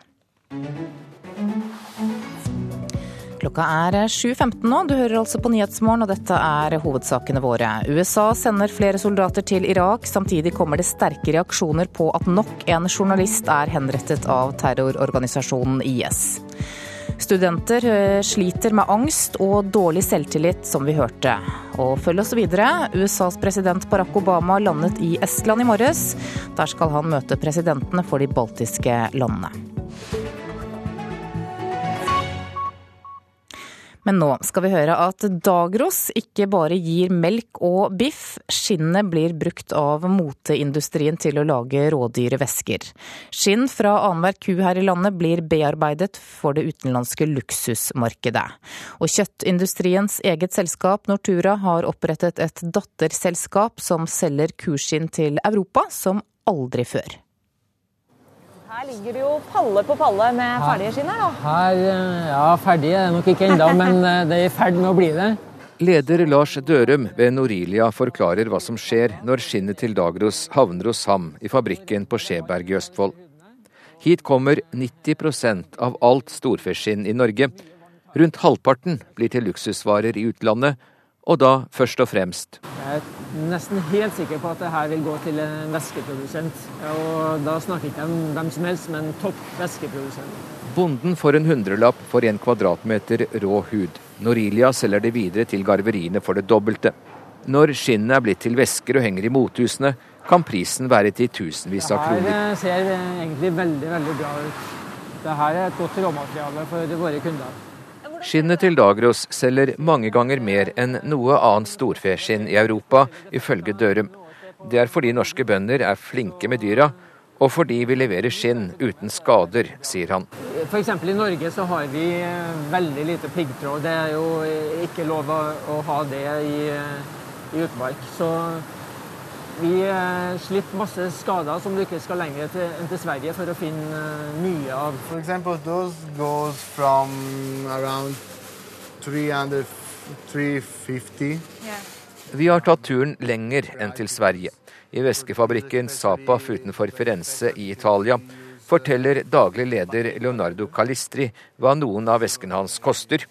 Klokka 3.39 3.63
er 3.87 3.95
7.15 4.11 4.67
nå. 4.67 4.81
Du 4.89 4.97
hører 4.99 5.21
altså 5.21 5.39
på 5.39 5.51
Nyhetsmorgen, 5.53 6.03
og 6.03 6.11
dette 6.11 6.35
er 6.35 6.75
hovedsakene 6.83 7.39
våre. 7.39 7.69
USA 7.87 8.33
sender 8.35 8.67
flere 8.67 8.99
soldater 8.99 9.45
til 9.47 9.63
Irak. 9.69 10.03
Samtidig 10.09 10.51
kommer 10.57 10.81
det 10.81 10.89
sterke 10.89 11.31
reaksjoner 11.37 11.87
på 11.87 12.09
at 12.19 12.27
nok 12.27 12.67
en 12.67 12.91
journalist 12.91 13.47
er 13.47 13.71
henrettet 13.71 14.27
av 14.27 14.57
terrororganisasjonen 14.59 15.79
IS. 15.87 16.41
Studenter 17.19 17.85
eh, 17.85 18.21
sliter 18.21 18.73
med 18.75 18.89
angst 18.89 19.35
og 19.43 19.71
dårlig 19.73 20.03
selvtillit, 20.07 20.63
som 20.67 20.85
vi 20.87 20.95
hørte. 20.95 21.35
Og 21.79 21.97
følg 21.99 22.23
oss 22.23 22.31
videre. 22.37 22.87
USAs 22.95 23.37
president 23.41 23.89
Barack 23.91 24.15
Obama 24.15 24.59
landet 24.63 25.01
i 25.03 25.17
Estland 25.21 25.65
i 25.65 25.67
morges. 25.67 26.13
Der 26.55 26.71
skal 26.71 26.95
han 26.95 27.11
møte 27.11 27.39
presidentene 27.39 28.05
for 28.07 28.23
de 28.23 28.31
baltiske 28.31 29.01
landene. 29.19 29.51
Men 34.09 34.17
nå 34.17 34.29
skal 34.41 34.63
vi 34.65 34.69
høre 34.73 34.95
at 35.05 35.21
Dagros 35.45 36.07
ikke 36.17 36.47
bare 36.49 36.73
gir 36.81 37.11
melk 37.13 37.59
og 37.61 37.93
biff. 37.93 38.39
Skinnet 38.49 39.05
blir 39.11 39.35
brukt 39.37 39.69
av 39.77 40.07
moteindustrien 40.09 41.19
til 41.21 41.37
å 41.37 41.43
lage 41.45 41.83
rådyre 41.93 42.39
væsker. 42.41 42.87
Skinn 43.29 43.67
fra 43.69 43.99
annenhver 44.07 44.39
ku 44.41 44.55
her 44.65 44.81
i 44.81 44.87
landet 44.87 45.13
blir 45.19 45.43
bearbeidet 45.45 46.17
for 46.17 46.57
det 46.57 46.65
utenlandske 46.71 47.29
luksusmarkedet. 47.29 48.47
Og 48.97 49.13
kjøttindustriens 49.13 50.17
eget 50.25 50.57
selskap 50.57 51.05
Nortura 51.11 51.59
har 51.61 51.85
opprettet 51.85 52.41
et 52.41 52.65
datterselskap 52.65 53.77
som 53.77 54.09
selger 54.09 54.57
kuskinn 54.57 55.05
til 55.13 55.37
Europa 55.45 55.85
som 55.93 56.25
aldri 56.49 56.89
før. 56.97 57.19
Her 58.69 58.83
ligger 58.85 59.15
det 59.15 59.21
jo 59.23 59.29
palle 59.49 59.81
på 59.81 59.95
palle 59.97 60.25
med 60.37 60.61
ferdige 60.61 60.91
skinn 60.93 61.07
her, 61.09 61.21
da. 61.23 61.29
Her, 61.41 61.77
eh, 61.89 62.27
ja, 62.29 62.49
ferdig 62.61 62.91
er 62.93 63.07
det 63.07 63.15
nok 63.15 63.29
ikke 63.31 63.47
ennå, 63.47 63.69
men 63.79 63.95
eh, 64.05 64.19
det 64.29 64.37
er 64.37 64.45
i 64.45 64.51
ferd 64.53 64.75
med 64.77 64.89
å 64.91 64.91
bli 64.93 65.07
det. 65.15 65.29
Leder 65.81 66.21
Lars 66.29 66.53
Dørum 66.67 67.07
ved 67.17 67.33
Norilia 67.33 67.87
forklarer 67.89 68.51
hva 68.51 68.59
som 68.61 68.77
skjer 68.77 69.15
når 69.25 69.41
skinnet 69.41 69.81
til 69.81 69.95
Dagros 69.97 70.43
havner 70.53 70.91
hos 70.91 71.01
ham 71.09 71.31
i 71.41 71.49
fabrikken 71.49 72.05
på 72.05 72.19
Skjeberg 72.21 72.69
i 72.69 72.77
Østfold. 72.77 73.17
Hit 74.05 74.21
kommer 74.21 74.61
90% 74.69 75.81
av 75.81 75.97
alt 76.05 76.29
storfeskinn 76.29 77.09
i 77.09 77.17
Norge. 77.17 77.49
Rundt 78.21 78.37
halvparten 78.43 79.01
blir 79.17 79.33
til 79.33 79.49
luksusvarer 79.49 80.13
i 80.13 80.27
utlandet, 80.29 80.77
og 81.29 81.37
da 81.37 81.51
først 81.75 82.01
og 82.01 82.09
fremst. 82.09 82.59
Jeg 82.65 83.01
er 83.01 83.49
nesten 83.51 83.81
helt 83.91 84.15
sikker 84.17 84.41
på 84.41 84.49
at 84.49 84.61
det 84.63 84.71
her 84.73 84.87
vil 84.89 85.03
gå 85.05 85.15
til 85.25 85.37
en 85.43 85.75
væskeprodusent. 85.75 86.63
Og 86.95 87.43
da 87.45 87.59
snakker 87.61 87.91
ikke 87.91 88.07
om 88.07 88.15
hvem 88.37 88.49
som 88.55 88.65
helst, 88.65 88.89
men 88.89 89.11
topp 89.21 89.43
væskeprodusent. 89.59 90.39
Bonden 90.73 91.15
får 91.19 91.37
en 91.37 91.49
hundrelapp 91.49 92.01
for 92.09 92.25
en 92.25 92.41
kvadratmeter 92.41 93.27
rå 93.43 93.61
hud. 93.69 94.01
Norilia 94.25 94.73
selger 94.73 95.05
det 95.05 95.13
videre 95.13 95.45
til 95.49 95.65
garveriene 95.65 96.21
for 96.23 96.37
det 96.37 96.47
dobbelte. 96.49 96.93
Når 97.49 97.73
skinnet 97.77 98.17
er 98.17 98.25
blitt 98.25 98.41
til 98.43 98.57
væsker 98.57 98.99
og 98.99 99.05
henger 99.05 99.29
i 99.29 99.33
mothusene, 99.33 99.93
kan 100.29 100.43
prisen 100.45 100.89
være 100.89 101.13
til 101.15 101.29
tusenvis 101.33 101.89
av 101.93 102.03
kroner. 102.03 102.25
Det 102.25 102.35
her 102.35 102.59
ser 102.61 102.91
egentlig 102.97 103.55
veldig, 103.57 103.95
veldig 103.95 104.19
bra 104.19 104.35
ut. 104.43 104.67
Dette 105.19 105.41
er 105.45 105.65
et 105.67 105.79
godt 105.79 105.97
råmateriale 106.05 106.69
for 106.69 107.01
våre 107.01 107.23
kunder. 107.23 107.57
Skinnet 108.19 108.59
til 108.59 108.75
Dagros 108.75 109.21
selger 109.31 109.77
mange 109.79 110.09
ganger 110.11 110.41
mer 110.43 110.73
enn 110.79 110.97
noe 111.07 111.37
annet 111.39 111.71
storfeskinn 111.71 112.49
i 112.51 112.57
Europa, 112.59 113.05
ifølge 113.31 113.71
Dørum. 113.79 114.09
Det 114.67 114.81
er 114.81 114.91
fordi 114.91 115.13
norske 115.15 115.45
bønder 115.47 115.85
er 115.87 115.95
flinke 115.95 116.49
med 116.51 116.59
dyra, 116.59 116.89
og 117.39 117.51
fordi 117.55 117.77
vi 117.87 117.95
leverer 117.95 118.33
skinn 118.33 118.73
uten 118.81 119.11
skader, 119.13 119.69
sier 119.87 120.11
han. 120.11 120.25
F.eks. 120.65 120.91
i 120.91 121.15
Norge 121.15 121.51
så 121.55 121.63
har 121.69 121.87
vi 121.93 122.03
eh, 122.19 122.57
veldig 122.73 123.05
lite 123.07 123.31
piggtråd. 123.31 123.85
Det 123.87 123.93
er 124.01 124.11
jo 124.17 124.25
ikke 124.83 125.07
lov 125.07 125.31
å 125.31 125.79
ha 125.87 126.01
det 126.11 126.25
i, 126.43 126.59
eh, 126.75 127.55
i 127.55 127.63
utmark. 127.63 128.03
Så 128.17 128.27
vi 129.61 129.81
eh, 129.81 130.39
slipper 130.39 130.77
masse 130.77 131.05
skader 131.11 131.59
som 131.59 131.75
du 131.75 131.83
ikke 131.83 131.99
skal 132.01 132.21
lenger 132.21 132.49
til, 132.53 132.65
enn 132.79 132.89
til 132.91 132.99
Sverige 133.01 133.33
for 133.35 133.51
å 133.51 133.55
finne 133.57 133.99
eh, 133.99 134.39
mye 134.43 134.73
av. 134.75 134.97
For 135.09 135.19
eksempel, 135.19 135.59
those 135.65 135.95
goes 136.17 136.61
from 136.75 137.11
around 137.75 138.15
300, 139.03 139.63
350. 140.31 141.39
Yeah. 141.65 141.83
Vi 142.39 142.47
har 142.47 142.63
tatt 142.63 142.85
turen 142.87 143.15
lenger 143.19 143.71
enn 143.79 143.95
til 143.97 144.11
Sverige. 144.11 144.53
I 144.89 145.03
væskefabrikken 145.05 145.89
Sapaf 145.91 146.49
utenfor 146.49 146.93
Firenze 146.95 147.53
i 147.55 147.69
Italia 147.73 148.19
forteller 148.69 149.23
daglig 149.25 149.67
leder 149.69 150.13
Leonardo 150.21 150.69
Calistri 150.73 151.29
hva 151.57 151.75
noen 151.77 152.09
av 152.09 152.21
væskene 152.23 152.57
hans 152.57 152.77
koster, 152.81 153.25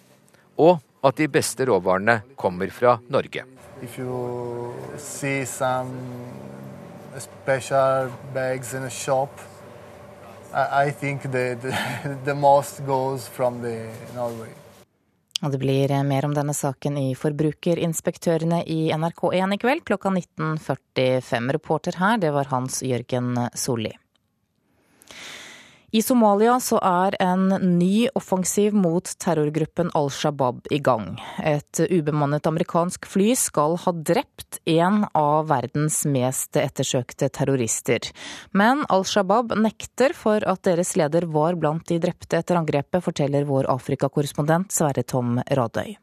og 0.59 0.77
at 1.03 1.19
de 1.19 1.29
beste 1.31 1.67
råvarene 1.67 2.21
kommer 2.39 2.71
fra 2.75 2.97
Norge 3.07 3.47
if 3.81 3.97
you 3.97 4.73
see 4.97 5.45
some 5.45 5.91
special 7.17 8.11
bags 8.33 8.73
in 8.73 8.83
a 8.83 8.89
shop, 8.89 9.39
I, 10.53 10.85
I 10.85 10.91
think 10.91 11.21
the, 11.21 11.57
the, 11.61 12.17
the 12.25 12.35
most 12.35 12.85
goes 12.85 13.27
from 13.27 13.61
the 13.61 13.89
Norway. 14.15 14.53
Og 15.41 15.51
det 15.51 15.57
blir 15.61 15.91
mer 16.03 16.25
om 16.27 16.33
denne 16.35 16.53
saken 16.53 16.97
i 16.99 17.13
Forbrukerinspektørene 17.15 18.59
i 18.67 18.91
NRK1 18.91 19.53
i 19.55 19.57
kveld 19.61 19.85
klokka 19.87 20.11
19.45. 20.11 21.51
Reporter 21.55 21.95
her, 21.95 22.17
det 22.19 22.33
var 22.35 22.51
Hans 22.51 22.81
Jørgen 22.83 23.37
Solli. 23.55 23.93
I 25.91 26.01
Somalia 26.05 26.59
så 26.61 26.77
er 26.85 27.15
en 27.23 27.47
ny 27.79 28.07
offensiv 28.13 28.75
mot 28.77 29.09
terrorgruppen 29.23 29.87
Al 29.97 30.11
Shabaab 30.13 30.67
i 30.69 30.77
gang. 30.85 31.15
Et 31.41 31.81
ubemannet 31.89 32.45
amerikansk 32.45 33.07
fly 33.09 33.31
skal 33.33 33.73
ha 33.81 33.93
drept 33.93 34.59
en 34.69 35.07
av 35.17 35.47
verdens 35.49 36.03
mest 36.05 36.59
ettersøkte 36.61 37.31
terrorister. 37.33 38.05
Men 38.53 38.83
Al 38.93 39.07
Shabaab 39.09 39.55
nekter 39.57 40.13
for 40.13 40.45
at 40.45 40.61
deres 40.67 40.93
leder 40.99 41.25
var 41.25 41.57
blant 41.57 41.87
de 41.89 41.97
drepte 42.03 42.37
etter 42.37 42.59
angrepet, 42.59 43.01
forteller 43.05 43.49
vår 43.49 43.71
Afrikakorrespondent 43.73 44.69
Sverre 44.75 45.01
Tom 45.09 45.41
Radøy. 45.49 45.97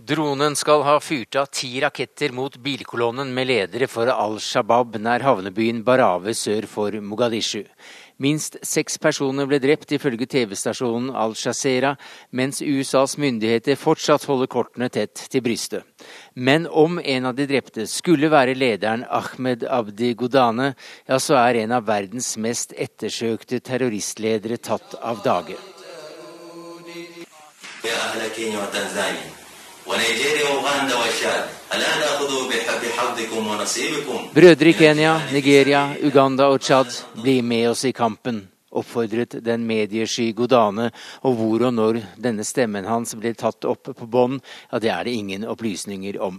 Dronen 0.00 0.56
skal 0.56 0.80
ha 0.82 0.94
fyrt 1.00 1.36
av 1.36 1.50
ti 1.52 1.80
raketter 1.80 2.32
mot 2.32 2.54
bilkolonnen 2.56 3.34
med 3.36 3.50
ledere 3.50 3.84
for 3.90 4.08
Al 4.08 4.38
Shabaab 4.40 4.94
nær 4.96 5.20
havnebyen 5.20 5.82
Barave 5.84 6.32
sør 6.32 6.64
for 6.64 6.94
Mogadishu. 7.04 7.66
Minst 8.16 8.56
seks 8.64 8.96
personer 8.96 9.44
ble 9.48 9.58
drept, 9.60 9.92
ifølge 9.92 10.24
TV-stasjonen 10.24 11.10
Al-Jazeera, 11.12 11.90
mens 12.32 12.62
USAs 12.64 13.18
myndigheter 13.20 13.76
fortsatt 13.80 14.24
holder 14.28 14.48
kortene 14.52 14.88
tett 14.92 15.26
til 15.32 15.44
brystet. 15.44 15.84
Men 16.34 16.64
om 16.68 16.96
en 17.00 17.28
av 17.28 17.36
de 17.36 17.48
drepte 17.50 17.84
skulle 17.88 18.32
være 18.32 18.56
lederen 18.56 19.04
Ahmed 19.04 19.66
Abdi 19.68 20.14
Godane, 20.14 20.70
ja, 21.08 21.20
så 21.20 21.36
er 21.42 21.60
en 21.66 21.76
av 21.76 21.84
verdens 21.88 22.34
mest 22.40 22.72
ettersøkte 22.72 23.60
terroristledere 23.68 24.56
tatt 24.64 24.96
av 25.00 25.20
dage. 25.24 25.60
Brødre 34.34 34.70
i 34.70 34.76
Kenya, 34.78 35.14
Nigeria, 35.32 35.82
Uganda 36.02 36.46
og 36.52 36.60
Tsjad, 36.62 36.92
bli 37.18 37.40
med 37.42 37.72
oss 37.72 37.82
i 37.88 37.92
kampen, 37.96 38.44
oppfordret 38.70 39.40
den 39.42 39.64
mediesky 39.66 40.28
Godane, 40.36 40.92
og 41.26 41.34
hvor 41.40 41.66
og 41.66 41.74
når 41.74 41.98
denne 42.22 42.46
stemmen 42.46 42.86
hans 42.86 43.16
ble 43.18 43.34
tatt 43.34 43.66
opp 43.66 43.90
på 43.98 44.06
bånd, 44.06 44.38
ja, 44.70 44.78
det 44.78 44.92
er 44.94 45.08
det 45.08 45.16
ingen 45.18 45.48
opplysninger 45.50 46.20
om. 46.22 46.38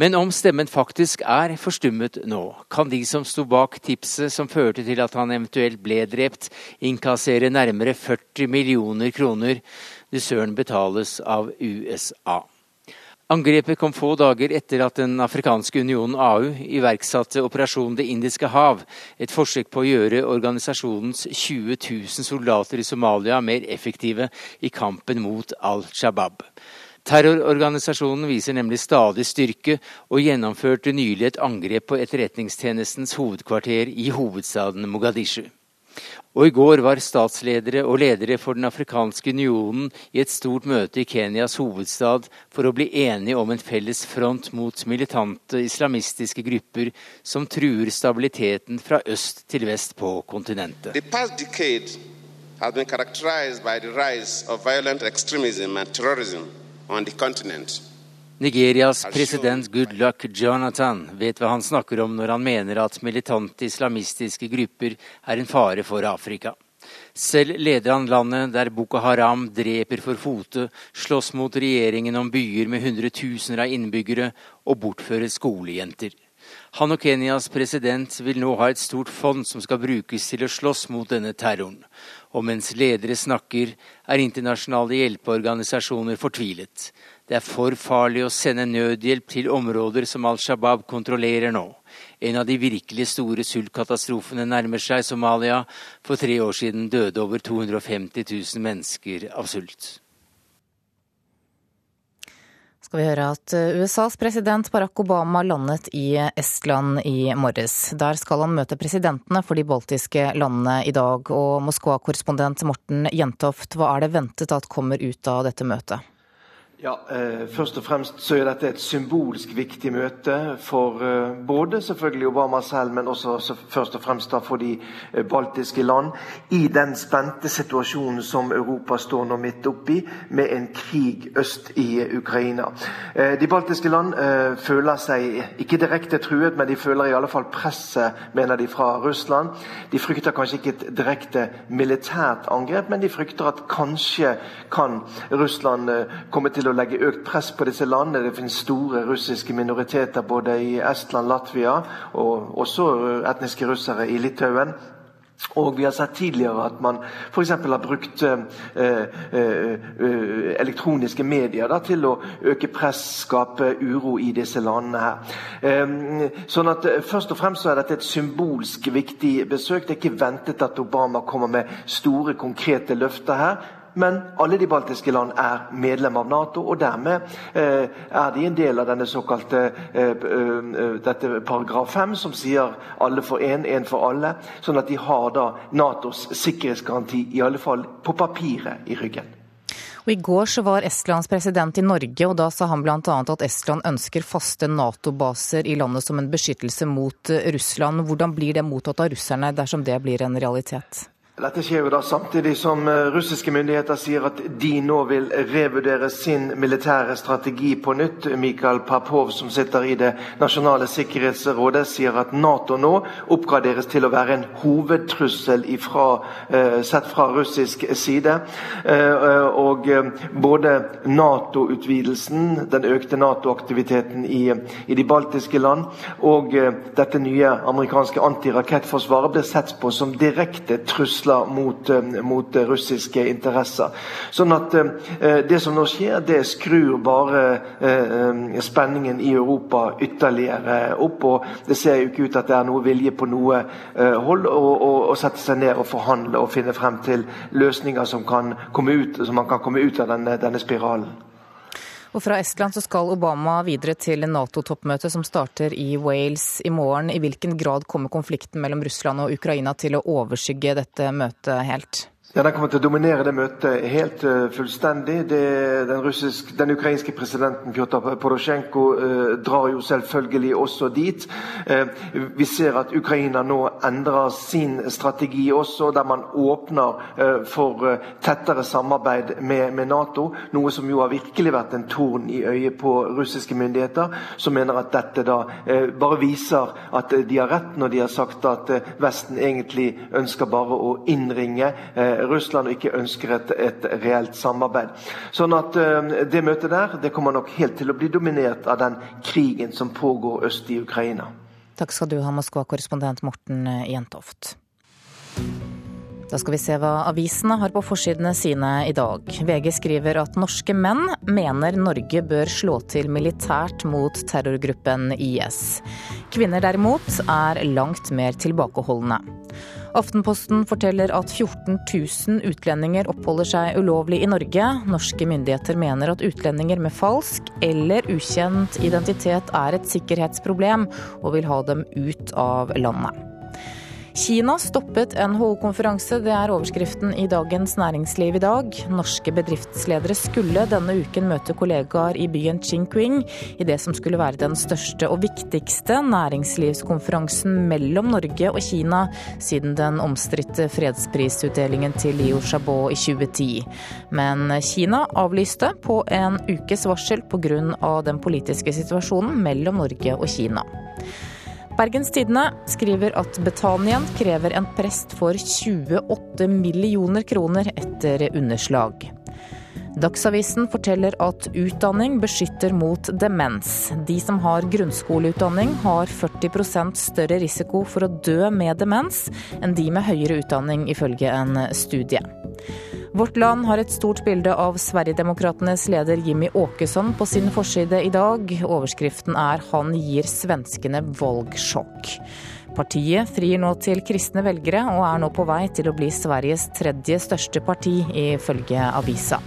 Men 0.00 0.16
om 0.16 0.32
stemmen 0.32 0.70
faktisk 0.70 1.20
er 1.28 1.52
forstummet 1.60 2.22
nå, 2.26 2.40
kan 2.72 2.88
de 2.88 3.02
som 3.06 3.26
sto 3.28 3.44
bak 3.44 3.76
tipset 3.84 4.32
som 4.32 4.48
førte 4.48 4.84
til 4.86 5.02
at 5.04 5.12
han 5.18 5.34
eventuelt 5.34 5.82
ble 5.84 6.06
drept, 6.08 6.48
innkassere 6.80 7.52
nærmere 7.52 7.94
40 7.94 8.48
millioner 8.48 9.12
kroner. 9.12 9.60
Dusøren 10.12 10.56
betales 10.56 11.20
av 11.20 11.52
USA. 11.60 12.40
Angrepet 13.30 13.78
kom 13.78 13.92
få 13.94 14.12
dager 14.18 14.52
etter 14.52 14.82
at 14.84 14.98
Den 14.98 15.20
afrikanske 15.22 15.80
unionen, 15.80 16.18
AU, 16.18 16.50
iverksatte 16.58 17.40
Operasjon 17.46 17.94
Det 17.96 18.04
indiske 18.10 18.50
hav, 18.50 18.82
et 19.16 19.30
forsøk 19.32 19.70
på 19.70 19.80
å 19.80 19.86
gjøre 19.86 20.24
organisasjonens 20.26 21.28
20 21.30 21.78
000 21.78 22.26
soldater 22.26 22.82
i 22.82 22.84
Somalia 22.84 23.40
mer 23.40 23.64
effektive 23.70 24.28
i 24.60 24.68
kampen 24.68 25.22
mot 25.22 25.54
Al 25.62 25.86
Shabaab. 25.92 26.42
Terrororganisasjonen 27.08 28.28
viser 28.30 28.54
nemlig 28.54 28.82
stadig 28.82 29.24
styrke, 29.26 29.78
og 30.10 30.22
gjennomførte 30.22 30.92
nylig 30.94 31.32
et 31.32 31.40
angrep 31.42 31.88
på 31.90 31.98
etterretningstjenestens 32.02 33.16
hovedkvarter 33.18 33.90
i 33.90 34.10
hovedstaden 34.14 34.86
Mogadishu. 34.90 35.48
Og 36.32 36.46
i 36.48 36.52
går 36.54 36.80
var 36.84 37.00
statsledere 37.02 37.82
og 37.84 37.98
ledere 38.00 38.38
for 38.40 38.56
Den 38.56 38.64
afrikanske 38.64 39.34
unionen 39.34 39.90
i 40.12 40.22
et 40.22 40.32
stort 40.32 40.64
møte 40.68 41.02
i 41.02 41.06
Kenyas 41.08 41.58
hovedstad 41.60 42.28
for 42.52 42.64
å 42.64 42.72
bli 42.72 42.88
enige 43.04 43.36
om 43.36 43.52
en 43.52 43.60
felles 43.60 44.04
front 44.08 44.48
mot 44.56 44.86
militante 44.88 45.60
islamistiske 45.66 46.44
grupper 46.46 46.92
som 47.22 47.46
truer 47.46 47.92
stabiliteten 47.92 48.80
fra 48.80 49.02
øst 49.04 49.44
til 49.48 49.68
vest 49.68 49.96
på 49.96 50.22
kontinentet. 50.26 50.96
Has 52.62 52.74
been 52.74 52.86
characterized 52.86 53.64
by 53.64 53.80
the 53.80 53.90
rise 53.90 54.46
of 54.48 54.64
violent 54.64 55.02
extremism 55.02 55.76
and 55.76 55.92
terrorism 55.92 56.46
on 56.88 57.04
the. 57.04 57.91
Nigerias 58.42 59.04
president 59.04 59.68
Goodluck 59.70 60.24
Jonathan 60.34 61.04
vet 61.14 61.38
hva 61.38 61.52
han 61.52 61.62
snakker 61.62 62.00
om 62.02 62.16
når 62.18 62.32
han 62.32 62.42
mener 62.42 62.80
at 62.82 62.96
militante 63.06 63.68
islamistiske 63.68 64.48
grupper 64.50 64.96
er 64.98 65.38
en 65.38 65.46
fare 65.46 65.84
for 65.86 66.02
Afrika. 66.10 66.50
Selv 67.14 67.54
leder 67.62 67.94
han 67.94 68.08
landet 68.10 68.50
der 68.56 68.72
Boko 68.74 68.98
Haram 68.98 69.44
dreper 69.54 70.02
for 70.02 70.18
fote, 70.18 70.66
slåss 70.90 71.30
mot 71.38 71.54
regjeringen 71.54 72.18
om 72.18 72.32
byer 72.34 72.66
med 72.66 72.82
hundretusener 72.82 73.62
av 73.62 73.76
innbyggere 73.78 74.32
og 74.66 74.80
bortfører 74.88 75.30
skolejenter. 75.30 76.18
Han 76.82 76.96
og 76.96 77.02
Kenyas 77.04 77.46
president 77.52 78.14
vil 78.26 78.40
nå 78.42 78.56
ha 78.58 78.72
et 78.72 78.80
stort 78.80 79.10
fond 79.12 79.46
som 79.46 79.62
skal 79.62 79.78
brukes 79.82 80.26
til 80.32 80.42
å 80.42 80.50
slåss 80.50 80.88
mot 80.90 81.08
denne 81.08 81.30
terroren. 81.38 81.78
Og 82.34 82.42
mens 82.48 82.72
ledere 82.74 83.14
snakker, 83.14 83.74
er 84.10 84.22
internasjonale 84.24 84.98
hjelpeorganisasjoner 84.98 86.18
fortvilet. 86.18 86.90
Det 87.32 87.38
er 87.38 87.44
for 87.48 87.72
farlig 87.80 88.26
å 88.26 88.28
sende 88.28 88.66
nødhjelp 88.68 89.24
til 89.32 89.46
områder 89.48 90.04
som 90.04 90.26
Al 90.28 90.36
Shabaab 90.36 90.82
kontrollerer 90.84 91.48
nå. 91.56 91.62
En 92.20 92.36
av 92.36 92.44
de 92.44 92.58
virkelig 92.60 93.06
store 93.14 93.46
sultkatastrofene 93.48 94.44
nærmer 94.44 94.82
seg 94.84 95.00
Somalia. 95.00 95.62
For 96.04 96.20
tre 96.20 96.36
år 96.44 96.52
siden 96.52 96.90
døde 96.92 97.24
over 97.24 97.40
250 97.40 98.28
000 98.28 98.60
mennesker 98.68 99.30
av 99.32 99.48
sult 99.48 99.94
skal 102.92 103.00
vi 103.00 103.08
høre 103.08 103.26
at 103.32 103.52
eh, 103.56 103.78
USAs 103.80 104.18
president 104.20 104.68
Barack 104.68 105.00
Obama 105.00 105.40
landet 105.40 105.86
i 105.96 106.18
Estland 106.36 107.00
i 107.08 107.32
morges. 107.32 107.94
Der 107.96 108.20
skal 108.20 108.44
han 108.44 108.52
møte 108.52 108.76
presidentene 108.76 109.40
for 109.40 109.56
de 109.56 109.64
baltiske 109.64 110.26
landene 110.36 110.82
i 110.84 110.92
dag. 110.92 111.32
Og 111.32 111.62
Moskva-korrespondent 111.64 112.66
Morten 112.68 113.08
Jentoft, 113.08 113.78
hva 113.80 113.94
er 113.94 114.04
det 114.04 114.12
ventet 114.18 114.52
at 114.52 114.68
kommer 114.68 115.00
ut 115.00 115.32
av 115.32 115.46
dette 115.48 115.64
møtet? 115.64 116.04
Ja, 116.82 116.98
eh, 117.10 117.48
Først 117.48 117.76
og 117.78 117.84
fremst 117.84 118.14
så 118.18 118.36
er 118.36 118.48
dette 118.48 118.66
et 118.72 118.80
symbolsk 118.82 119.52
viktig 119.54 119.92
møte 119.94 120.56
for 120.58 120.98
eh, 120.98 121.36
både 121.46 121.78
selvfølgelig 121.80 122.26
Obama 122.26 122.58
selv, 122.60 122.90
men 122.90 123.08
også 123.08 123.38
så, 123.38 123.54
først 123.54 123.94
og 123.94 124.02
fremst 124.02 124.32
da 124.32 124.40
for 124.42 124.58
de 124.58 124.72
eh, 125.14 125.22
baltiske 125.24 125.82
land. 125.82 126.10
I 126.50 126.66
den 126.74 126.96
spente 126.96 127.48
situasjonen 127.48 128.22
som 128.22 128.50
Europa 128.52 128.98
står 128.98 129.28
nå 129.30 129.36
midt 129.36 129.66
oppi, 129.66 130.00
med 130.30 130.50
en 130.50 130.66
krig 130.74 131.28
øst 131.38 131.70
i 131.76 132.16
Ukraina. 132.16 132.64
Eh, 133.14 133.40
de 133.40 133.46
baltiske 133.46 133.88
land 133.88 134.14
eh, 134.18 134.56
føler 134.58 134.96
seg 134.96 135.38
ikke 135.62 135.78
direkte 135.84 136.18
truet, 136.18 136.58
men 136.58 136.68
de 136.68 136.76
føler 136.76 137.12
i 137.12 137.14
alle 137.14 137.30
fall 137.30 137.46
presset, 137.52 138.10
mener 138.34 138.56
de, 138.56 138.66
fra 138.68 138.98
Russland. 139.06 139.54
De 139.92 140.02
frykter 140.02 140.34
kanskje 140.34 140.58
ikke 140.58 140.74
et 140.74 140.84
direkte 140.98 141.46
militært 141.68 142.50
angrep, 142.50 142.90
men 142.90 143.02
de 143.02 143.08
frykter 143.08 143.52
at 143.54 143.64
kanskje 143.70 144.34
kan 144.74 145.00
Russland 145.30 145.90
eh, 145.90 146.20
komme 146.30 146.50
til 146.50 146.66
å 146.68 146.71
å 146.72 146.76
legge 146.76 147.02
økt 147.04 147.24
press 147.28 147.52
på 147.56 147.68
disse 147.68 147.86
landene. 147.88 148.24
Det 148.26 148.36
finnes 148.36 148.62
store 148.64 149.04
russiske 149.08 149.54
minoriteter 149.56 150.24
både 150.26 150.56
i 150.62 150.72
Estland, 150.80 151.28
Latvia 151.28 151.76
og 152.18 152.58
også 152.64 152.88
etniske 153.30 153.68
russere 153.68 154.08
i 154.08 154.18
Litauen. 154.18 154.74
Og 155.58 155.76
vi 155.76 155.84
har 155.84 155.90
sett 155.90 156.14
tidligere 156.14 156.64
at 156.64 156.80
man 156.80 157.00
f.eks. 157.32 157.50
har 157.50 157.82
brukt 157.82 158.22
eh, 158.22 158.38
eh, 158.76 159.02
eh, 159.32 160.54
elektroniske 160.60 161.24
medier 161.26 161.68
da, 161.68 161.80
til 161.82 162.06
å 162.06 162.12
øke 162.52 162.70
press, 162.72 163.00
skape 163.24 163.74
uro 163.80 164.18
i 164.22 164.30
disse 164.36 164.62
landene 164.62 165.02
her. 165.02 165.34
Eh, 165.66 166.46
sånn 166.46 166.72
at 166.72 166.86
eh, 166.86 167.02
Først 167.02 167.34
og 167.34 167.40
fremst 167.40 167.66
så 167.66 167.72
er 167.72 167.82
dette 167.82 167.98
et 167.98 168.06
symbolsk 168.06 168.86
viktig 168.94 169.34
besøk. 169.50 169.88
Det 169.88 169.96
er 169.96 170.00
ikke 170.00 170.20
ventet 170.20 170.62
at 170.62 170.78
Obama 170.78 171.24
kommer 171.26 171.50
med 171.50 171.78
store, 171.86 172.38
konkrete 172.38 172.94
løfter 172.94 173.40
her. 173.42 173.81
Men 173.94 174.20
alle 174.36 174.56
de 174.58 174.66
baltiske 174.66 175.12
land 175.12 175.34
er 175.38 175.66
medlem 175.76 176.16
av 176.16 176.28
Nato, 176.30 176.64
og 176.64 176.78
dermed 176.80 177.26
eh, 177.54 177.84
er 178.08 178.30
de 178.34 178.46
en 178.48 178.56
del 178.56 178.80
av 178.80 178.88
denne 178.88 179.06
såkalte 179.08 179.60
eh, 179.92 180.14
eh, 180.14 180.96
dette 181.04 181.42
paragraf 181.44 181.92
5, 181.92 182.16
som 182.16 182.32
sier 182.32 182.72
'alle 182.98 183.22
for 183.22 183.38
én, 183.38 183.66
én 183.66 183.84
for 183.84 184.08
alle'. 184.08 184.34
Sånn 184.60 184.78
at 184.78 184.88
de 184.88 184.96
har 184.96 185.30
da 185.30 185.46
Natos 185.72 186.28
sikkerhetsgaranti, 186.32 187.28
i 187.36 187.42
alle 187.42 187.58
fall 187.58 187.84
på 188.02 188.16
papiret, 188.16 188.88
i 188.88 188.96
ryggen. 188.96 189.28
Og 190.04 190.12
I 190.12 190.18
går 190.18 190.46
så 190.46 190.62
var 190.62 190.82
Estlands 190.82 191.28
president 191.28 191.78
i 191.78 191.82
Norge, 191.82 192.26
og 192.26 192.36
da 192.36 192.50
sa 192.50 192.66
han 192.66 192.82
bl.a. 192.82 192.98
at 192.98 193.42
Estland 193.42 193.86
ønsker 193.86 194.22
faste 194.26 194.66
Nato-baser 194.66 195.66
i 195.66 195.76
landet 195.76 196.04
som 196.04 196.18
en 196.18 196.30
beskyttelse 196.30 196.86
mot 196.86 197.30
Russland. 197.30 198.08
Hvordan 198.08 198.34
blir 198.34 198.54
det 198.54 198.66
mottatt 198.66 199.00
av 199.00 199.12
russerne 199.14 199.52
dersom 199.52 199.84
det 199.84 200.00
blir 200.02 200.22
en 200.22 200.40
realitet? 200.40 201.11
Dette 201.40 201.62
skjer 201.64 201.86
jo 201.86 201.88
da 201.88 202.02
samtidig 202.04 202.50
som 202.60 202.84
eh, 202.92 203.06
russiske 203.08 203.48
myndigheter 203.56 203.96
sier 203.96 204.26
at 204.28 204.36
de 204.60 204.72
nå 204.84 204.98
vil 205.08 205.30
revurdere 205.48 206.10
sin 206.12 206.50
militære 206.60 207.14
strategi 207.16 207.70
på 207.80 207.94
nytt. 207.96 208.26
Mikhail 208.36 208.82
Papov, 208.84 209.30
som 209.32 209.48
sitter 209.48 209.86
i 209.88 209.94
Det 209.96 210.10
nasjonale 210.42 210.84
sikkerhetsrådet, 210.92 211.86
sier 211.88 212.18
at 212.20 212.34
Nato 212.36 212.76
nå 212.76 212.90
oppgraderes 213.32 213.88
til 213.88 214.04
å 214.04 214.10
være 214.12 214.34
en 214.34 214.44
hovedtrussel 214.60 215.64
ifra, 215.72 216.20
eh, 216.50 216.82
sett 216.84 217.08
fra 217.08 217.30
russisk 217.32 217.86
side. 217.96 218.36
Eh, 218.84 219.48
og 219.56 219.88
både 220.36 220.74
Nato-utvidelsen, 221.06 222.68
den 222.68 222.84
økte 222.84 223.16
Nato-aktiviteten 223.16 224.28
i, 224.28 224.52
i, 224.86 224.94
de 224.94 225.04
baltiske 225.04 225.58
land, 225.58 225.88
og 226.20 226.52
dette 226.52 227.18
nye 227.18 227.56
amerikanske 227.72 228.20
antirakettforsvaret 228.20 229.32
blir 229.32 229.48
sett 229.48 229.78
på 229.80 229.88
som 229.90 230.12
direkte 230.12 230.82
trussel 230.84 231.21
trusler 231.22 231.46
mot, 231.46 231.90
eh, 231.90 232.22
mot 232.22 232.56
russiske 232.56 233.28
interesser. 233.28 233.90
Sånn 234.30 234.52
at 234.52 234.74
eh, 234.74 235.42
Det 235.48 235.60
som 235.60 235.74
nå 235.74 235.84
skjer, 235.86 236.20
det 236.20 236.44
skrur 236.46 236.98
bare 236.98 237.60
eh, 237.80 238.60
spenningen 238.60 239.20
i 239.20 239.32
Europa 239.32 239.96
ytterligere 240.00 240.96
opp. 240.98 241.24
og 241.24 241.44
Det 241.66 241.76
ser 241.76 241.96
jo 241.96 242.08
ikke 242.08 242.24
ut 242.24 242.36
at 242.36 242.46
det 242.46 242.56
er 242.56 242.64
noe 242.64 242.82
vilje 242.82 243.10
på 243.10 243.26
noe 243.26 243.64
hold 243.96 244.46
å 244.46 245.14
sette 245.16 245.38
seg 245.38 245.58
ned 245.58 245.76
og 245.76 245.86
forhandle 245.86 246.38
og 246.38 246.50
finne 246.50 246.72
frem 246.72 246.98
til 247.04 247.24
løsninger 247.52 248.04
som, 248.04 248.24
kan 248.24 248.54
komme 248.72 248.92
ut, 248.92 249.26
som 249.26 249.34
man 249.34 249.48
kan 249.48 249.60
komme 249.60 249.80
ut 249.80 250.00
av 250.00 250.08
denne, 250.08 250.38
denne 250.38 250.58
spiralen. 250.58 251.31
Og 252.12 252.20
fra 252.20 252.36
Estland 252.42 252.74
så 252.76 252.82
skal 252.84 253.14
Obama 253.14 253.62
videre 253.64 253.94
til 253.96 254.26
Nato-toppmøte 254.28 255.08
som 255.10 255.24
starter 255.24 255.72
i 255.72 255.96
Wales 255.96 256.60
i 256.64 256.70
morgen. 256.70 257.08
I 257.08 257.20
hvilken 257.24 257.56
grad 257.56 257.86
kommer 257.88 258.12
konflikten 258.12 258.60
mellom 258.60 258.84
Russland 258.84 259.24
og 259.24 259.32
Ukraina 259.32 259.72
til 259.72 259.96
å 259.96 260.04
overskygge 260.18 260.76
dette 260.82 261.08
møtet 261.16 261.64
helt? 261.70 262.06
Ja, 262.34 262.42
Den 262.42 262.54
kommer 262.54 262.70
til 262.72 262.78
å 262.80 262.86
dominere 262.86 263.26
det 263.26 263.34
møtet 263.36 263.82
helt 263.92 264.22
uh, 264.24 264.46
fullstendig. 264.56 265.18
Det, 265.28 265.40
den, 265.84 265.98
russisk, 266.00 266.54
den, 266.56 266.70
ukrainske 266.72 267.12
presidenten 267.12 267.74
Pjotr 267.76 268.14
Porosjenko 268.22 268.84
uh, 268.96 269.32
drar 269.44 269.66
jo 269.68 269.82
selvfølgelig 269.84 270.54
også 270.56 270.88
dit. 270.96 271.26
Uh, 271.68 271.90
vi 272.38 272.46
ser 272.48 272.78
at 272.80 272.94
Ukraina 272.96 273.42
nå 273.44 273.58
endrer 273.84 274.30
sin 274.32 274.78
strategi 274.88 275.50
også, 275.52 275.90
der 275.92 276.08
man 276.08 276.24
åpner 276.32 277.02
for 277.52 277.98
tettere 278.24 278.64
samarbeid 278.64 279.34
med, 279.40 279.74
med, 279.76 279.90
Nato. 279.90 280.30
Noe 280.56 280.72
som 280.72 280.88
jo 280.88 281.02
har 281.02 281.12
virkelig 281.12 281.52
vært 281.52 281.76
en 281.76 281.84
torn 281.90 282.30
i 282.32 282.40
øyet 282.48 282.78
på 282.80 282.94
russiske 283.12 283.54
myndigheter, 283.58 284.16
som 284.40 284.56
mener 284.56 284.80
at 284.80 284.92
dette 284.94 285.24
da 285.26 285.38
bare 286.00 286.20
viser 286.20 286.72
at 286.96 287.12
de 287.12 287.40
har 287.42 287.52
rett 287.52 287.76
når 287.76 287.92
de 287.92 288.02
har 288.06 288.12
sagt 288.12 288.46
at 288.48 288.72
Vesten 289.02 289.36
egentlig 289.36 289.90
ønsker 290.16 290.48
bare 290.48 290.78
å 290.80 290.94
innringe 291.12 291.72
Russland 292.30 292.70
og 292.70 292.76
ikke 292.76 292.94
ønsker 292.98 293.36
et, 293.36 293.52
et 293.56 293.86
reelt 294.04 294.36
samarbeid. 294.38 294.92
Sånn 295.34 295.54
at 295.56 295.76
uh, 295.78 296.24
Det 296.30 296.44
møtet 296.44 296.72
der 296.72 296.98
det 297.02 297.12
kommer 297.14 297.34
nok 297.34 297.50
helt 297.58 297.78
til 297.80 297.92
å 297.92 297.96
bli 297.98 298.10
dominert 298.12 298.66
av 298.70 298.80
den 298.82 298.98
krigen 299.26 299.72
som 299.72 299.92
pågår 299.94 300.46
øst 300.48 300.70
i 300.70 300.80
Ukraina. 300.82 301.30
Takk 301.78 301.94
skal 301.94 302.10
du 302.12 302.18
ha, 302.20 302.30
Moskva-korrespondent 302.34 303.24
Morten 303.26 303.66
Jentoft. 303.88 304.56
Da 306.32 306.38
skal 306.40 306.54
vi 306.54 306.58
se 306.62 306.76
hva 306.80 307.02
avisene 307.10 307.58
har 307.60 307.74
på 307.74 307.82
forsidene 307.84 308.30
sine 308.32 308.68
i 308.88 308.94
dag. 308.96 309.26
VG 309.28 309.66
skriver 309.76 310.16
at 310.22 310.38
norske 310.40 310.72
menn 310.72 311.02
mener 311.28 311.76
Norge 311.76 312.22
bør 312.24 312.48
slå 312.48 312.78
til 312.88 313.10
militært 313.12 313.84
mot 313.84 314.16
terrorgruppen 314.30 315.12
IS. 315.18 315.82
Kvinner 316.32 316.64
derimot 316.64 317.20
er 317.26 317.60
langt 317.68 318.08
mer 318.16 318.32
tilbakeholdne. 318.32 319.20
Aftenposten 319.98 320.62
forteller 320.68 321.12
at 321.12 321.32
14 321.32 321.76
000 321.84 322.40
utlendinger 322.48 323.08
oppholder 323.12 323.48
seg 323.48 323.80
ulovlig 323.80 324.22
i 324.24 324.30
Norge. 324.30 324.68
Norske 324.88 325.28
myndigheter 325.28 325.76
mener 325.76 326.14
at 326.14 326.24
utlendinger 326.24 326.80
med 326.80 326.94
falsk 326.96 327.52
eller 327.64 328.08
ukjent 328.12 328.80
identitet 328.80 329.52
er 329.56 329.76
et 329.76 329.90
sikkerhetsproblem, 329.92 330.88
og 331.20 331.36
vil 331.36 331.50
ha 331.50 331.60
dem 331.68 331.84
ut 331.92 332.32
av 332.40 332.72
landet. 332.80 333.31
Kina 334.14 334.58
stoppet 334.60 335.14
NHO-konferanse, 335.16 336.18
det 336.20 336.32
er 336.36 336.50
overskriften 336.52 337.14
i 337.16 337.24
Dagens 337.32 337.78
Næringsliv 337.80 338.36
i 338.36 338.42
dag. 338.42 338.76
Norske 338.92 339.32
bedriftsledere 339.32 340.12
skulle 340.18 340.66
denne 340.68 340.98
uken 341.00 341.30
møte 341.30 341.56
kollegaer 341.56 342.18
i 342.20 342.26
byen 342.28 342.60
Qingqing 342.60 343.22
i 343.56 343.64
det 343.64 343.78
som 343.80 343.96
skulle 343.96 344.20
være 344.20 344.42
den 344.44 344.58
største 344.58 345.08
og 345.08 345.22
viktigste 345.24 346.02
næringslivskonferansen 346.10 347.56
mellom 347.72 348.12
Norge 348.12 348.52
og 348.52 348.60
Kina 348.60 349.06
siden 349.40 349.78
den 349.80 350.00
omstridte 350.04 350.68
fredsprisutdelingen 350.68 351.96
til 351.96 352.20
Liu 352.20 352.44
Xiaobo 352.44 352.90
i 352.92 353.00
2010. 353.00 353.50
Men 354.12 354.52
Kina 354.60 355.06
avlyste 355.24 355.72
på 355.80 356.02
en 356.12 356.36
ukes 356.52 356.84
varsel 356.84 357.24
pga. 357.24 358.02
den 358.04 358.20
politiske 358.20 358.76
situasjonen 358.76 359.40
mellom 359.40 359.80
Norge 359.80 360.20
og 360.20 360.28
Kina. 360.28 360.68
Bergens 361.76 362.10
Tidende 362.12 362.50
skriver 362.68 363.14
at 363.16 363.38
Betanien 363.44 364.04
krever 364.18 364.52
en 364.58 364.66
prest 364.76 365.14
for 365.16 365.36
28 365.40 366.48
millioner 366.52 367.24
kroner 367.24 367.70
etter 367.72 368.28
underslag. 368.36 369.08
Dagsavisen 369.96 370.68
forteller 370.72 371.16
at 371.20 371.48
utdanning 371.52 372.18
beskytter 372.20 372.72
mot 372.76 373.08
demens. 373.20 373.92
De 374.08 374.18
som 374.20 374.40
har 374.44 374.68
grunnskoleutdanning 374.72 375.74
har 375.84 376.12
40% 376.12 376.96
større 376.96 377.40
risiko 377.40 377.84
for 377.88 378.04
å 378.04 378.12
dø 378.24 378.52
med 378.52 378.80
demens 378.80 379.26
enn 379.60 379.76
de 379.76 379.88
med 379.92 380.08
høyere 380.08 380.40
utdanning, 380.44 380.88
ifølge 380.92 381.32
en 381.32 381.66
studie. 381.76 382.20
Vårt 383.12 383.36
Land 383.36 383.66
har 383.68 383.78
et 383.82 383.92
stort 383.92 384.22
bilde 384.24 384.54
av 384.56 384.78
Sverigedemokraternas 384.80 385.84
leder 385.92 386.16
Jimmy 386.24 386.48
Åkesson 386.54 387.12
på 387.18 387.26
sin 387.28 387.50
forside 387.52 388.00
i 388.04 388.10
dag. 388.10 388.48
Overskriften 388.64 389.36
er 389.36 389.60
'Han 389.70 389.92
gir 389.94 390.22
svenskene 390.22 391.02
valgsjokk'. 391.02 392.18
Partiet 392.74 393.28
frir 393.28 393.58
nå 393.58 393.74
til 393.80 394.00
kristne 394.00 394.42
velgere, 394.42 394.86
og 394.96 395.04
er 395.04 395.18
nå 395.18 395.28
på 395.34 395.44
vei 395.44 395.68
til 395.68 395.90
å 395.90 395.96
bli 395.96 396.08
Sveriges 396.08 396.70
tredje 396.72 397.18
største 397.20 397.60
parti, 397.60 398.00
ifølge 398.14 398.80
avisa. 398.92 399.40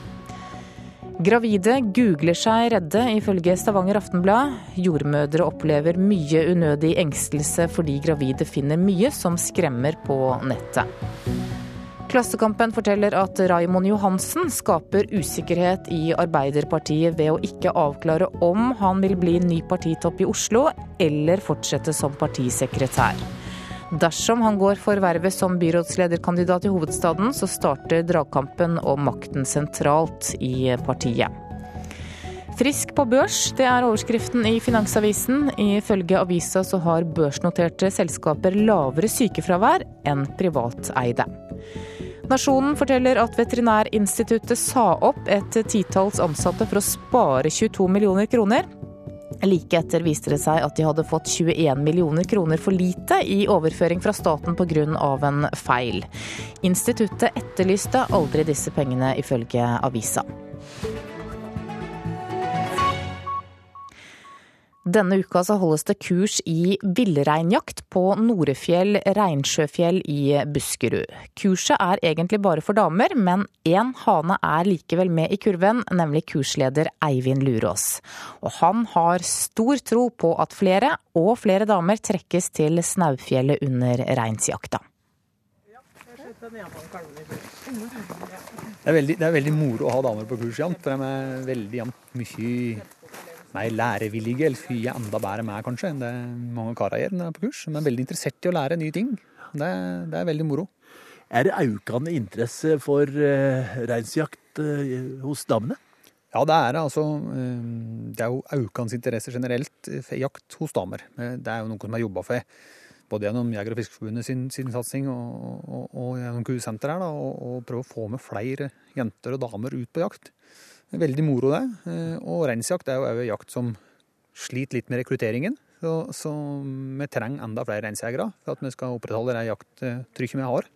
Gravide 1.16 1.80
googler 1.96 2.36
seg 2.36 2.74
redde, 2.74 3.02
ifølge 3.16 3.56
Stavanger 3.58 4.02
Aftenblad. 4.02 4.52
Jordmødre 4.76 5.46
opplever 5.48 5.96
mye 5.98 6.42
unødig 6.52 6.98
engstelse 7.00 7.70
fordi 7.72 8.02
gravide 8.04 8.46
finner 8.46 8.78
mye 8.78 9.14
som 9.16 9.40
skremmer 9.40 9.96
på 10.06 10.20
nettet. 10.44 11.64
Klassekampen 12.10 12.72
forteller 12.72 13.16
at 13.18 13.40
Raimond 13.50 13.88
Johansen 13.90 14.52
skaper 14.54 15.08
usikkerhet 15.12 15.88
i 15.92 16.14
Arbeiderpartiet 16.14 17.18
ved 17.18 17.32
å 17.34 17.40
ikke 17.44 17.74
avklare 17.76 18.30
om 18.46 18.70
han 18.80 19.02
vil 19.04 19.18
bli 19.20 19.40
ny 19.42 19.62
partitopp 19.68 20.22
i 20.22 20.28
Oslo 20.30 20.68
eller 21.02 21.42
fortsette 21.44 21.94
som 21.96 22.14
partisekretær. 22.20 23.18
Dersom 24.02 24.42
han 24.42 24.58
går 24.62 24.80
for 24.82 25.02
vervet 25.02 25.34
som 25.34 25.58
byrådslederkandidat 25.62 26.66
i 26.66 26.72
hovedstaden, 26.74 27.34
så 27.34 27.50
starter 27.50 28.06
dragkampen 28.06 28.80
om 28.82 29.06
makten 29.10 29.46
sentralt 29.46 30.34
i 30.40 30.74
partiet. 30.86 31.42
Frisk 32.56 32.94
på 32.96 33.04
børs, 33.12 33.50
det 33.58 33.66
er 33.68 33.84
overskriften 33.84 34.46
i 34.48 34.62
Finansavisen. 34.64 35.50
Ifølge 35.60 36.22
avisa 36.22 36.64
så 36.64 36.80
har 36.86 37.04
børsnoterte 37.04 37.90
selskaper 37.92 38.56
lavere 38.56 39.10
sykefravær 39.12 39.84
enn 40.08 40.24
privateide. 40.40 41.28
Nasjonen 42.30 42.76
forteller 42.76 43.20
at 43.22 43.40
Veterinærinstituttet 43.40 44.58
sa 44.58 44.96
opp 44.98 45.28
et 45.30 45.58
titalls 45.70 46.20
ansatte 46.20 46.66
for 46.66 46.80
å 46.80 46.84
spare 46.84 47.52
22 47.54 47.88
millioner 47.92 48.26
kroner. 48.26 48.66
Like 49.46 49.78
etter 49.78 50.02
viste 50.06 50.32
det 50.34 50.40
seg 50.42 50.64
at 50.66 50.78
de 50.78 50.86
hadde 50.88 51.06
fått 51.06 51.30
21 51.30 51.84
millioner 51.86 52.26
kroner 52.30 52.62
for 52.62 52.74
lite 52.74 53.20
i 53.22 53.44
overføring 53.52 54.02
fra 54.02 54.14
staten 54.14 54.56
pga. 54.56 54.86
en 55.22 55.48
feil. 55.54 56.06
Instituttet 56.62 57.36
etterlyste 57.36 58.08
aldri 58.10 58.44
disse 58.44 58.72
pengene, 58.72 59.16
ifølge 59.18 59.62
avisa. 59.84 60.24
Denne 64.86 65.18
uka 65.18 65.42
så 65.42 65.56
holdes 65.58 65.82
det 65.88 65.96
kurs 65.98 66.36
i 66.46 66.76
villreinjakt 66.78 67.80
på 67.90 68.04
Norefjell 68.22 69.00
reinsjøfjell 69.18 70.04
i 70.06 70.20
Buskerud. 70.46 71.10
Kurset 71.42 71.82
er 71.82 72.04
egentlig 72.06 72.38
bare 72.46 72.62
for 72.62 72.78
damer, 72.78 73.16
men 73.18 73.48
én 73.66 73.96
hane 74.04 74.38
er 74.46 74.70
likevel 74.70 75.10
med 75.10 75.34
i 75.34 75.40
kurven, 75.42 75.82
nemlig 75.90 76.28
kursleder 76.30 76.92
Eivind 77.02 77.42
Lurås. 77.48 77.98
Og 78.46 78.54
han 78.60 78.86
har 78.94 79.26
stor 79.26 79.82
tro 79.82 80.12
på 80.14 80.36
at 80.38 80.54
flere 80.54 80.94
og 81.18 81.34
flere 81.42 81.66
damer 81.66 81.98
trekkes 81.98 82.54
til 82.54 82.78
Snaufjellet 82.86 83.66
under 83.66 84.06
reinsjakta. 84.22 84.86
Det 86.46 86.62
er, 88.86 88.94
veldig, 88.94 89.16
det 89.18 89.26
er 89.26 89.34
veldig 89.34 89.56
moro 89.56 89.90
å 89.90 89.96
ha 89.96 90.02
damer 90.06 90.30
på 90.30 90.38
kurs 90.44 90.62
jevnt, 90.62 90.78
for 90.86 90.94
de 90.94 91.10
er 91.10 91.48
veldig 91.50 91.82
jevnt 91.82 92.14
mye 92.22 92.86
mer 93.56 93.72
lærevillige, 93.74 94.50
eller 94.50 94.60
fy 94.60 94.78
enda 94.92 95.22
bedre 95.22 95.46
med 95.48 95.66
kanskje, 95.66 95.94
enn 95.94 96.04
det 96.04 96.12
mange 96.56 96.76
karer 96.78 97.06
gjør 97.06 97.34
på 97.36 97.48
kurs. 97.48 97.66
De 97.70 97.80
er 97.80 97.88
veldig 97.88 98.06
interessert 98.06 98.46
i 98.48 98.52
å 98.52 98.56
lære 98.56 98.80
nye 98.82 98.96
ting. 98.96 99.14
Det, 99.56 99.72
det 100.12 100.20
er 100.20 100.30
veldig 100.30 100.48
moro. 100.48 100.68
Er 101.34 101.48
det 101.48 101.58
økende 101.58 102.14
interesse 102.14 102.78
for 102.84 103.10
uh, 103.10 103.76
reinsjakt 103.90 104.62
uh, 104.62 105.22
hos 105.26 105.46
damene? 105.50 105.80
Ja, 106.36 106.44
det 106.46 106.56
er 106.56 106.76
det. 106.76 106.82
Altså, 106.84 107.04
uh, 107.18 108.12
det 108.14 108.26
er 108.26 108.34
jo 108.34 108.44
økende 108.60 109.00
interesse 109.00 109.34
generelt 109.34 109.92
for 110.06 110.22
jakt 110.22 110.60
hos 110.62 110.76
damer. 110.76 111.08
Det 111.16 111.52
er 111.52 111.64
jo 111.64 111.72
noe 111.72 111.82
som 111.82 111.98
er 111.98 112.06
jobba 112.06 112.26
for 112.28 112.58
både 113.10 113.28
gjennom 113.28 113.52
Jeger- 113.54 113.74
og 113.74 113.80
Fiskerforbundet 113.80 114.26
sin, 114.26 114.46
sin, 114.54 114.72
satsing 114.74 115.10
og, 115.12 115.66
og, 115.70 115.84
og 115.94 116.16
gjennom 116.20 116.46
Q-senteret, 116.46 117.04
her, 117.04 117.20
og, 117.20 117.60
prøve 117.68 117.86
å 117.86 117.90
få 117.90 118.08
med 118.12 118.24
flere 118.24 118.72
jenter 118.98 119.36
og 119.36 119.44
damer 119.46 119.76
ut 119.78 119.92
på 119.94 120.02
jakt. 120.02 120.32
Veldig 120.96 121.26
moro, 121.26 121.52
det. 121.52 121.64
Eh, 121.92 122.16
og 122.24 122.46
reinsjakt 122.50 122.90
er 122.90 123.00
jo 123.00 123.10
òg 123.10 123.26
jakt 123.28 123.52
som 123.54 123.74
sliter 124.36 124.80
litt 124.80 124.92
med 124.92 125.02
rekrutteringen. 125.02 125.58
Så, 125.84 125.94
så 126.16 126.32
vi 126.64 127.08
trenger 127.12 127.44
enda 127.46 127.66
flere 127.68 127.84
reinsjegere 127.86 128.30
for 128.46 128.56
at 128.56 128.64
vi 128.64 128.72
skal 128.74 128.96
opprettholde 128.96 129.36
det 129.36 129.50
jakttrykket 129.50 130.40
vi 130.40 130.48
har. 130.48 130.70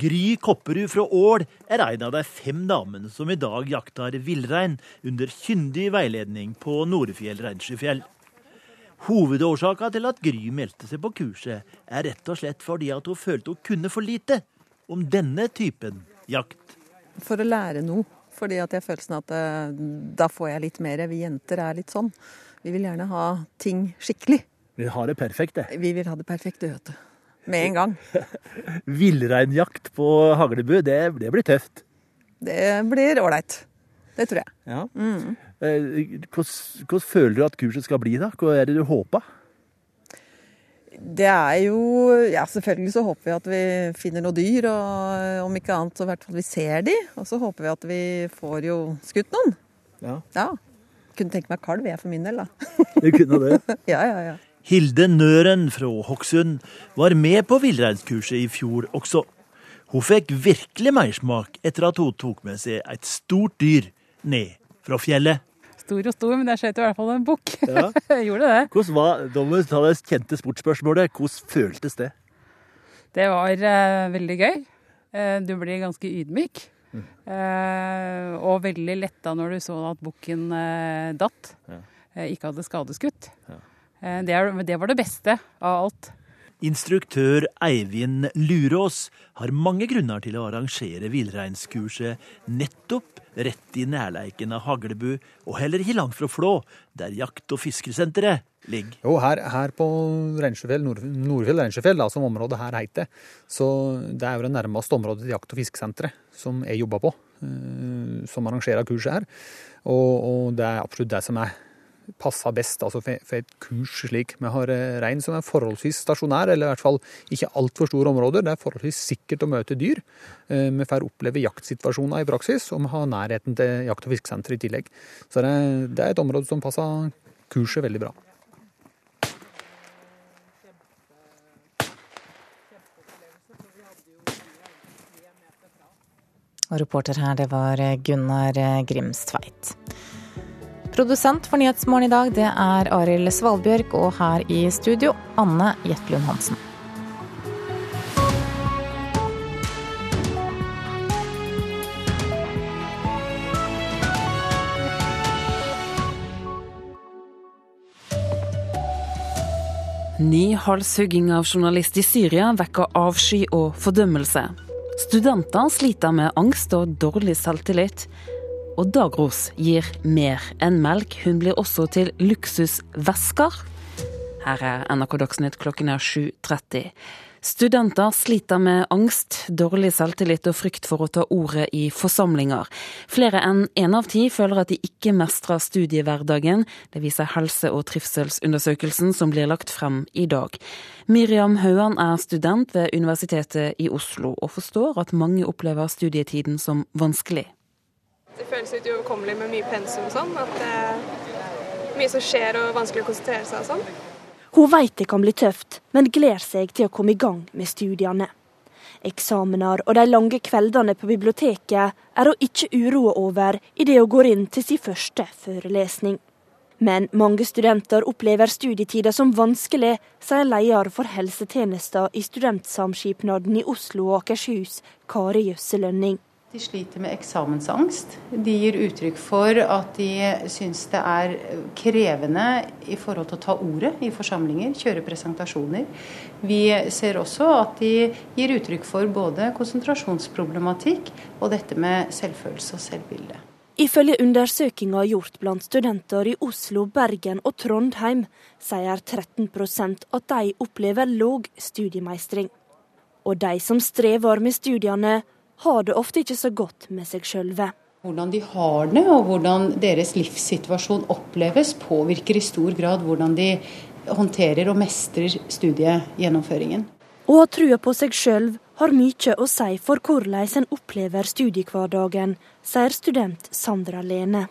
Gry 0.00 0.36
Kopperud 0.38 0.90
fra 0.92 1.02
Ål 1.02 1.44
er 1.72 1.82
en 1.82 2.04
av 2.06 2.12
de 2.14 2.22
fem 2.26 2.62
damene 2.68 3.10
som 3.10 3.30
i 3.32 3.38
dag 3.40 3.66
jakter 3.70 4.18
villrein 4.22 4.76
under 5.02 5.32
kyndig 5.32 5.88
veiledning 5.96 6.52
på 6.62 6.84
Norefjell 6.86 7.40
reinsdyrfjell. 7.42 8.04
Hovedårsaken 9.08 9.94
til 9.96 10.06
at 10.06 10.20
Gry 10.22 10.52
meldte 10.54 10.86
seg 10.86 11.00
på 11.02 11.10
kurset, 11.22 11.66
er 11.88 12.06
rett 12.06 12.28
og 12.28 12.38
slett 12.38 12.62
fordi 12.62 12.92
at 12.94 13.08
hun 13.08 13.18
følte 13.18 13.54
hun 13.54 13.64
kunne 13.66 13.90
for 13.90 14.04
lite 14.04 14.42
om 14.92 15.02
denne 15.08 15.48
typen 15.48 16.04
jakt. 16.30 16.76
For 17.24 17.40
å 17.40 17.48
lære 17.48 17.82
noe 17.82 18.04
fordi 18.40 18.60
at 18.62 18.72
jeg 18.72 18.82
har 18.82 18.86
følelsen 18.86 19.18
at 19.18 19.34
eh, 19.36 19.74
da 20.18 20.30
får 20.32 20.54
jeg 20.54 20.64
litt 20.66 20.80
mer. 20.84 21.04
Vi 21.10 21.22
jenter 21.22 21.62
er 21.66 21.78
litt 21.78 21.92
sånn. 21.92 22.10
Vi 22.64 22.72
vil 22.74 22.88
gjerne 22.88 23.06
ha 23.10 23.26
ting 23.60 23.90
skikkelig. 24.02 24.42
Vi 24.76 24.86
vil 24.86 24.92
ha 24.94 25.06
det 25.08 25.16
perfekt, 25.20 25.58
det. 25.60 25.66
Vi 25.80 25.92
vil 25.96 26.08
ha 26.08 26.16
det 26.16 26.26
perfekte, 26.28 26.72
vet 26.72 26.92
du. 26.92 27.06
Med 27.50 27.70
en 27.70 27.78
gang. 27.78 27.96
Villreinjakt 29.00 29.90
på 29.96 30.08
Haglebu, 30.36 30.78
det, 30.84 31.00
det, 31.20 31.32
blir 31.32 31.44
tøft. 31.46 31.84
Det 32.40 32.62
blir 32.88 33.20
ålreit. 33.20 33.62
Det 34.16 34.28
tror 34.28 34.42
jeg. 34.42 34.52
Ja. 34.68 34.84
Mm. 34.92 35.36
Hvordan, 35.60 36.54
hvordan 36.88 37.04
føler 37.04 37.36
du 37.36 37.44
at 37.46 37.56
kurset 37.60 37.86
skal 37.86 38.00
bli, 38.02 38.16
da? 38.20 38.30
Hva 38.40 38.56
er 38.60 38.68
det 38.68 38.76
du 38.76 38.84
håper? 38.88 39.24
Det 41.00 41.26
er 41.26 41.56
jo 41.64 41.78
Ja, 42.28 42.44
selvfølgelig 42.48 42.92
så 42.92 43.02
håper 43.04 43.24
vi 43.24 43.36
at 43.36 43.48
vi 43.48 43.62
finner 43.98 44.24
noe 44.24 44.36
dyr, 44.36 44.68
og 44.70 45.46
om 45.46 45.56
ikke 45.56 45.74
annet 45.74 45.96
så 45.96 46.04
i 46.04 46.10
hvert 46.12 46.26
fall 46.26 46.36
vi 46.36 46.44
ser 46.46 46.84
de. 46.86 46.96
Og 47.16 47.28
så 47.28 47.40
håper 47.40 47.66
vi 47.66 47.72
at 47.72 47.88
vi 47.88 48.02
får 48.36 48.68
jo 48.68 48.76
skutt 49.06 49.32
noen. 49.34 49.56
Ja. 50.04 50.20
ja. 50.36 50.46
Kunne 51.16 51.32
tenke 51.32 51.52
meg 51.52 51.64
kalv, 51.64 51.88
jeg 51.88 52.00
for 52.00 52.12
min 52.12 52.24
del, 52.28 52.44
da. 52.44 52.46
Du 53.02 53.10
kunne 53.16 53.40
det? 53.46 53.60
ja, 53.92 54.04
ja, 54.04 54.22
ja. 54.30 54.38
Hilde 54.70 55.08
Nøren 55.08 55.70
fra 55.72 55.88
Hokksund 56.04 56.60
var 57.00 57.16
med 57.16 57.46
på 57.48 57.58
villreinskurset 57.62 58.42
i 58.42 58.48
fjor 58.52 58.90
også. 58.96 59.24
Hun 59.90 60.04
fikk 60.04 60.30
virkelig 60.44 60.92
mersmak 60.94 61.56
etter 61.66 61.88
at 61.88 61.98
hun 61.98 62.12
tok 62.14 62.44
med 62.46 62.60
seg 62.62 62.84
et 62.84 63.08
stort 63.08 63.56
dyr 63.58 63.88
ned 64.22 64.52
fra 64.86 65.00
fjellet 65.00 65.40
stor 65.90 66.06
og 66.06 66.14
stor, 66.14 66.34
men 66.38 66.50
jeg 66.52 66.62
skjøt 66.62 66.80
i 66.80 66.84
hvert 66.86 66.98
fall 66.98 67.14
en 67.16 67.26
bukk. 67.26 67.54
Ja. 67.70 67.86
jeg 68.14 68.28
gjorde 68.30 68.50
det. 68.50 68.64
Hvordan 68.74 68.96
var, 68.96 69.22
Da 69.34 69.44
må 69.46 69.62
ta 69.66 69.80
det 69.84 69.94
kjente 70.06 70.38
sportsspørsmålet. 70.38 71.10
Hvordan 71.16 71.50
føltes 71.50 71.98
det? 71.98 72.10
Det 73.16 73.26
var 73.30 73.64
uh, 73.66 74.12
veldig 74.14 74.36
gøy. 74.38 74.60
Uh, 75.10 75.38
du 75.42 75.56
blir 75.58 75.82
ganske 75.82 76.12
ydmyk. 76.20 76.62
Mm. 76.90 77.02
Uh, 77.26 78.30
og 78.38 78.62
veldig 78.66 78.96
letta 79.00 79.34
når 79.38 79.56
du 79.56 79.64
så 79.66 79.78
at 79.90 80.00
bukken 80.02 80.48
datt. 81.18 81.54
Ja. 81.70 81.82
ikke 82.26 82.50
hadde 82.50 82.66
skadeskutt. 82.66 83.30
Ja. 83.50 83.60
Det, 84.24 84.36
det 84.64 84.78
var 84.80 84.88
det 84.88 84.96
beste 84.96 85.36
av 85.60 85.84
alt. 85.84 86.12
Instruktør 86.60 87.46
Eivind 87.64 88.26
Lurås 88.36 89.06
har 89.40 89.48
mange 89.48 89.86
grunner 89.88 90.20
til 90.20 90.34
å 90.36 90.42
arrangere 90.44 91.08
villreinskurset 91.08 92.20
nettopp 92.52 93.22
rett 93.40 93.78
i 93.80 93.86
nærleiken 93.88 94.52
av 94.52 94.66
Haglebu, 94.66 95.14
og 95.48 95.56
heller 95.56 95.80
ikke 95.80 95.96
langt 95.96 96.18
fra 96.18 96.28
Flå, 96.28 96.50
der 96.92 97.14
jakt- 97.16 97.54
og 97.56 97.62
fiskesenteret 97.62 98.44
ligger. 98.68 98.98
Jo, 99.06 99.14
her, 99.24 99.40
her 99.54 99.72
på 99.72 99.86
Reinsjøfjell, 100.42 100.84
Nord, 100.84 101.00
Nordfjell 101.00 101.64
Reinsjøfjell, 101.64 102.04
som 102.12 102.28
området 102.28 102.60
her 102.60 102.76
heter, 102.76 103.08
så 103.48 103.70
det 104.10 104.28
er 104.28 104.36
jo 104.36 104.44
det 104.44 104.52
nærmeste 104.58 105.00
området 105.00 105.24
til 105.24 105.32
jakt- 105.32 105.56
og 105.56 105.62
fiskesenteret 105.62 106.20
som 106.42 106.60
jeg 106.68 106.82
jobber 106.82 107.06
på, 107.06 107.14
eh, 107.40 108.20
som 108.28 108.52
arrangerer 108.52 108.84
kurset 108.84 109.16
her. 109.16 109.30
Og, 109.88 110.12
og 110.20 110.60
det 110.60 110.68
er 110.68 110.84
absolutt 110.84 111.14
det 111.16 111.24
som 111.24 111.40
er 111.40 111.56
passer 112.18 112.54
best 112.56 112.82
altså 112.86 113.02
for, 113.04 113.20
for, 113.26 113.42
et 113.42 113.56
kurs 113.62 113.94
slik. 114.02 114.34
Vi 114.40 114.52
har 114.54 114.72
eh, 114.72 114.98
rein 115.02 115.22
som 115.24 115.36
er 115.36 115.44
forholdsvis 115.46 116.02
stasjonær, 116.04 116.52
eller 116.52 116.68
i 116.68 116.72
hvert 116.72 116.82
fall 116.82 117.00
ikke 117.30 117.50
altfor 117.60 117.90
store 117.90 118.12
områder. 118.12 118.46
Det 118.46 118.54
er 118.54 118.62
forholdsvis 118.62 119.02
sikkert 119.12 119.46
å 119.46 119.50
møte 119.54 119.78
dyr. 119.78 120.02
Eh, 120.48 120.70
vi 120.74 120.88
får 120.88 121.06
oppleve 121.06 121.44
jaktsituasjoner 121.44 122.24
i 122.24 122.28
praksis, 122.28 122.70
og 122.74 122.84
vi 122.86 122.94
har 122.94 123.12
nærheten 123.12 123.58
til 123.58 123.86
jakt- 123.90 124.08
og 124.08 124.16
fiskesenter 124.16 124.56
i 124.56 124.62
tillegg. 124.66 124.90
Så 125.28 125.44
det, 125.44 125.54
det 125.94 126.06
er 126.06 126.16
et 126.16 126.24
område 126.24 126.50
som 126.50 126.62
passer 126.64 127.12
kurset 127.50 127.86
veldig 127.86 128.02
bra. 128.06 128.14
Og 136.70 136.78
reporter 136.78 137.18
her, 137.18 137.34
det 137.34 137.50
var 137.50 137.82
Gunnar 138.06 138.54
Grimstveit. 138.86 139.79
Produsent 140.90 141.46
for 141.46 141.56
Nyhetsmorgen 141.56 142.08
i 142.08 142.10
dag, 142.10 142.32
det 142.34 142.48
er 142.48 142.88
Arild 142.92 143.30
Svalbjørk, 143.32 143.94
og 143.94 144.10
her 144.18 144.42
i 144.50 144.64
studio, 144.74 145.14
Anne 145.38 145.72
Jetlund 145.86 146.26
Hansen. 146.26 146.58
Ny 160.20 160.52
halshugging 160.52 161.30
av 161.32 161.46
journalist 161.48 161.96
i 161.96 162.02
Syria 162.04 162.50
vekker 162.52 162.90
avsky 162.98 163.46
og 163.56 163.78
fordømmelse. 163.80 164.42
Studenter 165.06 165.70
sliter 165.72 166.12
med 166.12 166.36
angst 166.36 166.74
og 166.76 166.98
dårlig 167.00 167.38
selvtillit. 167.40 168.04
Og 168.78 168.92
Dagros 168.94 169.48
gir 169.58 169.86
mer 170.04 170.44
enn 170.62 170.78
melk, 170.84 171.18
hun 171.24 171.40
blir 171.42 171.58
også 171.60 171.88
til 171.90 172.12
luksusvesker. 172.22 173.58
Her 174.44 174.62
er 174.64 174.86
NRK 174.94 175.18
Dagsnytt 175.20 175.58
klokken 175.60 175.90
er 175.92 176.00
7.30. 176.00 176.92
Studenter 177.40 178.10
sliter 178.12 178.58
med 178.60 178.84
angst, 178.92 179.46
dårlig 179.48 179.94
selvtillit 179.96 180.44
og 180.50 180.56
frykt 180.58 180.84
for 180.84 181.00
å 181.00 181.08
ta 181.08 181.22
ordet 181.32 181.70
i 181.72 181.86
forsamlinger. 181.88 182.68
Flere 183.08 183.40
enn 183.40 183.62
én 183.64 183.86
en 183.86 183.96
av 183.96 184.10
ti 184.12 184.26
føler 184.28 184.60
at 184.60 184.68
de 184.68 184.76
ikke 184.76 185.14
mestrer 185.16 185.56
studiehverdagen. 185.58 186.66
Det 186.92 187.00
viser 187.00 187.32
helse- 187.32 187.72
og 187.72 187.86
trivselsundersøkelsen 187.88 189.14
som 189.16 189.32
blir 189.32 189.48
lagt 189.48 189.72
frem 189.72 190.04
i 190.12 190.26
dag. 190.26 190.52
Miriam 191.08 191.56
Hauan 191.64 191.96
er 191.98 192.20
student 192.20 192.74
ved 192.74 192.92
Universitetet 192.92 193.80
i 193.80 193.88
Oslo, 193.88 194.34
og 194.36 194.50
forstår 194.50 195.00
at 195.00 195.16
mange 195.16 195.46
opplever 195.48 195.88
studietiden 195.88 196.58
som 196.58 196.84
vanskelig. 196.92 197.48
Det 198.40 198.46
føles 198.48 198.70
litt 198.72 198.86
uoverkommelig 198.88 199.34
med 199.36 199.50
mye 199.52 199.66
pensum 199.68 200.06
og 200.08 200.12
sånn. 200.14 200.30
At 200.40 200.52
det 200.56 200.68
er 200.72 201.96
mye 202.00 202.08
som 202.08 202.22
skjer 202.24 202.56
og 202.56 202.70
vanskelig 202.72 203.02
å 203.02 203.08
konsentrere 203.10 203.44
seg 203.44 203.58
og 203.58 203.66
sånn. 203.68 203.82
Hun 204.56 204.70
vet 204.72 204.94
det 204.96 205.06
kan 205.12 205.20
bli 205.20 205.34
tøft, 205.36 205.82
men 205.92 206.08
gleder 206.08 206.40
seg 206.40 206.72
til 206.72 206.88
å 206.88 206.92
komme 206.94 207.12
i 207.12 207.18
gang 207.20 207.42
med 207.52 207.68
studiene. 207.68 208.30
Eksamener 209.04 209.82
og 209.84 209.92
de 209.98 210.06
lange 210.08 210.40
kveldene 210.40 210.94
på 210.96 211.10
biblioteket 211.10 212.00
er 212.16 212.30
hun 212.30 212.46
ikke 212.48 212.70
uroa 212.72 213.12
over 213.20 213.60
idet 213.76 213.98
hun 214.00 214.08
går 214.16 214.30
inn 214.30 214.48
til 214.48 214.64
sin 214.70 214.80
første 214.88 215.28
forelesning. 215.44 216.16
Men 216.80 217.10
mange 217.12 217.44
studenter 217.44 218.08
opplever 218.08 218.48
studietida 218.48 219.12
som 219.12 219.34
vanskelig, 219.36 219.98
sier 220.24 220.48
leder 220.48 220.88
for 220.88 221.12
helsetjenester 221.12 222.08
i 222.16 222.24
Studentsamskipnaden 222.24 223.60
i 223.60 223.68
Oslo 223.68 224.08
og 224.14 224.22
Akershus, 224.22 224.80
Kari 225.04 225.44
Jøsse 225.50 225.84
Lønning. 225.84 226.16
De 226.52 226.58
sliter 226.58 226.98
med 226.98 227.12
eksamensangst. 227.14 228.16
De 228.30 228.52
gir 228.58 228.74
uttrykk 228.74 229.18
for 229.22 229.54
at 229.54 229.92
de 229.94 230.08
syns 230.50 230.80
det 230.90 230.98
er 230.98 231.36
krevende 231.78 232.46
i 232.90 232.98
forhold 232.98 233.30
til 233.30 233.38
å 233.38 233.42
ta 233.44 233.54
ordet 233.54 233.92
i 234.02 234.08
forsamlinger, 234.10 234.74
kjøre 234.74 235.04
presentasjoner. 235.06 235.86
Vi 236.42 236.64
ser 236.90 237.20
også 237.22 237.52
at 237.54 237.78
de 237.78 237.92
gir 238.34 238.56
uttrykk 238.56 238.90
for 238.90 239.06
både 239.14 239.52
konsentrasjonsproblematikk 239.60 241.14
og 241.38 241.54
dette 241.54 241.78
med 241.78 242.10
selvfølelse 242.18 242.74
og 242.80 242.86
selvbilde. 242.88 243.40
Ifølge 243.78 244.18
undersøkelser 244.18 245.06
gjort 245.14 245.38
blant 245.38 245.70
studenter 245.70 246.34
i 246.34 246.38
Oslo, 246.42 246.88
Bergen 246.90 247.38
og 247.46 247.60
Trondheim, 247.62 248.26
sier 248.58 248.98
13% 248.98 250.08
at 250.10 250.32
de 250.34 250.56
opplever 250.58 251.06
låg 251.06 251.46
studiemeistring. 251.54 252.50
Og 253.22 253.38
de 253.38 253.60
som 253.62 253.78
strever 253.78 254.42
med 254.42 254.58
studiene, 254.58 255.20
har 255.64 255.84
det 255.86 255.96
ofte 255.98 256.22
ikke 256.22 256.38
så 256.38 256.50
godt 256.50 256.88
med 256.90 257.08
seg 257.08 257.26
sjølve. 257.28 257.70
Hvordan 258.00 258.30
de 258.32 258.40
har 258.40 258.88
det 258.88 259.02
og 259.12 259.26
hvordan 259.28 259.66
deres 259.82 260.14
livssituasjon 260.16 261.04
oppleves, 261.12 261.74
påvirker 261.82 262.38
i 262.38 262.44
stor 262.44 262.72
grad 262.78 263.04
hvordan 263.04 263.36
de 263.36 263.50
håndterer 264.08 264.70
og 264.72 264.78
mestrer 264.80 265.36
studiegjennomføringen. 265.52 266.86
Å 267.28 267.36
ha 267.36 267.48
trua 267.52 267.76
på 267.78 267.92
seg 267.94 268.16
sjøl 268.16 268.54
har 268.80 268.94
mye 268.96 269.34
å 269.36 269.46
si 269.50 269.76
for 269.84 270.00
hvordan 270.00 270.62
en 270.62 270.66
opplever 270.72 271.28
studiehverdagen, 271.28 272.32
sier 272.64 272.96
student 272.96 273.52
Sandra 273.52 274.00
Lene. 274.00 274.46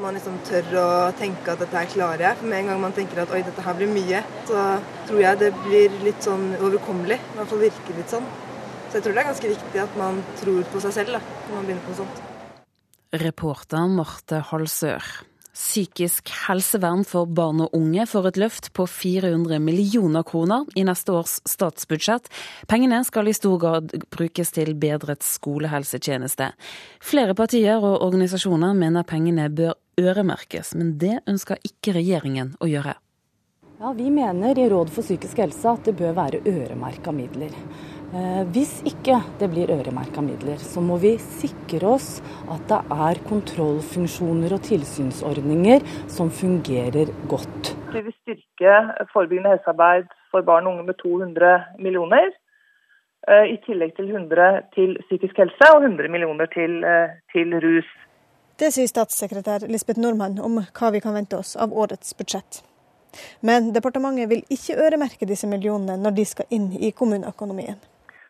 Man 0.00 0.16
liksom 0.16 0.40
tør 0.44 0.74
å 0.80 0.88
tenke 1.16 1.52
at 1.52 1.60
dette 1.60 1.76
her 1.76 1.86
klarer 1.92 2.24
jeg. 2.26 2.38
For 2.40 2.48
med 2.50 2.62
en 2.62 2.72
gang 2.72 2.80
man 2.82 2.96
tenker 2.96 3.22
at 3.22 3.30
oi, 3.32 3.44
dette 3.44 3.62
her 3.64 3.76
blir 3.78 3.88
mye, 3.92 4.24
så 4.48 4.64
tror 5.08 5.22
jeg 5.22 5.40
det 5.40 5.52
blir 5.62 5.94
litt 6.04 6.24
sånn 6.24 6.50
overkommelig. 6.56 7.16
I 7.16 7.38
hvert 7.38 7.52
fall 7.52 7.62
virker 7.64 8.00
litt 8.00 8.12
sånn. 8.12 8.26
Så 8.88 8.98
jeg 8.98 9.06
tror 9.06 9.16
det 9.16 9.22
er 9.22 9.30
ganske 9.32 9.52
viktig 9.52 9.82
at 9.82 9.96
man 9.98 10.20
tror 10.40 10.66
på 10.72 10.82
seg 10.84 10.98
selv 11.00 11.16
da, 11.16 11.22
når 11.48 11.54
man 11.56 11.70
begynner 11.70 11.86
på 11.86 11.94
noe 11.94 12.02
sånt. 12.04 12.20
Reporter 13.16 13.88
Marte 13.90 14.42
Halsør. 14.50 15.08
Psykisk 15.56 16.28
helsevern 16.44 17.00
for 17.08 17.24
barn 17.32 17.62
og 17.64 17.72
unge 17.78 18.04
får 18.04 18.26
et 18.28 18.40
løft 18.42 18.66
på 18.76 18.84
400 18.92 19.56
millioner 19.64 20.24
kroner 20.26 20.66
i 20.76 20.84
neste 20.84 21.14
års 21.16 21.38
statsbudsjett. 21.48 22.28
Pengene 22.68 22.98
skal 23.08 23.30
i 23.30 23.34
stor 23.36 23.56
grad 23.62 23.94
brukes 24.12 24.52
til 24.52 24.74
bedret 24.76 25.24
skolehelsetjeneste. 25.24 26.50
Flere 27.00 27.32
partier 27.38 27.80
og 27.80 28.04
organisasjoner 28.04 28.76
mener 28.76 29.08
pengene 29.08 29.48
bør 29.48 29.72
øremerkes, 29.96 30.74
men 30.76 30.98
det 31.00 31.22
ønsker 31.24 31.64
ikke 31.64 31.96
regjeringen 31.96 32.52
å 32.60 32.68
gjøre. 32.68 32.98
Ja, 33.80 33.92
Vi 33.92 34.10
mener 34.10 34.58
i 34.58 34.68
Råd 34.68 34.92
for 34.92 35.04
psykisk 35.04 35.40
helse 35.40 35.72
at 35.72 35.88
det 35.88 35.96
bør 35.96 36.14
være 36.16 36.44
øremerka 36.48 37.12
midler. 37.12 37.52
Eh, 38.14 38.42
hvis 38.54 38.84
ikke 38.86 39.18
det 39.40 39.48
blir 39.50 39.70
øremerka 39.74 40.22
midler, 40.22 40.60
så 40.62 40.80
må 40.80 40.96
vi 41.02 41.16
sikre 41.18 41.88
oss 41.96 42.20
at 42.54 42.62
det 42.70 42.78
er 42.94 43.18
kontrollfunksjoner 43.26 44.54
og 44.54 44.62
tilsynsordninger 44.62 45.82
som 46.06 46.30
fungerer 46.30 47.10
godt. 47.26 47.72
Vi 47.90 48.04
vil 48.06 48.14
styrke 48.22 48.76
forebyggende 49.10 49.56
helsearbeid 49.56 50.06
for 50.30 50.46
barn 50.46 50.66
og 50.66 50.76
unge 50.76 50.86
med 50.86 50.94
200 51.02 51.64
millioner. 51.82 52.30
Eh, 53.26 53.50
I 53.54 53.56
tillegg 53.66 53.96
til 53.96 54.14
100 54.14 54.62
til 54.78 54.94
psykisk 55.08 55.42
helse 55.42 55.72
og 55.74 55.82
100 55.82 56.08
millioner 56.08 56.46
til, 56.46 56.84
eh, 56.84 57.18
til 57.34 57.58
rus. 57.66 57.90
Det 58.58 58.70
sier 58.72 58.86
statssekretær 58.86 59.66
Lisbeth 59.68 60.00
Nordmann 60.00 60.38
om 60.38 60.62
hva 60.62 60.92
vi 60.92 61.00
kan 61.00 61.14
vente 61.14 61.36
oss 61.36 61.56
av 61.56 61.74
årets 61.74 62.14
budsjett. 62.14 62.62
Men 63.40 63.74
departementet 63.74 64.30
vil 64.30 64.44
ikke 64.48 64.78
øremerke 64.86 65.26
disse 65.26 65.46
millionene 65.46 65.98
når 65.98 66.16
de 66.16 66.24
skal 66.24 66.46
inn 66.50 66.72
i 66.72 66.90
kommuneøkonomien. 66.90 67.76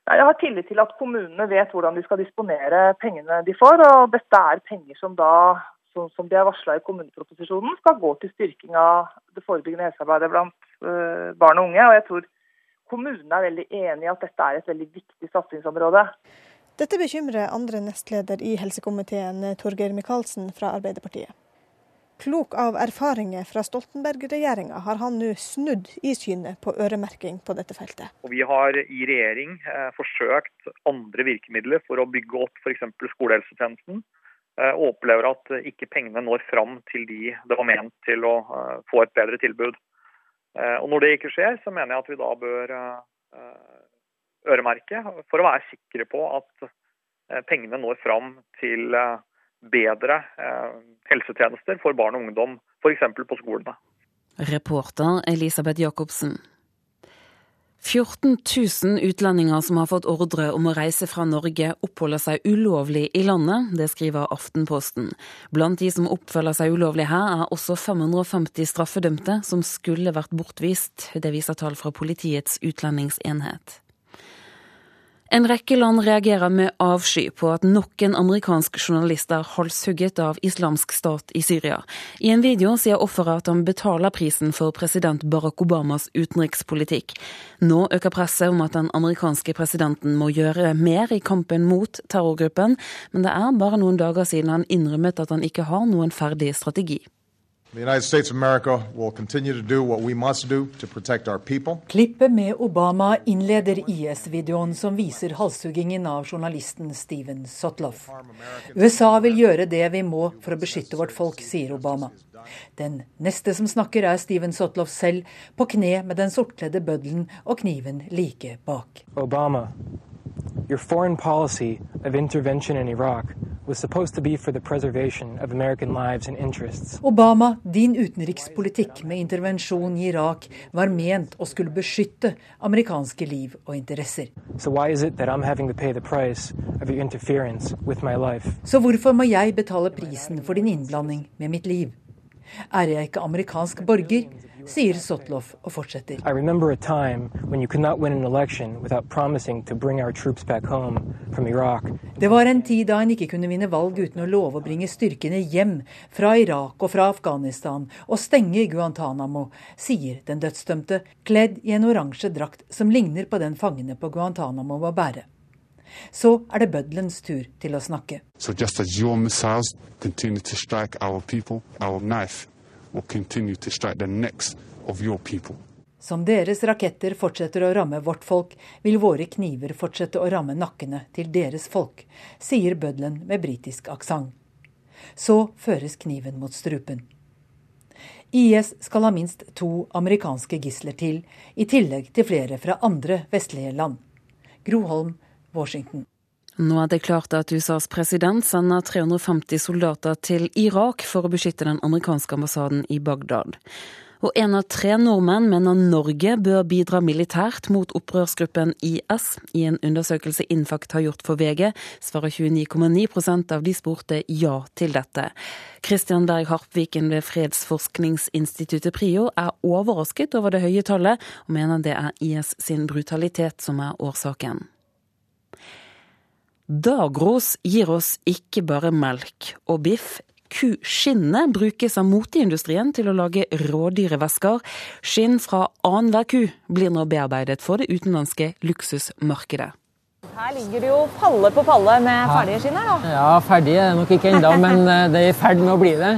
Jeg 0.06 0.22
har 0.22 0.36
tillit 0.38 0.68
til 0.70 0.78
at 0.78 0.92
kommunene 1.00 1.48
vet 1.50 1.72
hvordan 1.74 1.96
de 1.98 2.02
skal 2.04 2.20
disponere 2.20 2.94
pengene 3.02 3.40
de 3.46 3.54
får. 3.58 3.82
og 3.82 4.12
Dette 4.12 4.38
er 4.38 4.62
penger 4.70 4.98
som 5.00 5.16
da, 5.18 5.58
som 5.94 6.28
de 6.30 6.38
har 6.38 6.46
varsla 6.46 6.76
i 6.76 6.84
kommuneproposisjonen, 6.86 7.74
skal 7.80 7.98
gå 7.98 8.12
til 8.20 8.30
styrking 8.36 8.78
av 8.78 9.08
det 9.34 9.42
forebyggende 9.42 9.88
helsearbeidet 9.88 10.30
blant 10.30 10.54
uh, 10.86 11.34
barn 11.40 11.58
og 11.58 11.70
unge. 11.70 11.88
og 11.88 11.94
jeg 11.98 12.04
tror 12.08 12.28
kommunene 12.90 13.34
er 13.34 13.48
veldig 13.48 13.66
enig 13.70 14.06
i 14.06 14.12
at 14.12 14.22
dette 14.22 14.46
er 14.46 14.60
et 14.60 14.70
veldig 14.70 14.88
viktig 14.94 15.32
satsingsområde. 15.32 16.04
Dette 16.78 17.00
bekymrer 17.00 17.50
andre 17.50 17.80
nestleder 17.80 18.44
i 18.44 18.54
helsekomiteen, 18.60 19.42
Torgeir 19.58 19.96
Micaelsen 19.96 20.52
fra 20.54 20.76
Arbeiderpartiet. 20.76 21.34
Klok 22.22 22.54
av 22.56 22.76
erfaringer 22.80 23.44
fra 23.44 23.62
Stoltenberg-regjeringa 23.66 24.78
har 24.86 25.00
han 25.02 25.18
nå 25.20 25.34
snudd 25.36 25.90
i 26.02 26.14
synet 26.16 26.60
på 26.64 26.72
øremerking 26.80 27.42
på 27.44 27.56
dette 27.58 27.76
feltet. 27.76 28.14
Og 28.24 28.32
vi 28.32 28.40
har 28.40 28.78
i 28.80 29.00
regjering 29.08 29.58
eh, 29.68 29.90
forsøkt 29.96 30.70
andre 30.88 31.26
virkemidler 31.28 31.84
for 31.84 32.00
å 32.00 32.08
bygge 32.08 32.46
opp 32.46 32.62
f.eks. 32.64 32.86
skolehelsetjenesten. 33.12 34.00
Eh, 34.56 34.72
og 34.72 34.94
opplever 34.94 35.28
at 35.28 35.52
ikke 35.68 35.90
pengene 35.92 36.24
når 36.24 36.46
fram 36.48 36.78
til 36.88 37.04
de 37.10 37.34
det 37.36 37.60
var 37.60 37.68
ment 37.68 37.92
til 38.08 38.24
å 38.24 38.38
eh, 38.40 38.72
få 38.88 39.04
et 39.04 39.12
bedre 39.18 39.36
tilbud. 39.42 39.76
Eh, 40.56 40.78
og 40.80 40.88
Når 40.88 41.04
det 41.04 41.12
ikke 41.18 41.34
skjer, 41.34 41.60
så 41.64 41.74
mener 41.74 41.94
jeg 41.94 42.04
at 42.04 42.10
vi 42.14 42.20
da 42.22 42.32
bør 42.40 42.76
eh, 42.80 43.46
øremerke 44.48 45.02
for 45.28 45.42
å 45.42 45.48
være 45.50 45.66
sikre 45.68 46.08
på 46.08 46.22
at 46.38 46.68
eh, 46.70 47.42
pengene 47.50 47.80
når 47.82 48.00
fram 48.00 48.38
til 48.62 48.96
bedre 49.60 50.22
helsetjenester 51.10 51.80
for 51.82 51.96
barn 51.98 52.18
og 52.18 52.26
ungdom, 52.26 52.58
f.eks. 52.82 53.06
på 53.28 53.38
skolene. 53.40 53.76
Reporter 54.50 55.22
Elisabeth 55.30 55.80
Jacobsen. 55.80 56.36
14 57.86 58.36
000 58.82 58.98
utlendinger 58.98 59.60
som 59.60 59.78
har 59.78 59.86
fått 59.86 60.08
ordre 60.10 60.48
om 60.56 60.66
å 60.66 60.72
reise 60.74 61.06
fra 61.06 61.22
Norge, 61.28 61.70
oppholder 61.86 62.18
seg 62.18 62.48
ulovlig 62.48 63.04
i 63.14 63.22
landet. 63.22 63.70
Det 63.78 63.86
skriver 63.92 64.26
Aftenposten. 64.34 65.12
Blant 65.54 65.78
de 65.78 65.92
som 65.94 66.08
oppfølger 66.10 66.56
seg 66.58 66.74
ulovlig 66.74 67.06
her, 67.12 67.44
er 67.44 67.54
også 67.54 67.78
550 67.78 68.72
straffedømte 68.72 69.38
som 69.46 69.62
skulle 69.62 70.14
vært 70.16 70.34
bortvist. 70.34 71.12
Det 71.14 71.30
viser 71.30 71.54
tall 71.54 71.78
fra 71.78 71.94
Politiets 71.94 72.58
utlendingsenhet. 72.58 73.80
En 75.28 75.48
rekke 75.48 75.74
land 75.76 76.04
reagerer 76.06 76.48
med 76.48 76.70
avsky 76.78 77.30
på 77.34 77.48
at 77.50 77.64
nok 77.66 78.02
en 78.06 78.14
amerikansk 78.14 78.76
journalist 78.78 79.32
er 79.34 79.42
halshugget 79.56 80.20
av 80.22 80.38
islamsk 80.46 80.92
stat 80.94 81.34
i 81.34 81.42
Syria. 81.42 81.80
I 82.22 82.30
en 82.30 82.44
video 82.44 82.76
sier 82.78 83.02
offeret 83.02 83.42
at 83.42 83.50
han 83.50 83.64
betaler 83.66 84.14
prisen 84.14 84.54
for 84.54 84.70
president 84.76 85.26
Barack 85.26 85.64
Obamas 85.66 86.06
utenrikspolitikk. 86.14 87.16
Nå 87.58 87.88
øker 87.90 88.14
presset 88.14 88.54
om 88.54 88.62
at 88.62 88.78
den 88.78 88.92
amerikanske 88.94 89.56
presidenten 89.58 90.14
må 90.14 90.30
gjøre 90.30 90.76
mer 90.78 91.10
i 91.10 91.18
kampen 91.18 91.66
mot 91.66 91.98
terrorgruppen, 92.06 92.78
men 93.10 93.26
det 93.26 93.34
er 93.34 93.58
bare 93.58 93.82
noen 93.82 93.98
dager 93.98 94.30
siden 94.30 94.54
han 94.54 94.70
innrømmet 94.70 95.26
at 95.26 95.34
han 95.34 95.42
ikke 95.42 95.66
har 95.66 95.90
noen 95.90 96.14
ferdig 96.14 96.54
strategi. 96.54 97.02
Klippet 101.86 102.32
med 102.32 102.54
Obama 102.58 103.16
innleder 103.28 103.82
IS-videoen 103.90 104.72
som 104.74 104.96
viser 104.96 105.34
halshuggingen 105.36 106.06
av 106.08 106.24
journalisten 106.24 106.94
Steven 106.96 107.42
Sotloff. 107.44 108.06
USA 108.72 109.10
vil 109.20 109.36
gjøre 109.42 109.68
det 109.68 109.82
vi 109.92 110.00
må 110.08 110.30
for 110.40 110.56
å 110.56 110.60
beskytte 110.62 110.96
vårt 110.96 111.12
folk, 111.12 111.44
sier 111.44 111.76
Obama. 111.76 112.08
Den 112.80 113.02
neste 113.20 113.52
som 113.58 113.68
snakker 113.68 114.08
er 114.08 114.16
Steven 114.24 114.56
Sotloff 114.56 114.88
selv, 114.88 115.28
på 115.52 115.68
kne 115.76 116.00
med 116.00 116.16
den 116.16 116.32
sortkledde 116.32 116.80
bøddelen 116.80 117.28
og 117.44 117.60
kniven 117.60 118.06
like 118.08 118.56
bak. 118.64 119.04
Obama, 119.20 119.66
your 120.68 120.78
foreign 120.78 121.16
policy 121.16 121.80
of 122.04 122.14
intervention 122.14 122.76
in 122.76 122.88
Iraq 122.88 123.34
was 123.66 123.78
supposed 123.78 124.14
to 124.14 124.20
be 124.20 124.36
for 124.36 124.52
the 124.52 124.60
preservation 124.60 125.38
of 125.38 125.52
American 125.52 125.92
lives 125.92 126.28
and 126.28 126.36
interests. 126.38 127.00
Obama, 127.02 127.58
din 127.62 127.96
utenrikspolitikk 127.96 129.04
med 129.04 129.18
intervensjon 129.18 129.96
i 129.98 130.08
Irak 130.08 130.46
var 130.72 130.88
ment 130.88 131.34
å 131.38 131.46
skulle 131.46 131.70
beskytte 131.74 132.36
amerikanske 132.60 133.26
liv 133.26 133.56
og 133.66 133.76
interesser. 133.76 134.30
So 134.58 134.70
why 134.70 134.90
is 134.92 135.02
it 135.02 135.16
that 135.18 135.28
I'm 135.28 135.42
having 135.42 135.68
to 135.68 135.74
pay 135.74 135.92
the 135.92 136.00
price 136.00 136.54
of 136.80 136.90
your 136.90 137.00
interference 137.00 137.74
with 137.86 138.02
my 138.02 138.14
life? 138.14 138.54
Så 138.64 138.80
hvorfor 138.80 139.12
må 139.12 139.26
jeg 139.26 139.54
betale 139.56 139.90
prisen 139.90 140.42
for 140.42 140.54
din 140.54 140.68
innblanding 140.68 141.26
med 141.38 141.50
mitt 141.50 141.66
liv? 141.66 141.90
Er 142.72 142.88
jeg 142.88 143.10
ikke 143.10 143.20
amerikansk 143.20 143.82
borger? 143.86 144.30
Sier 144.70 144.98
Sotloff 145.00 145.54
og 145.62 145.72
fortsetter. 145.72 146.20
Det 152.16 152.30
var 152.32 152.46
en 152.46 152.62
tid 152.62 152.86
da 152.90 153.00
en 153.02 153.12
ikke 153.14 153.28
kunne 153.32 153.50
vinne 153.50 153.70
valg 153.72 154.00
uten 154.00 154.24
å 154.24 154.28
love 154.30 154.60
å 154.60 154.64
bringe 154.64 154.88
styrkene 154.90 155.42
hjem 155.52 155.76
fra 156.14 156.34
Irak 156.40 156.82
og 156.82 156.92
fra 156.92 157.10
Afghanistan 157.12 157.86
og 158.06 158.20
stenge 158.20 158.66
Guantánamo, 158.72 159.48
sier 159.76 160.20
den 160.26 160.42
dødsdømte, 160.42 161.02
kledd 161.26 161.60
i 161.62 161.76
en 161.76 161.86
oransje 161.86 162.32
drakt 162.34 162.66
som 162.72 162.90
ligner 162.90 163.30
på 163.30 163.40
den 163.42 163.56
fangene 163.56 163.96
på 163.96 164.10
Guantánamo 164.10 164.80
må 164.82 164.92
bære. 164.92 165.26
Så 166.12 166.42
er 166.52 166.60
det 166.60 166.72
bøddelens 166.74 167.22
tur 167.24 167.46
til 167.62 167.76
å 167.78 167.80
snakke. 167.80 168.20
So 168.38 168.52
just 168.52 168.80
as 168.80 168.98
your 168.98 169.16
missiles 169.16 169.74
continue 170.00 170.40
to 170.40 170.56
strike 170.56 170.98
our 171.00 171.20
people, 171.20 171.62
our 171.80 172.00
knife 172.00 172.48
Som 175.98 176.24
deres 176.24 176.62
raketter 176.62 177.16
fortsetter 177.18 177.64
å 177.66 177.72
ramme 177.74 178.00
vårt 178.00 178.24
folk, 178.24 178.54
vil 178.82 178.98
våre 179.02 179.26
kniver 179.26 179.74
fortsette 179.74 180.20
å 180.20 180.28
ramme 180.30 180.54
nakkene 180.54 181.02
til 181.16 181.32
deres 181.34 181.66
folk, 181.72 182.04
sier 182.38 182.76
bøddelen 182.78 183.22
med 183.26 183.42
britisk 183.42 183.90
aksent. 183.92 184.32
Så 185.14 185.50
føres 185.56 185.96
kniven 185.96 186.38
mot 186.38 186.54
strupen. 186.54 187.02
IS 188.30 188.74
skal 188.80 189.06
ha 189.06 189.10
minst 189.10 189.44
to 189.54 189.86
amerikanske 189.94 190.58
gisler 190.62 190.96
til, 190.98 191.22
i 191.54 191.64
tillegg 191.64 192.12
til 192.12 192.26
flere 192.28 192.58
fra 192.58 192.78
andre 192.82 193.24
vestlige 193.32 193.72
land. 193.72 193.96
Groholm, 194.64 195.14
Washington. 195.54 196.06
Nå 196.56 196.78
er 196.80 196.88
det 196.88 197.02
klart 197.04 197.34
at 197.36 197.52
USAs 197.52 197.84
president 197.92 198.44
sender 198.44 198.80
350 198.80 199.60
soldater 199.60 200.16
til 200.24 200.48
Irak 200.56 201.04
for 201.04 201.26
å 201.26 201.30
beskytte 201.32 201.66
den 201.68 201.82
amerikanske 201.84 202.32
ambassaden 202.32 202.86
i 202.88 202.96
Bagdad. 202.96 203.58
Og 204.24 204.32
en 204.40 204.54
av 204.56 204.64
tre 204.72 204.94
nordmenn 204.96 205.50
mener 205.50 205.76
Norge 205.76 206.38
bør 206.40 206.62
bidra 206.64 207.02
militært 207.04 207.68
mot 207.68 207.90
opprørsgruppen 207.98 208.72
IS. 208.80 209.26
I 209.52 209.66
en 209.68 209.76
undersøkelse 209.84 210.46
Infakt 210.52 210.96
har 210.96 211.04
gjort 211.04 211.24
for 211.26 211.36
VG, 211.36 211.74
svarer 212.00 212.32
29,9 212.32 213.52
av 213.52 213.66
de 213.66 213.74
spurte 213.76 214.22
ja 214.32 214.54
til 214.74 214.96
dette. 214.96 215.28
Kristian 215.84 216.24
Berg 216.26 216.48
Harpviken 216.48 217.12
ved 217.12 217.26
fredsforskningsinstituttet 217.28 218.96
PRIO 218.96 219.28
er 219.36 219.52
overrasket 219.60 220.34
over 220.40 220.56
det 220.56 220.64
høye 220.64 220.86
tallet, 220.88 221.20
og 221.44 221.52
mener 221.58 221.84
det 221.84 221.92
er 221.92 222.16
IS 222.24 222.54
sin 222.56 222.88
brutalitet 222.88 223.60
som 223.60 223.84
er 223.84 224.00
årsaken. 224.00 224.64
Dagros 226.66 227.54
gir 227.62 227.90
oss 227.94 228.16
ikke 228.26 228.64
bare 228.66 228.90
melk 228.90 229.52
og 229.70 229.84
biff. 229.86 230.16
Kuskinnet 230.50 231.52
brukes 231.54 231.94
av 231.98 232.06
moteindustrien 232.08 232.90
til 232.94 233.10
å 233.10 233.14
lage 233.14 233.46
rådyrevesker. 233.66 234.62
Skinn 234.98 235.38
fra 235.42 235.66
annenhver 235.86 236.26
ku 236.26 236.40
blir 236.66 236.90
nå 236.90 237.06
bearbeidet 237.06 237.62
for 237.62 237.78
det 237.78 237.86
utenlandske 237.90 238.54
luksusmarkedet. 238.66 239.72
Her 240.36 240.54
ligger 240.56 240.82
det 240.82 240.88
jo 240.90 241.02
palle 241.20 241.52
på 241.54 241.62
palle 241.64 242.00
med 242.02 242.32
ferdige 242.34 242.64
skinn 242.64 242.78
her, 242.80 242.88
da. 242.90 243.12
Ja, 243.14 243.28
ferdige 243.46 243.84
er 243.84 243.92
det 243.92 244.00
nok 244.00 244.10
ikke 244.18 244.32
ennå, 244.34 244.50
men 244.60 244.82
eh, 244.90 245.04
det 245.12 245.22
er 245.22 245.30
i 245.30 245.36
ferd 245.38 245.62
med 245.62 245.72
å 245.72 245.78
bli 245.80 245.94
det. 246.00 246.16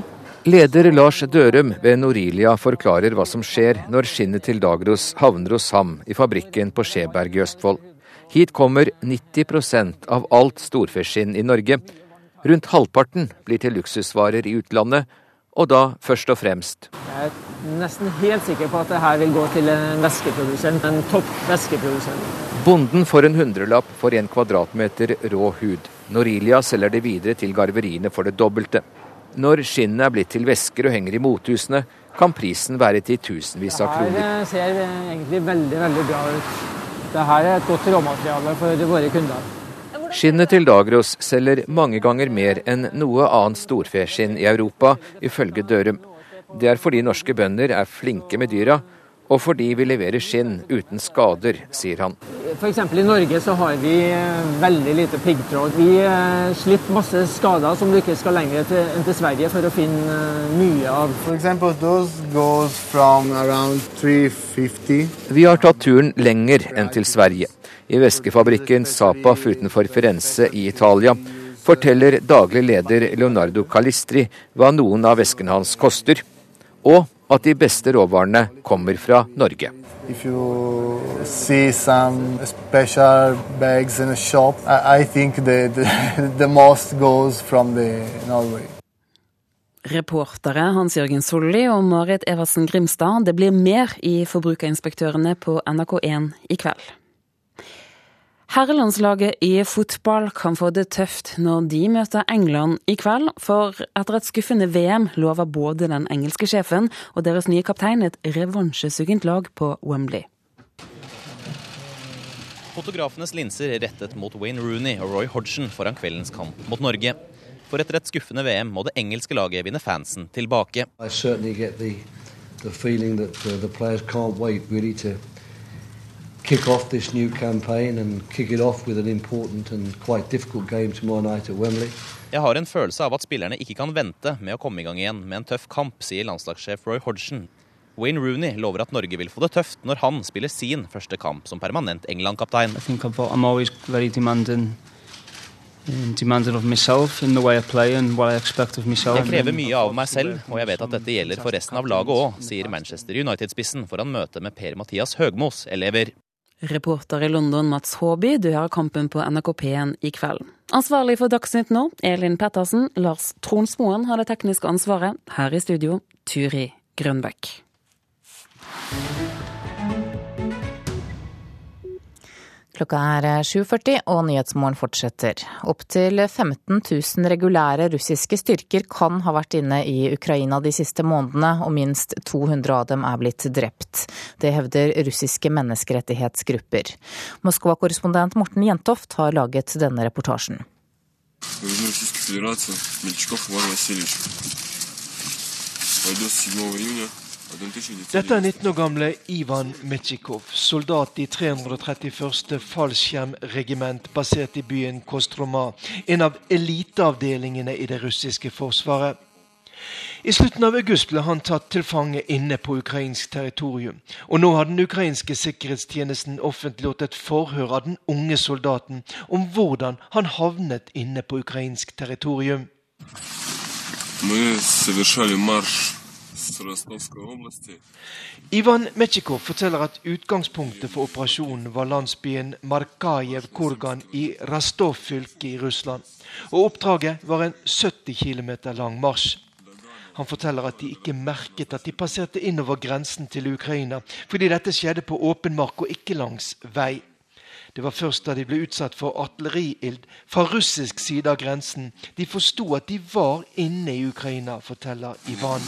Leder 0.49 0.89
Lars 0.95 1.21
Dørum 1.29 1.75
ved 1.83 2.01
Norilia 2.01 2.55
forklarer 2.57 3.13
hva 3.13 3.29
som 3.29 3.45
skjer 3.45 3.85
når 3.93 4.09
skinnet 4.09 4.49
til 4.49 4.63
Dagros 4.65 5.11
havner 5.21 5.59
hos 5.59 5.69
ham 5.77 5.99
i 6.09 6.17
fabrikken 6.17 6.73
på 6.73 6.87
Skjeberg 6.89 7.37
i 7.37 7.45
Østfold. 7.45 7.83
Hit 8.31 8.53
kommer 8.53 8.91
90% 9.01 10.07
av 10.07 10.27
alt 10.31 10.59
storfeskinn 10.61 11.37
i 11.37 11.43
Norge. 11.43 11.79
Rundt 12.45 12.67
halvparten 12.69 13.31
blir 13.49 13.61
til 13.63 13.73
luksusvarer 13.79 14.45
i 14.47 14.53
utlandet, 14.61 15.09
og 15.57 15.71
da 15.73 15.81
først 16.05 16.29
og 16.31 16.39
fremst. 16.39 16.91
Jeg 16.93 17.31
er 17.33 17.79
nesten 17.81 18.13
helt 18.21 18.45
sikker 18.47 18.69
på 18.69 18.83
at 18.83 18.93
det 18.93 19.01
her 19.03 19.17
vil 19.25 19.33
gå 19.33 19.47
til 19.57 19.73
en 19.73 20.05
væskeprodusent, 20.05 20.85
en 20.85 21.01
topp 21.11 21.33
væskeprodusent. 21.49 22.29
Bonden 22.69 23.09
får 23.09 23.31
en 23.31 23.41
hundrelapp 23.41 23.89
for 23.99 24.15
en 24.15 24.29
kvadratmeter 24.29 25.17
rå 25.33 25.51
hud. 25.63 25.89
Norilia 26.13 26.61
selger 26.63 26.93
det 26.93 27.03
videre 27.05 27.35
til 27.35 27.57
garveriene 27.57 28.13
for 28.13 28.29
det 28.29 28.37
dobbelte. 28.37 28.85
Når 29.41 29.65
skinnet 29.65 30.05
er 30.05 30.13
blitt 30.13 30.35
til 30.37 30.45
væsker 30.45 30.89
og 30.91 30.95
henger 30.95 31.17
i 31.17 31.23
mothusene, 31.23 31.87
kan 32.19 32.35
prisen 32.37 32.77
være 32.81 33.01
til 33.07 33.23
tusenvis 33.23 33.81
av 33.81 33.95
kroner. 33.95 34.19
Det 34.19 34.27
her 34.27 34.51
ser 34.53 34.83
egentlig 34.83 35.47
veldig, 35.49 35.81
veldig 35.87 36.11
bra 36.13 36.27
ut. 36.35 36.78
Dette 37.09 37.39
er 37.41 37.47
et 37.55 37.65
godt 37.65 37.87
råmateriale 37.89 38.53
for 38.61 38.83
våre 38.91 39.09
kunder. 39.09 39.47
Skinnet 40.13 40.51
til 40.53 40.67
Dagros 40.69 41.15
selger 41.25 41.63
mange 41.73 42.03
ganger 42.05 42.29
mer 42.29 42.61
enn 42.69 42.91
noe 43.01 43.25
annet 43.25 43.61
storfeskinn 43.63 44.37
i 44.37 44.45
Europa, 44.49 44.95
ifølge 45.25 45.65
Dørum. 45.65 46.03
Det 46.61 46.69
er 46.69 46.81
fordi 46.81 47.01
norske 47.05 47.33
bønder 47.37 47.73
er 47.77 47.89
flinke 47.89 48.37
med 48.41 48.53
dyra, 48.53 48.77
og 49.29 49.41
fordi 49.45 49.69
vi 49.77 49.85
leverer 49.89 50.23
skinn 50.23 50.59
uten 50.71 51.01
skader, 51.03 51.61
sier 51.75 52.01
han. 52.05 52.15
F.eks. 52.55 52.79
i 52.81 53.05
Norge 53.05 53.41
så 53.45 53.55
har 53.61 53.77
vi 53.83 53.95
eh, 54.09 54.47
veldig 54.63 54.95
lite 54.97 55.21
piggtråd. 55.21 55.77
Vi 55.77 55.89
eh, 56.01 56.55
slipper 56.57 56.97
masse 56.97 57.25
skader 57.35 57.77
som 57.79 57.93
du 57.93 57.99
ikke 58.01 58.17
skal 58.17 58.39
lenger 58.39 58.65
til, 58.71 58.89
enn 58.97 59.05
til 59.07 59.17
Sverige 59.19 59.51
for 59.53 59.69
å 59.69 59.73
finne 59.75 60.17
eh, 60.17 60.55
mye 60.57 60.89
av. 60.89 61.13
Vi 65.37 65.45
har 65.45 65.61
tatt 65.61 65.83
turen 65.85 66.15
lenger 66.17 66.71
enn 66.75 66.89
til 66.95 67.05
Sverige. 67.09 67.53
I 67.89 68.01
væskefabrikken 68.01 68.89
Sapaf 68.89 69.45
utenfor 69.49 69.89
Firenze 69.93 70.49
i 70.53 70.67
Italia 70.69 71.15
forteller 71.69 72.19
daglig 72.25 72.65
leder 72.65 73.11
Leonardo 73.17 73.65
Calistri 73.69 74.25
hva 74.57 74.73
noen 74.73 75.05
av 75.09 75.19
væskene 75.21 75.53
hans 75.53 75.75
koster, 75.81 76.23
og 76.89 77.05
at 77.29 77.45
de 77.45 77.55
beste 77.55 77.93
råvarene 77.93 78.49
kommer 78.63 78.97
fra 78.97 79.25
Norge. 79.37 79.71
If 80.09 80.25
you 80.25 81.01
see 81.25 81.73
some 81.73 82.39
special 82.47 83.37
bags 83.61 84.01
in 84.01 84.09
a 84.09 84.17
shop, 84.17 84.57
I, 84.67 85.03
I 85.03 85.05
the, 85.05 85.69
the, 85.69 86.33
the 86.39 86.49
most 86.49 86.99
goes 86.99 87.43
from 87.43 87.75
the 87.75 88.09
Norway. 88.27 88.65
Reportere 89.89 90.73
Hans 90.75 90.97
Jørgen 90.97 91.23
Solli 91.23 91.67
og 91.69 91.85
Marit 91.85 92.25
Evertsen 92.27 92.67
Grimstad, 92.67 93.25
det 93.25 93.37
blir 93.37 93.53
mer 93.55 93.93
i 94.03 94.25
Forbrukerinspektørene 94.29 95.35
på 95.39 95.61
NRK1 95.65 96.33
i 96.51 96.57
kveld. 96.57 96.83
Herrelandslaget 98.49 99.43
i 99.45 99.61
fotball 99.69 100.31
kan 100.33 100.55
få 100.57 100.71
det 100.73 100.87
tøft 100.97 101.35
når 101.37 101.67
de 101.69 101.83
møter 101.93 102.25
England 102.33 102.79
i 102.89 102.95
kveld, 102.97 103.29
for 103.37 103.77
etter 103.93 104.17
et 104.17 104.25
skuffende 104.25 104.65
VM 104.73 105.11
lover 105.21 105.45
både 105.45 105.85
den 105.93 106.07
engelske 106.09 106.49
sjefen 106.49 106.89
og 107.13 107.27
deres 107.27 107.45
nye 107.53 107.61
kaptein 107.61 108.01
et 108.07 108.17
revansjesugent 108.25 109.29
lag 109.29 109.53
på 109.53 109.77
Wembley. 109.85 110.25
Fotografenes 112.73 113.37
linser 113.37 113.77
rettet 113.85 114.17
mot 114.17 114.33
Wayne 114.41 114.65
Rooney 114.65 114.97
og 114.97 115.13
Roy 115.13 115.29
Hodgson 115.29 115.69
foran 115.69 115.99
kveldens 116.01 116.33
kamp 116.33 116.57
mot 116.73 116.81
Norge. 116.81 117.13
For 117.69 117.77
etter 117.85 118.01
et 118.01 118.09
skuffende 118.09 118.41
VM 118.49 118.73
må 118.73 118.81
det 118.89 118.97
engelske 118.97 119.37
laget 119.37 119.61
vinne 119.69 119.77
fansen 119.77 120.25
tilbake. 120.33 120.89
I 120.89 121.13
kick 126.43 126.69
off 126.69 126.89
this 126.91 127.13
new 127.15 127.31
campaign 127.31 127.99
and 127.99 128.23
kick 128.31 128.51
it 128.51 128.61
off 128.61 128.87
with 128.87 128.99
an 128.99 129.09
important 129.09 129.71
and 129.73 129.99
quite 130.01 130.31
difficult 130.31 130.67
game 130.69 130.93
tomorrow 130.93 131.21
night 131.21 131.51
at 131.51 131.57
Wembley. 131.57 131.91
Jeg 132.33 132.41
har 132.41 132.55
en 132.55 132.67
følelse 132.67 133.05
av 133.05 133.15
at 133.17 133.25
spillerne 133.25 133.57
ikke 133.57 133.75
kan 133.79 133.95
vente 133.97 134.37
med 134.41 134.55
å 134.55 134.61
komme 134.61 134.83
i 134.83 134.85
gang 134.85 134.99
igjen 135.01 135.23
med 135.25 135.37
en 135.43 135.49
tøff 135.55 135.69
kamp, 135.73 135.95
sier 136.05 136.25
landslagssjef 136.29 136.85
Roy 136.87 137.01
Hodgson. 137.05 137.49
Wayne 137.99 138.21
Rooney 138.21 138.55
lover 138.61 138.85
at 138.85 138.93
Norge 138.93 139.17
vil 139.19 139.31
få 139.33 139.43
det 139.43 139.51
tøft 139.57 139.81
når 139.89 140.03
han 140.05 140.21
spiller 140.27 140.53
sin 140.53 140.85
første 140.93 141.17
kamp 141.19 141.49
som 141.51 141.59
permanent 141.59 142.05
England-kaptein. 142.09 142.77
Jeg 142.77 143.01
krever 149.33 149.57
mye 149.57 149.81
av 149.81 149.97
meg 149.97 150.09
selv, 150.13 150.39
og 150.53 150.61
jeg 150.61 150.69
vet 150.69 150.85
at 150.85 150.95
dette 150.95 151.17
gjelder 151.17 151.43
for 151.43 151.57
resten 151.57 151.81
av 151.81 151.89
laget 151.89 152.13
òg, 152.13 152.39
sier 152.45 152.69
Manchester 152.71 153.19
United-spissen 153.25 153.89
foran 153.89 154.13
møtet 154.13 154.45
med 154.45 154.55
Per-Mathias 154.59 155.17
Høgmos 155.19 155.65
elever. 155.73 156.13
Reporter 156.61 157.23
i 157.23 157.29
London 157.29 157.69
Mats 157.71 157.95
Håby, 157.95 158.35
du 158.43 158.51
hører 158.51 158.69
kampen 158.69 159.07
på 159.09 159.23
NRK 159.23 159.53
P1 159.61 159.95
i 160.03 160.11
kveld. 160.15 160.43
Ansvarlig 160.75 161.19
for 161.21 161.31
Dagsnytt 161.33 161.71
nå, 161.73 161.87
Elin 162.03 162.37
Pettersen. 162.41 162.89
Lars 162.99 163.31
Tronsmoen 163.47 164.09
har 164.11 164.19
det 164.21 164.27
tekniske 164.33 164.69
ansvaret. 164.69 165.17
Her 165.39 165.55
i 165.55 165.63
studio, 165.63 166.01
Turi 166.27 166.67
Grønbekk. 166.99 167.55
Klokka 172.79 172.99
er 173.19 173.25
7.40 173.43 174.05
og 174.07 174.21
Nyhetsmorgen 174.29 174.77
fortsetter. 174.79 175.41
Opptil 175.67 176.21
15 176.29 176.77
000 176.79 177.27
regulære 177.33 177.89
russiske 177.91 178.39
styrker 178.39 178.85
kan 178.87 179.19
ha 179.25 179.33
vært 179.35 179.57
inne 179.59 179.81
i 179.83 180.13
Ukraina 180.15 180.61
de 180.63 180.71
siste 180.77 181.03
månedene, 181.03 181.57
og 181.67 181.75
minst 181.75 182.15
200 182.31 182.77
av 182.77 182.87
dem 182.93 183.03
er 183.09 183.19
blitt 183.19 183.49
drept. 183.51 184.05
Det 184.39 184.55
hevder 184.55 184.95
russiske 185.09 185.51
menneskerettighetsgrupper. 185.59 186.95
Moskva-korrespondent 187.43 188.39
Morten 188.39 188.63
Jentoft 188.69 189.19
har 189.19 189.35
laget 189.35 189.75
denne 189.83 190.07
reportasjen. 190.07 190.63
Dette 197.49 198.35
er 198.35 198.41
19 198.41 198.67
år 198.69 198.75
gamle 198.77 199.07
Ivan 199.33 199.71
Metsjikov, 199.83 200.43
soldat 200.53 201.17
i 201.17 201.25
331. 201.27 202.59
fallskjermregiment 202.61 204.11
basert 204.15 204.57
i 204.61 204.63
byen 204.63 205.01
Kostroma, 205.01 205.71
en 206.07 206.27
av 206.27 206.37
eliteavdelingene 206.51 207.73
i 207.73 207.87
det 207.89 208.03
russiske 208.03 208.51
forsvaret. 208.53 209.17
I 210.25 210.33
slutten 210.33 210.67
av 210.67 210.77
august 210.77 211.09
ble 211.09 211.23
han 211.25 211.41
tatt 211.41 211.71
til 211.73 211.87
fange 211.87 212.21
inne 212.29 212.59
på 212.61 212.77
ukrainsk 212.83 213.31
territorium, 213.33 214.03
og 214.29 214.43
nå 214.43 214.51
har 214.57 214.69
den 214.69 214.83
ukrainske 214.85 215.37
sikkerhetstjenesten 215.39 216.41
offentliggjort 216.45 217.07
et 217.07 217.17
forhør 217.17 217.77
av 217.79 217.87
den 217.87 217.97
unge 218.09 218.37
soldaten 218.37 219.05
om 219.29 219.47
hvordan 219.55 219.97
han 220.11 220.29
havnet 220.37 220.93
inne 220.93 221.23
på 221.23 221.41
ukrainsk 221.41 221.97
territorium. 221.97 222.69
Vi 224.29 225.39
marsj 225.39 225.98
Ivan 228.51 228.89
Mechikov 228.95 229.41
forteller 229.41 229.83
at 229.85 229.99
utgangspunktet 230.05 230.91
for 230.91 231.09
operasjonen 231.09 231.73
var 231.75 231.91
landsbyen 231.91 232.55
Markajev-Kurgan 232.63 234.03
i 234.13 234.25
Rastov 234.51 234.95
fylke 234.95 235.49
i 235.49 235.59
Russland. 235.59 236.03
Og 236.53 236.71
oppdraget 236.71 237.27
var 237.29 237.45
en 237.45 237.55
70 237.65 238.15
km 238.23 238.51
lang 238.79 239.01
marsj. 239.01 239.39
Han 240.19 240.27
forteller 240.27 240.67
at 240.67 240.81
de 240.81 240.91
ikke 240.91 241.15
merket 241.15 241.75
at 241.75 241.85
de 241.87 241.93
passerte 241.95 242.41
innover 242.43 242.81
grensen 242.83 243.29
til 243.31 243.53
Ukraina, 243.53 244.01
fordi 244.27 244.49
dette 244.51 244.75
skjedde 244.75 245.05
på 245.07 245.19
åpen 245.31 245.55
mark 245.55 245.85
og 245.85 245.93
ikke 245.95 246.17
langs 246.19 246.57
vei. 246.75 246.99
Det 247.79 247.85
var 247.85 247.91
først 247.95 248.27
da 248.27 248.35
de 248.35 248.43
ble 248.43 248.57
utsatt 248.65 248.97
for 248.99 249.15
artilleriild 249.23 250.01
fra 250.27 250.43
russisk 250.51 250.99
side 250.99 251.31
av 251.31 251.37
grensen, 251.39 251.93
de 252.19 252.25
forsto 252.27 252.65
at 252.75 252.89
de 252.91 252.97
var 253.13 253.45
inne 253.55 253.93
i 253.95 254.01
Ukraina, 254.09 254.57
forteller 254.59 255.15
Ivan. 255.31 255.63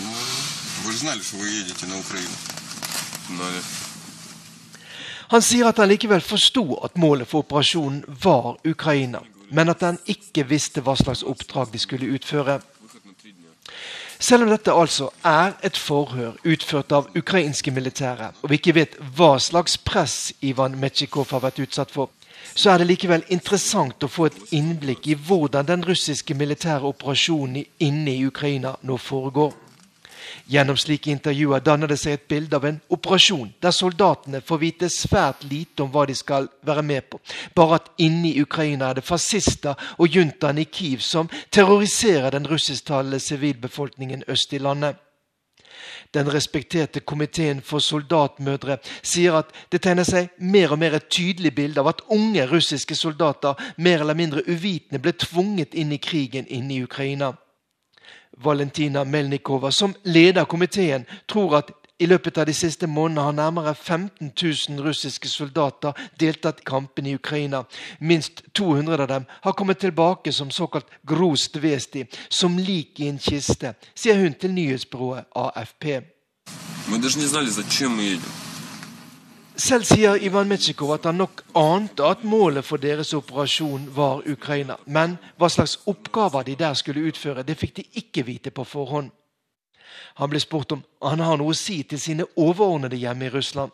Han 5.30 5.46
sier 5.46 5.70
at 5.70 5.78
han 5.78 5.92
likevel 5.92 6.26
forsto 6.32 6.64
at 6.82 6.98
målet 6.98 7.30
for 7.30 7.46
operasjonen 7.46 8.02
var 8.26 8.58
Ukraina, 8.66 9.22
men 9.54 9.70
at 9.70 9.86
han 9.86 10.02
ikke 10.10 10.48
visste 10.50 10.82
hva 10.82 10.98
slags 10.98 11.22
oppdrag 11.22 11.70
de 11.70 11.78
skulle 11.78 12.10
utføre. 12.18 12.58
Selv 14.20 14.44
om 14.44 14.51
dette 14.52 14.72
altså 14.76 15.06
er 15.24 15.55
et 15.64 15.78
forhør 15.80 16.34
utført 16.44 16.92
av 16.92 17.06
ukrainske 17.16 17.72
militære, 17.72 18.26
og 18.42 18.51
vi 18.51 18.59
ikke 18.60 18.74
vet 18.76 18.98
hva 19.16 19.38
slags 19.40 19.78
press 19.80 20.34
Ivan 20.44 20.76
Metsjikov 20.76 21.32
har 21.32 21.40
vært 21.47 21.62
utsatt 21.64 21.94
for, 21.94 22.10
så 22.52 22.74
er 22.74 22.82
det 22.82 22.90
likevel 22.90 23.24
interessant 23.32 24.05
å 24.05 24.10
få 24.12 24.28
et 24.28 24.36
innblikk 24.52 25.09
i 25.09 25.16
hvordan 25.16 25.70
den 25.70 25.86
russiske 25.88 26.36
militære 26.36 26.84
operasjonen 26.92 27.64
inne 27.80 28.12
i 28.12 28.26
Ukraina 28.28 28.74
nå 28.84 29.01
foregår. 29.01 29.55
Gjennom 30.51 30.77
slike 30.77 31.11
intervjuer 31.11 31.62
danner 31.65 31.90
det 31.90 31.98
seg 32.01 32.16
et 32.16 32.28
bilde 32.28 32.57
av 32.57 32.66
en 32.69 32.81
operasjon 32.93 33.52
der 33.62 33.74
soldatene 33.74 34.40
får 34.47 34.62
vite 34.62 34.89
svært 34.93 35.44
lite 35.51 35.85
om 35.85 35.93
hva 35.93 36.07
de 36.09 36.16
skal 36.19 36.48
være 36.66 36.82
med 36.86 37.11
på. 37.11 37.20
Bare 37.55 37.81
at 37.81 37.93
inne 37.98 38.31
i 38.31 38.43
Ukraina 38.43 38.90
er 38.90 39.01
det 39.01 39.07
fascister 39.07 39.78
og 39.98 40.09
juntaen 40.09 40.59
i 40.59 40.66
Kiev 40.66 41.05
som 41.05 41.31
terroriserer 41.51 42.35
den 42.35 42.48
russisktalende 42.51 43.20
sivilbefolkningen 43.20 44.24
øst 44.28 44.52
i 44.52 44.59
landet. 44.59 44.97
Den 46.15 46.32
respekterte 46.35 47.01
komiteen 47.01 47.61
for 47.62 47.78
soldatmødre 47.78 48.78
sier 49.02 49.36
at 49.39 49.52
det 49.73 49.82
tegner 49.85 50.05
seg 50.09 50.32
mer 50.39 50.74
og 50.74 50.81
mer 50.82 50.97
et 50.98 51.07
tydelig 51.12 51.52
bilde 51.55 51.81
av 51.81 51.93
at 51.93 52.02
unge 52.11 52.47
russiske 52.51 52.97
soldater 52.98 53.55
mer 53.78 54.02
eller 54.02 54.19
mindre 54.19 54.43
uvitende 54.48 54.98
ble 54.98 55.15
tvunget 55.15 55.74
inn 55.78 55.94
i 55.94 56.02
krigen 56.02 56.51
inne 56.51 56.74
i 56.74 56.82
Ukraina. 56.82 57.36
Valentina 58.43 59.03
Melnikova, 59.03 59.72
som 59.72 59.95
leder 60.03 60.45
komiteen, 60.45 61.05
tror 61.27 61.57
at 61.57 61.72
i 61.99 62.05
løpet 62.05 62.38
av 62.38 62.45
de 62.45 62.53
siste 62.53 62.88
månedene 62.88 63.23
har 63.23 63.35
nærmere 63.38 63.76
15 63.76 64.31
000 64.41 64.84
russiske 64.84 65.30
soldater 65.31 65.95
deltatt 66.19 66.59
i 66.59 66.67
kampene 66.67 67.09
i 67.09 67.15
Ukraina. 67.15 67.63
Minst 67.99 68.43
200 68.53 69.01
av 69.01 69.07
dem 69.07 69.27
har 69.41 69.53
kommet 69.53 69.80
tilbake 69.80 70.34
som 70.34 70.51
såkalt 70.51 70.91
grost 71.07 71.55
vesti, 71.63 72.05
som 72.30 72.57
lik 72.57 72.99
i 72.99 73.07
en 73.07 73.19
kiste, 73.19 73.76
sier 73.95 74.19
hun 74.19 74.34
til 74.34 74.51
nyhetsbyrået 74.51 75.31
AFP. 75.35 76.01
Мы 76.88 76.99
даже 76.99 77.17
не 77.17 77.26
знали, 77.26 77.49
зачем 77.49 77.95
мы 77.95 78.03
едем. 78.03 78.48
Selv 79.59 79.85
sier 79.88 80.17
Ivan 80.19 80.49
Metsjikov 80.51 80.91
at 80.97 81.05
han 81.07 81.15
nok 81.15 81.41
ante 81.55 82.03
at 82.03 82.26
målet 82.27 82.65
for 82.67 82.81
deres 82.81 83.13
operasjon 83.15 83.88
var 83.95 84.26
Ukraina. 84.27 84.76
Men 84.85 85.15
hva 85.39 85.47
slags 85.49 85.77
oppgaver 85.88 86.43
de 86.43 86.57
der 86.59 86.73
skulle 86.76 87.05
utføre, 87.07 87.43
det 87.43 87.55
fikk 87.55 87.77
de 87.77 87.85
ikke 88.01 88.26
vite 88.27 88.51
på 88.51 88.65
forhånd. 88.67 89.13
Han 90.19 90.30
ble 90.30 90.41
spurt 90.43 90.76
om 90.76 90.84
han 91.03 91.23
har 91.23 91.39
noe 91.39 91.55
å 91.55 91.57
si 91.57 91.84
til 91.88 91.99
sine 91.99 92.27
overordnede 92.35 92.99
hjemme 92.99 93.30
i 93.30 93.31
Russland. 93.31 93.72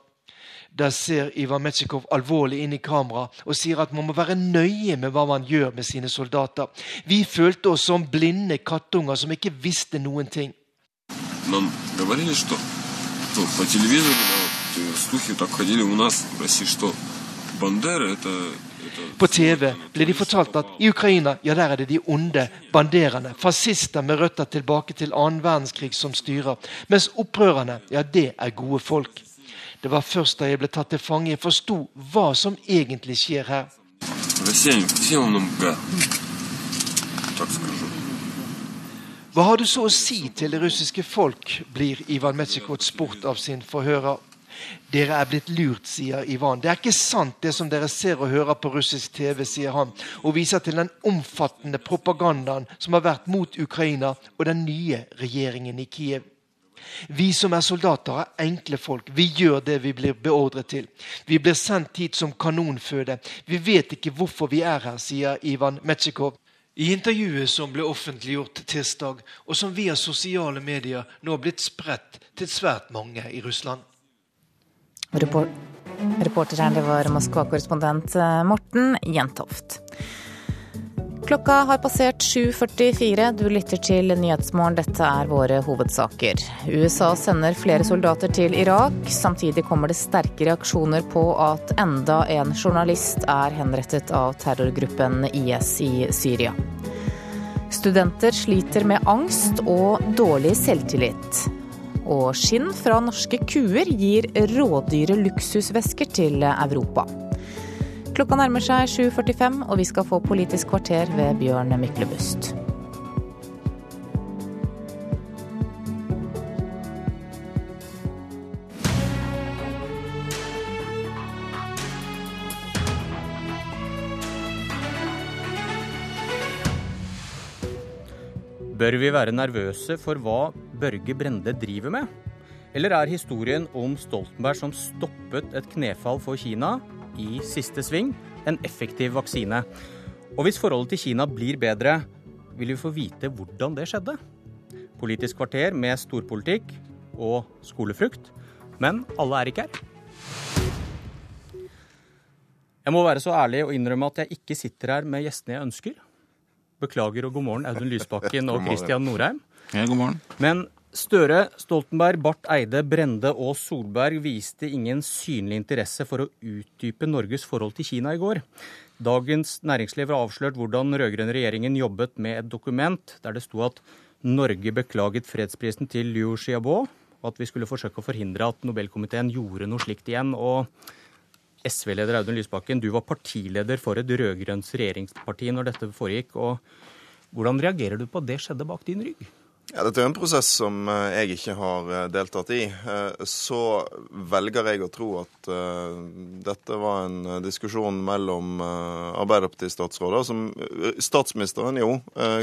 Der 0.77 0.93
ser 0.93 1.31
Ivan 1.35 1.65
Metsjikov 1.65 2.05
alvorlig 2.13 2.61
inn 2.63 2.77
i 2.77 2.79
kamera 2.79 3.25
og 3.43 3.57
sier 3.57 3.81
at 3.81 3.91
man 3.91 4.05
må 4.07 4.13
være 4.15 4.37
nøye 4.37 4.95
med 5.01 5.11
hva 5.11 5.25
man 5.27 5.47
gjør 5.49 5.73
med 5.75 5.83
sine 5.83 6.09
soldater. 6.09 6.69
Vi 7.09 7.23
følte 7.25 7.73
oss 7.73 7.89
som 7.89 8.05
blinde 8.05 8.61
kattunger 8.61 9.17
som 9.17 9.33
ikke 9.33 9.51
visste 9.51 9.99
noen 9.99 10.29
ting. 10.29 10.53
Нам 11.49 11.71
говорили, 11.97 12.33
что 12.33 12.55
то, 13.35 13.41
по 13.57 13.65
телевизору 13.65 14.13
да, 14.13 14.13
вот, 14.13 14.34
э, 14.34 14.34
слухи 15.09 15.33
так 15.33 15.49
ходили 15.49 15.81
у 15.81 15.95
нас 15.95 16.25
в 16.37 16.41
России, 16.41 16.65
что 16.65 16.93
Бандера 17.59 18.07
это, 18.07 18.29
это 18.29 19.01
På 19.17 19.27
TV 19.27 19.75
ble 19.93 20.05
de 20.05 20.13
fortalt 20.13 20.55
at 20.55 20.65
i 20.79 20.89
Ukraina 20.89 21.37
ja 21.43 21.53
der 21.53 21.71
er 21.71 21.77
det 21.77 21.89
de 21.89 21.99
onde 22.07 22.49
banderene, 22.73 23.33
fascister 23.37 24.01
med 24.01 24.19
røtter 24.19 24.45
tilbake 24.45 24.93
til 24.93 25.13
annen 25.13 25.43
verdenskrig, 25.43 25.93
som 25.93 26.13
styrer. 26.13 26.55
Mens 26.87 27.09
opprørerne, 27.15 27.81
ja 27.91 28.01
det 28.03 28.33
er 28.37 28.49
gode 28.49 28.79
folk. 28.79 29.21
Det 29.83 29.91
var 29.91 30.01
først 30.01 30.39
da 30.39 30.45
jeg 30.45 30.59
ble 30.59 30.67
tatt 30.67 30.89
til 30.89 30.99
fange 30.99 31.29
jeg 31.29 31.39
forsto 31.39 31.89
hva 31.93 32.33
som 32.33 32.57
egentlig 32.67 33.17
skjer 33.17 33.45
her. 33.45 33.65
Россияне 34.47 34.87
всем 34.87 35.33
нам 35.33 35.49
га. 35.59 35.75
Так 37.37 37.49
скажу. 37.49 37.85
Hva 39.33 39.43
har 39.43 39.57
du 39.57 39.65
så 39.65 39.85
å 39.87 39.89
si 39.89 40.29
til 40.35 40.51
det 40.51 40.59
russiske 40.59 41.03
folk, 41.07 41.61
blir 41.71 42.01
Ivan 42.11 42.35
Metsjikov 42.35 42.81
spurt 42.83 43.23
av 43.23 43.37
sin 43.39 43.61
forhører. 43.61 44.17
Dere 44.92 45.18
er 45.20 45.28
blitt 45.30 45.48
lurt, 45.52 45.86
sier 45.88 46.24
Ivan. 46.30 46.60
Det 46.62 46.70
er 46.70 46.78
ikke 46.78 46.94
sant 46.94 47.40
det 47.42 47.52
som 47.54 47.68
dere 47.70 47.88
ser 47.92 48.20
og 48.20 48.30
hører 48.30 48.58
på 48.60 48.70
russisk 48.74 49.18
TV, 49.18 49.42
sier 49.44 49.74
han, 49.76 49.92
og 50.22 50.36
viser 50.36 50.62
til 50.64 50.78
den 50.80 50.92
omfattende 51.06 51.78
propagandaen 51.82 52.68
som 52.78 52.96
har 52.96 53.04
vært 53.06 53.28
mot 53.30 53.58
Ukraina 53.58 54.14
og 54.36 54.46
den 54.48 54.64
nye 54.68 55.04
regjeringen 55.20 55.78
i 55.82 55.90
Kiev. 55.90 56.24
Vi 57.08 57.32
som 57.32 57.54
er 57.56 57.64
soldater, 57.64 58.20
er 58.22 58.46
enkle 58.46 58.78
folk. 58.78 59.10
Vi 59.14 59.26
gjør 59.36 59.60
det 59.64 59.78
vi 59.82 59.92
blir 59.96 60.14
beordret 60.14 60.68
til. 60.70 60.86
Vi 61.26 61.38
blir 61.38 61.56
sendt 61.58 61.98
hit 61.98 62.16
som 62.16 62.32
kanonføde. 62.32 63.18
Vi 63.46 63.58
vet 63.58 63.96
ikke 63.96 64.14
hvorfor 64.14 64.50
vi 64.52 64.62
er 64.62 64.84
her, 64.84 64.98
sier 65.02 65.40
Ivan 65.42 65.80
Metsjikov. 65.82 66.36
I 66.76 66.92
intervjuet 66.92 67.48
som 67.48 67.72
ble 67.72 67.84
offentliggjort 67.88 68.60
tirsdag, 68.68 69.22
og 69.46 69.56
som 69.56 69.72
via 69.74 69.94
sosiale 69.96 70.60
medier 70.60 71.06
nå 71.22 71.32
har 71.32 71.40
blitt 71.40 71.64
spredt 71.64 72.20
til 72.36 72.50
svært 72.52 72.90
mange 72.92 73.24
i 73.32 73.40
Russland. 73.40 73.80
Reporter 75.16 76.62
her, 76.62 76.70
det 76.76 76.84
var 76.86 77.08
Moskva-korrespondent 77.14 78.14
Morten 78.44 78.96
Jentoft. 79.02 79.80
Klokka 81.26 81.52
har 81.52 81.78
passert 81.78 82.22
7.44. 82.22 83.32
Du 83.32 83.48
lytter 83.48 83.76
til 83.76 84.12
Nyhetsmorgen. 84.14 84.76
Dette 84.78 85.02
er 85.02 85.26
våre 85.26 85.56
hovedsaker. 85.66 86.38
USA 86.70 87.08
sender 87.18 87.56
flere 87.58 87.84
soldater 87.84 88.30
til 88.30 88.54
Irak. 88.54 88.94
Samtidig 89.10 89.64
kommer 89.66 89.90
det 89.90 89.98
sterke 89.98 90.46
reaksjoner 90.46 91.02
på 91.10 91.24
at 91.42 91.74
enda 91.82 92.20
en 92.30 92.54
journalist 92.54 93.26
er 93.26 93.58
henrettet 93.58 94.14
av 94.14 94.38
terrorgruppen 94.38 95.26
IS 95.32 95.72
i 95.82 96.06
Syria. 96.14 96.54
Studenter 97.74 98.30
sliter 98.30 98.86
med 98.86 99.02
angst 99.10 99.64
og 99.66 100.04
dårlig 100.14 100.54
selvtillit. 100.56 101.46
Og 102.06 102.36
skinn 102.38 102.70
fra 102.76 103.00
norske 103.02 103.40
kuer 103.42 103.90
gir 103.90 104.28
rådyre 104.54 105.18
luksusvesker 105.24 106.12
til 106.18 106.46
Europa. 106.46 107.06
Klokka 108.16 108.38
nærmer 108.40 108.64
seg 108.64 108.86
7.45, 108.88 109.66
og 109.66 109.76
vi 109.82 109.88
skal 109.90 110.06
få 110.08 110.22
Politisk 110.24 110.70
kvarter 110.72 111.10
ved 111.18 111.42
Bjørn 111.42 111.74
Myklebust. 111.82 112.54
Bør 128.76 128.92
vi 129.00 129.08
være 129.08 129.32
nervøse 129.32 129.94
for 129.96 130.20
hva 130.20 130.50
Børge 130.76 131.14
Brende 131.16 131.54
driver 131.56 131.92
med? 131.94 132.10
Eller 132.76 132.92
er 132.92 133.08
historien 133.08 133.64
om 133.72 133.94
Stoltenberg 133.96 134.58
som 134.58 134.74
stoppet 134.76 135.54
et 135.56 135.68
knefall 135.72 136.20
for 136.20 136.36
Kina, 136.36 136.74
i 137.16 137.40
siste 137.40 137.80
sving 137.80 138.10
en 138.44 138.58
effektiv 138.68 139.14
vaksine. 139.16 139.62
Og 140.36 140.44
hvis 140.44 140.60
forholdet 140.60 140.92
til 140.92 141.00
Kina 141.06 141.24
blir 141.24 141.56
bedre, 141.56 142.02
vil 142.58 142.74
vi 142.74 142.76
få 142.76 142.92
vite 142.92 143.30
hvordan 143.32 143.78
det 143.78 143.86
skjedde. 143.88 144.18
Politisk 145.00 145.40
kvarter 145.40 145.72
med 145.72 145.96
storpolitikk 146.02 146.74
og 147.16 147.48
skolefrukt. 147.64 148.28
Men 148.76 149.06
alle 149.16 149.40
er 149.40 149.52
ikke 149.54 149.64
her. 149.64 149.84
Jeg 152.84 152.92
må 152.92 153.00
være 153.08 153.24
så 153.24 153.32
ærlig 153.40 153.64
og 153.64 153.72
innrømme 153.72 154.12
at 154.12 154.26
jeg 154.26 154.36
ikke 154.36 154.58
sitter 154.58 154.98
her 154.98 155.08
med 155.08 155.24
gjestene 155.24 155.56
jeg 155.56 155.70
ønsker. 155.70 155.96
Beklager 156.82 157.28
og 157.28 157.36
god 157.38 157.46
morgen, 157.46 157.68
Audun 157.68 157.88
Lysbakken 157.88 158.50
og 158.52 158.64
Christian 158.66 159.06
Norheim. 159.06 159.38
Ja, 159.72 159.86
god 159.88 159.96
morgen. 159.96 160.18
Men 160.42 160.66
Støre, 160.96 161.50
Stoltenberg, 161.60 162.22
Barth 162.24 162.48
Eide, 162.52 162.80
Brende 162.86 163.28
og 163.34 163.52
Solberg 163.60 164.22
viste 164.24 164.68
ingen 164.68 165.02
synlig 165.04 165.58
interesse 165.60 166.06
for 166.08 166.24
å 166.24 166.28
utdype 166.40 167.08
Norges 167.08 167.44
forhold 167.44 167.74
til 167.76 167.84
Kina 167.84 168.14
i 168.16 168.20
går. 168.20 168.40
Dagens 169.04 169.58
Næringsliv 169.68 170.08
har 170.08 170.24
avslørt 170.24 170.56
hvordan 170.56 170.96
rød-grønne 170.96 171.34
regjeringen 171.36 171.76
jobbet 171.76 172.14
med 172.16 172.40
et 172.40 172.48
dokument 172.48 173.16
der 173.24 173.36
det 173.36 173.44
sto 173.44 173.60
at 173.66 173.82
Norge 174.24 174.72
beklaget 174.72 175.28
fredsprisen 175.28 175.90
til 175.92 176.14
Liu 176.14 176.32
Xiaobo, 176.40 176.86
og 177.20 177.28
at 177.28 177.42
vi 177.42 177.48
skulle 177.50 177.68
forsøke 177.68 178.00
å 178.00 178.06
forhindre 178.06 178.48
at 178.48 178.64
Nobelkomiteen 178.64 179.28
gjorde 179.34 179.68
noe 179.68 179.84
slikt 179.84 180.08
igjen. 180.08 180.32
og 180.32 180.64
SV-leder 181.66 182.20
Audun 182.20 182.38
Lysbakken, 182.38 182.80
du 182.82 182.88
var 182.94 183.04
partileder 183.06 183.80
for 183.82 183.98
et 184.00 184.10
rød-grønt 184.10 184.70
regjeringsparti 184.80 185.50
når 185.54 185.72
dette 185.72 185.90
foregikk. 185.94 186.36
og 186.36 187.32
Hvordan 187.34 187.60
reagerer 187.62 187.98
du 188.00 188.06
på 188.06 188.22
at 188.22 188.30
det 188.30 188.40
skjedde 188.42 188.68
bak 188.68 188.86
din 188.86 189.02
rygg? 189.08 189.26
Ja, 189.74 189.82
Dette 189.82 189.98
er 189.98 190.06
en 190.06 190.14
prosess 190.14 190.46
som 190.60 190.86
eh, 190.86 191.16
jeg 191.16 191.36
ikke 191.36 191.54
har 191.58 191.88
eh, 191.90 192.04
deltatt 192.14 192.52
i. 192.54 192.60
Eh, 192.70 193.24
så 193.26 193.60
velger 194.30 194.68
jeg 194.70 194.84
å 194.84 194.90
tro 194.92 195.08
at 195.24 195.32
dette 195.46 196.76
var 196.80 197.04
en 197.06 197.42
diskusjon 197.44 198.00
mellom 198.02 198.58
Arbeiderparti-statsråder 198.58 200.24
som 200.26 200.40
statsministeren 200.98 201.78
jo 201.78 202.00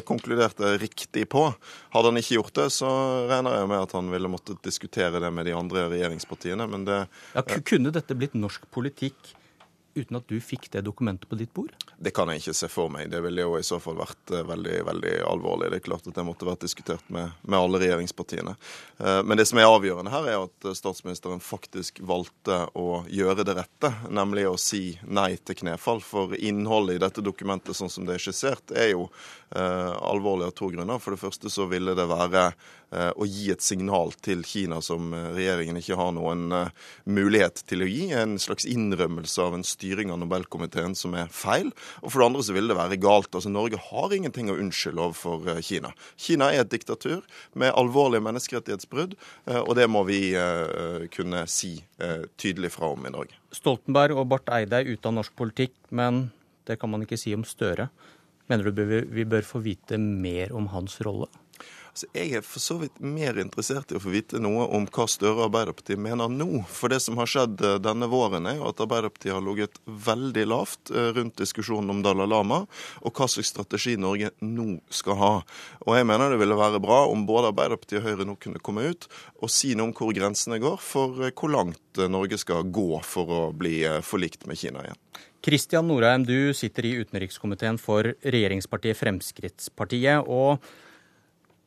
konkluderte 0.07 0.77
riktig 0.79 1.25
på. 1.33 1.49
Hadde 1.91 2.13
han 2.13 2.21
ikke 2.21 2.37
gjort 2.37 2.55
det, 2.61 2.69
så 2.71 2.87
regner 3.27 3.57
jeg 3.57 3.69
med 3.73 3.83
at 3.83 3.95
han 3.97 4.11
ville 4.13 4.31
måttet 4.31 4.63
diskutere 4.63 5.19
det 5.19 5.33
med 5.35 5.49
de 5.49 5.57
andre 5.57 5.89
regjeringspartiene. 5.91 6.69
Men 6.71 6.87
det 6.87 7.01
ja, 7.33 7.43
Kunne 7.67 7.91
dette 7.91 8.15
blitt 8.15 8.39
norsk 8.39 8.69
politikk 8.71 9.33
uten 9.95 10.17
at 10.19 10.27
du 10.29 10.37
fikk 10.41 10.69
det 10.73 10.83
dokumentet 10.87 11.29
på 11.29 11.37
ditt 11.39 11.53
bord? 11.53 11.73
Det 11.97 12.13
kan 12.15 12.29
jeg 12.31 12.41
ikke 12.41 12.55
se 12.57 12.69
for 12.71 12.91
meg. 12.93 13.09
Det 13.11 13.21
ville 13.23 13.45
jo 13.45 13.55
i 13.59 13.65
så 13.65 13.79
fall 13.83 13.97
vært 13.99 14.33
eh, 14.33 14.45
veldig 14.47 14.79
veldig 14.87 15.13
alvorlig. 15.29 15.69
Det 15.71 15.79
er 15.79 15.85
klart 15.87 16.09
at 16.09 16.17
det 16.17 16.25
måtte 16.27 16.47
vært 16.47 16.65
diskutert 16.65 17.05
med, 17.13 17.31
med 17.41 17.59
alle 17.59 17.81
regjeringspartiene. 17.83 18.55
Eh, 18.97 19.21
men 19.23 19.39
det 19.39 19.47
som 19.49 19.61
er 19.61 19.69
avgjørende 19.69 20.13
her, 20.13 20.29
er 20.29 20.45
at 20.47 20.69
statsministeren 20.77 21.43
faktisk 21.43 22.03
valgte 22.03 22.63
å 22.79 23.03
gjøre 23.11 23.47
det 23.47 23.57
rette, 23.61 23.93
nemlig 24.09 24.47
å 24.49 24.59
si 24.59 24.97
nei 25.07 25.33
til 25.37 25.61
knefall. 25.63 26.03
For 26.03 26.35
innholdet 26.37 26.99
i 26.99 27.03
dette 27.05 27.25
dokumentet, 27.25 27.77
sånn 27.77 27.91
som 27.93 28.07
det 28.07 28.17
er 28.17 28.25
skissert, 28.27 28.75
er 28.75 28.93
jo 28.93 29.07
eh, 29.55 29.93
alvorlig 30.03 30.49
av 30.49 30.55
to 30.57 30.71
grunner. 30.73 31.01
For 31.03 31.15
det 31.15 31.23
første 31.23 31.53
så 31.53 31.69
ville 31.71 31.95
det 31.97 32.09
være 32.09 32.49
Eh, 32.51 32.82
å 33.15 33.25
gi 33.27 33.49
et 33.53 33.63
signal 33.63 34.13
til 34.23 34.43
Kina 34.47 34.79
som 34.83 35.13
eh, 35.15 35.29
regjeringen 35.35 35.79
ikke 35.79 35.97
har 35.99 36.11
noen 36.15 36.53
eh, 36.53 36.71
mulighet 37.09 37.63
til 37.69 37.83
å 37.83 37.89
gi. 37.89 38.09
En 38.17 38.37
slags 38.41 38.67
innrømmelse 38.69 39.41
av 39.43 39.57
en 39.57 39.65
styring 39.67 40.13
av 40.13 40.21
Nobelkomiteen 40.21 40.95
som 40.97 41.15
er 41.17 41.31
feil. 41.33 41.71
Og 42.01 42.13
for 42.13 42.21
det 42.21 42.29
andre 42.29 42.45
så 42.47 42.55
vil 42.57 42.71
det 42.71 42.77
være 42.79 42.99
galt. 43.01 43.31
Altså 43.33 43.51
Norge 43.53 43.81
har 43.89 44.15
ingenting 44.15 44.51
å 44.51 44.57
unnskylde 44.61 45.05
overfor 45.07 45.61
Kina. 45.65 45.93
Kina 46.19 46.51
er 46.53 46.63
et 46.63 46.73
diktatur 46.73 47.23
med 47.59 47.73
alvorlige 47.77 48.23
menneskerettighetsbrudd, 48.25 49.15
og 49.63 49.73
det 49.77 49.85
må 49.91 50.03
vi 50.07 50.19
kunne 51.13 51.43
si 51.51 51.75
tydelig 52.39 52.73
fra 52.75 52.91
om 52.93 53.05
i 53.07 53.11
Norge. 53.13 53.37
Stoltenberg 53.53 54.17
og 54.17 54.29
Barth 54.31 54.53
Eide 54.55 54.81
er 54.81 54.89
ute 54.89 55.09
av 55.09 55.17
norsk 55.17 55.35
politikk, 55.39 55.75
men 55.89 56.27
det 56.67 56.79
kan 56.81 56.91
man 56.93 57.05
ikke 57.05 57.19
si 57.19 57.35
om 57.35 57.45
Støre. 57.47 57.89
Mener 58.51 58.71
du 58.71 58.83
vi 58.85 59.25
bør 59.29 59.45
få 59.47 59.63
vite 59.63 59.99
mer 60.01 60.53
om 60.55 60.69
hans 60.73 60.99
rolle? 61.05 61.29
Altså, 61.93 62.07
jeg 62.17 62.39
er 62.39 62.41
for 62.41 62.57
så 62.57 62.75
vidt 62.81 62.95
mer 63.05 63.37
interessert 63.37 63.91
i 63.93 63.97
å 63.99 64.01
få 64.01 64.09
vite 64.15 64.39
noe 64.41 64.63
om 64.73 64.87
hva 64.89 65.03
Støre 65.05 65.35
og 65.35 65.43
Arbeiderpartiet 65.45 65.99
mener 66.01 66.31
nå. 66.33 66.63
For 66.65 66.89
det 66.89 66.97
som 67.05 67.19
har 67.21 67.29
skjedd 67.29 67.61
eh, 67.61 67.75
denne 67.85 68.07
våren, 68.09 68.47
er 68.49 68.55
jo 68.57 68.65
at 68.71 68.79
Arbeiderpartiet 68.81 69.35
har 69.35 69.43
ligget 69.45 69.77
veldig 69.85 70.45
lavt 70.49 70.89
eh, 70.89 71.11
rundt 71.13 71.37
diskusjonen 71.37 71.93
om 71.93 71.99
Dalai 72.01 72.25
Lama, 72.31 72.63
og 73.05 73.13
hva 73.13 73.27
slags 73.29 73.51
strategi 73.53 73.93
Norge 74.01 74.31
nå 74.41 74.79
skal 74.89 75.19
ha. 75.19 75.31
Og 75.85 75.93
jeg 75.93 76.07
mener 76.09 76.33
det 76.33 76.39
ville 76.41 76.57
være 76.57 76.81
bra 76.81 77.03
om 77.11 77.27
både 77.29 77.51
Arbeiderpartiet 77.53 78.01
og 78.01 78.07
Høyre 78.07 78.25
nå 78.25 78.39
kunne 78.41 78.61
komme 78.65 78.89
ut 78.89 79.05
og 79.43 79.53
si 79.53 79.75
noe 79.77 79.91
om 79.91 79.93
hvor 79.93 80.09
grensene 80.17 80.57
går 80.63 80.81
for 80.81 81.21
eh, 81.21 81.35
hvor 81.37 81.53
langt 81.53 82.01
Norge 82.09 82.39
skal 82.41 82.65
gå 82.73 83.03
for 83.05 83.29
å 83.29 83.43
bli 83.53 83.83
forlikt 84.01 84.47
med 84.49 84.57
Kina 84.57 84.81
igjen. 84.81 84.97
Kristian 85.45 85.85
Norheim, 85.91 86.25
du 86.25 86.55
sitter 86.57 86.87
i 86.89 86.95
utenrikskomiteen 87.03 87.77
for 87.77 88.15
regjeringspartiet 88.25 88.97
Fremskrittspartiet. 88.97 90.25
og 90.25 90.57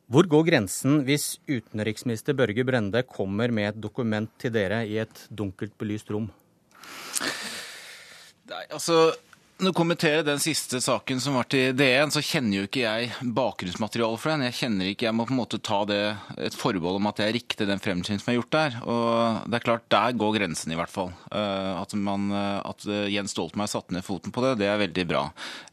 hvor 0.07 0.27
går 0.31 0.45
grensen 0.47 1.01
hvis 1.07 1.35
utenriksminister 1.51 2.35
Børge 2.37 2.63
Brende 2.67 3.01
kommer 3.03 3.51
med 3.51 3.73
et 3.73 3.79
dokument 3.83 4.29
til 4.39 4.53
dere 4.55 4.85
i 4.87 4.95
et 5.03 5.25
dunkelt 5.27 5.75
belyst 5.75 6.11
rom? 6.13 6.29
Nei, 8.47 8.63
altså 8.71 9.11
når 9.57 9.73
du 9.73 9.77
kommenterer 9.77 10.21
den 10.21 10.37
siste 10.37 10.77
saken 10.83 11.17
som 11.21 11.33
var 11.33 11.47
til 11.49 11.71
DN, 11.73 12.11
så 12.13 12.21
kjenner 12.21 12.59
jo 12.59 12.65
ikke 12.67 12.83
jeg 12.83 13.29
bakgrunnsmaterialet 13.33 14.21
for 14.21 14.29
den. 14.29 14.43
Jeg 14.45 14.57
kjenner 14.59 14.89
ikke, 14.91 15.07
jeg 15.07 15.17
må 15.17 15.25
på 15.25 15.33
en 15.33 15.39
måte 15.39 15.57
ta 15.65 15.79
det, 15.89 16.01
et 16.45 16.53
forbehold 16.53 16.99
om 16.99 17.07
at 17.09 17.17
det 17.17 17.25
er 17.25 17.33
riktig, 17.39 17.65
den 17.65 17.81
fremstillingen 17.81 18.21
som 18.21 18.29
er 18.29 18.37
gjort 18.37 18.53
der. 18.53 18.77
Og 18.85 19.47
det 19.49 19.57
er 19.57 19.65
klart, 19.65 19.87
der 19.89 20.13
går 20.21 20.35
grensen 20.37 20.75
i 20.75 20.77
hvert 20.77 20.93
fall. 20.93 21.09
Eh, 21.33 21.71
at, 21.73 21.95
man, 21.97 22.27
eh, 22.37 22.59
at 22.69 22.85
Jens 23.09 23.33
Stoltenberg 23.33 23.71
satte 23.71 23.97
ned 23.97 24.05
foten 24.05 24.35
på 24.35 24.43
det, 24.45 24.51
det 24.61 24.69
er 24.69 24.83
veldig 24.83 25.07
bra. 25.09 25.23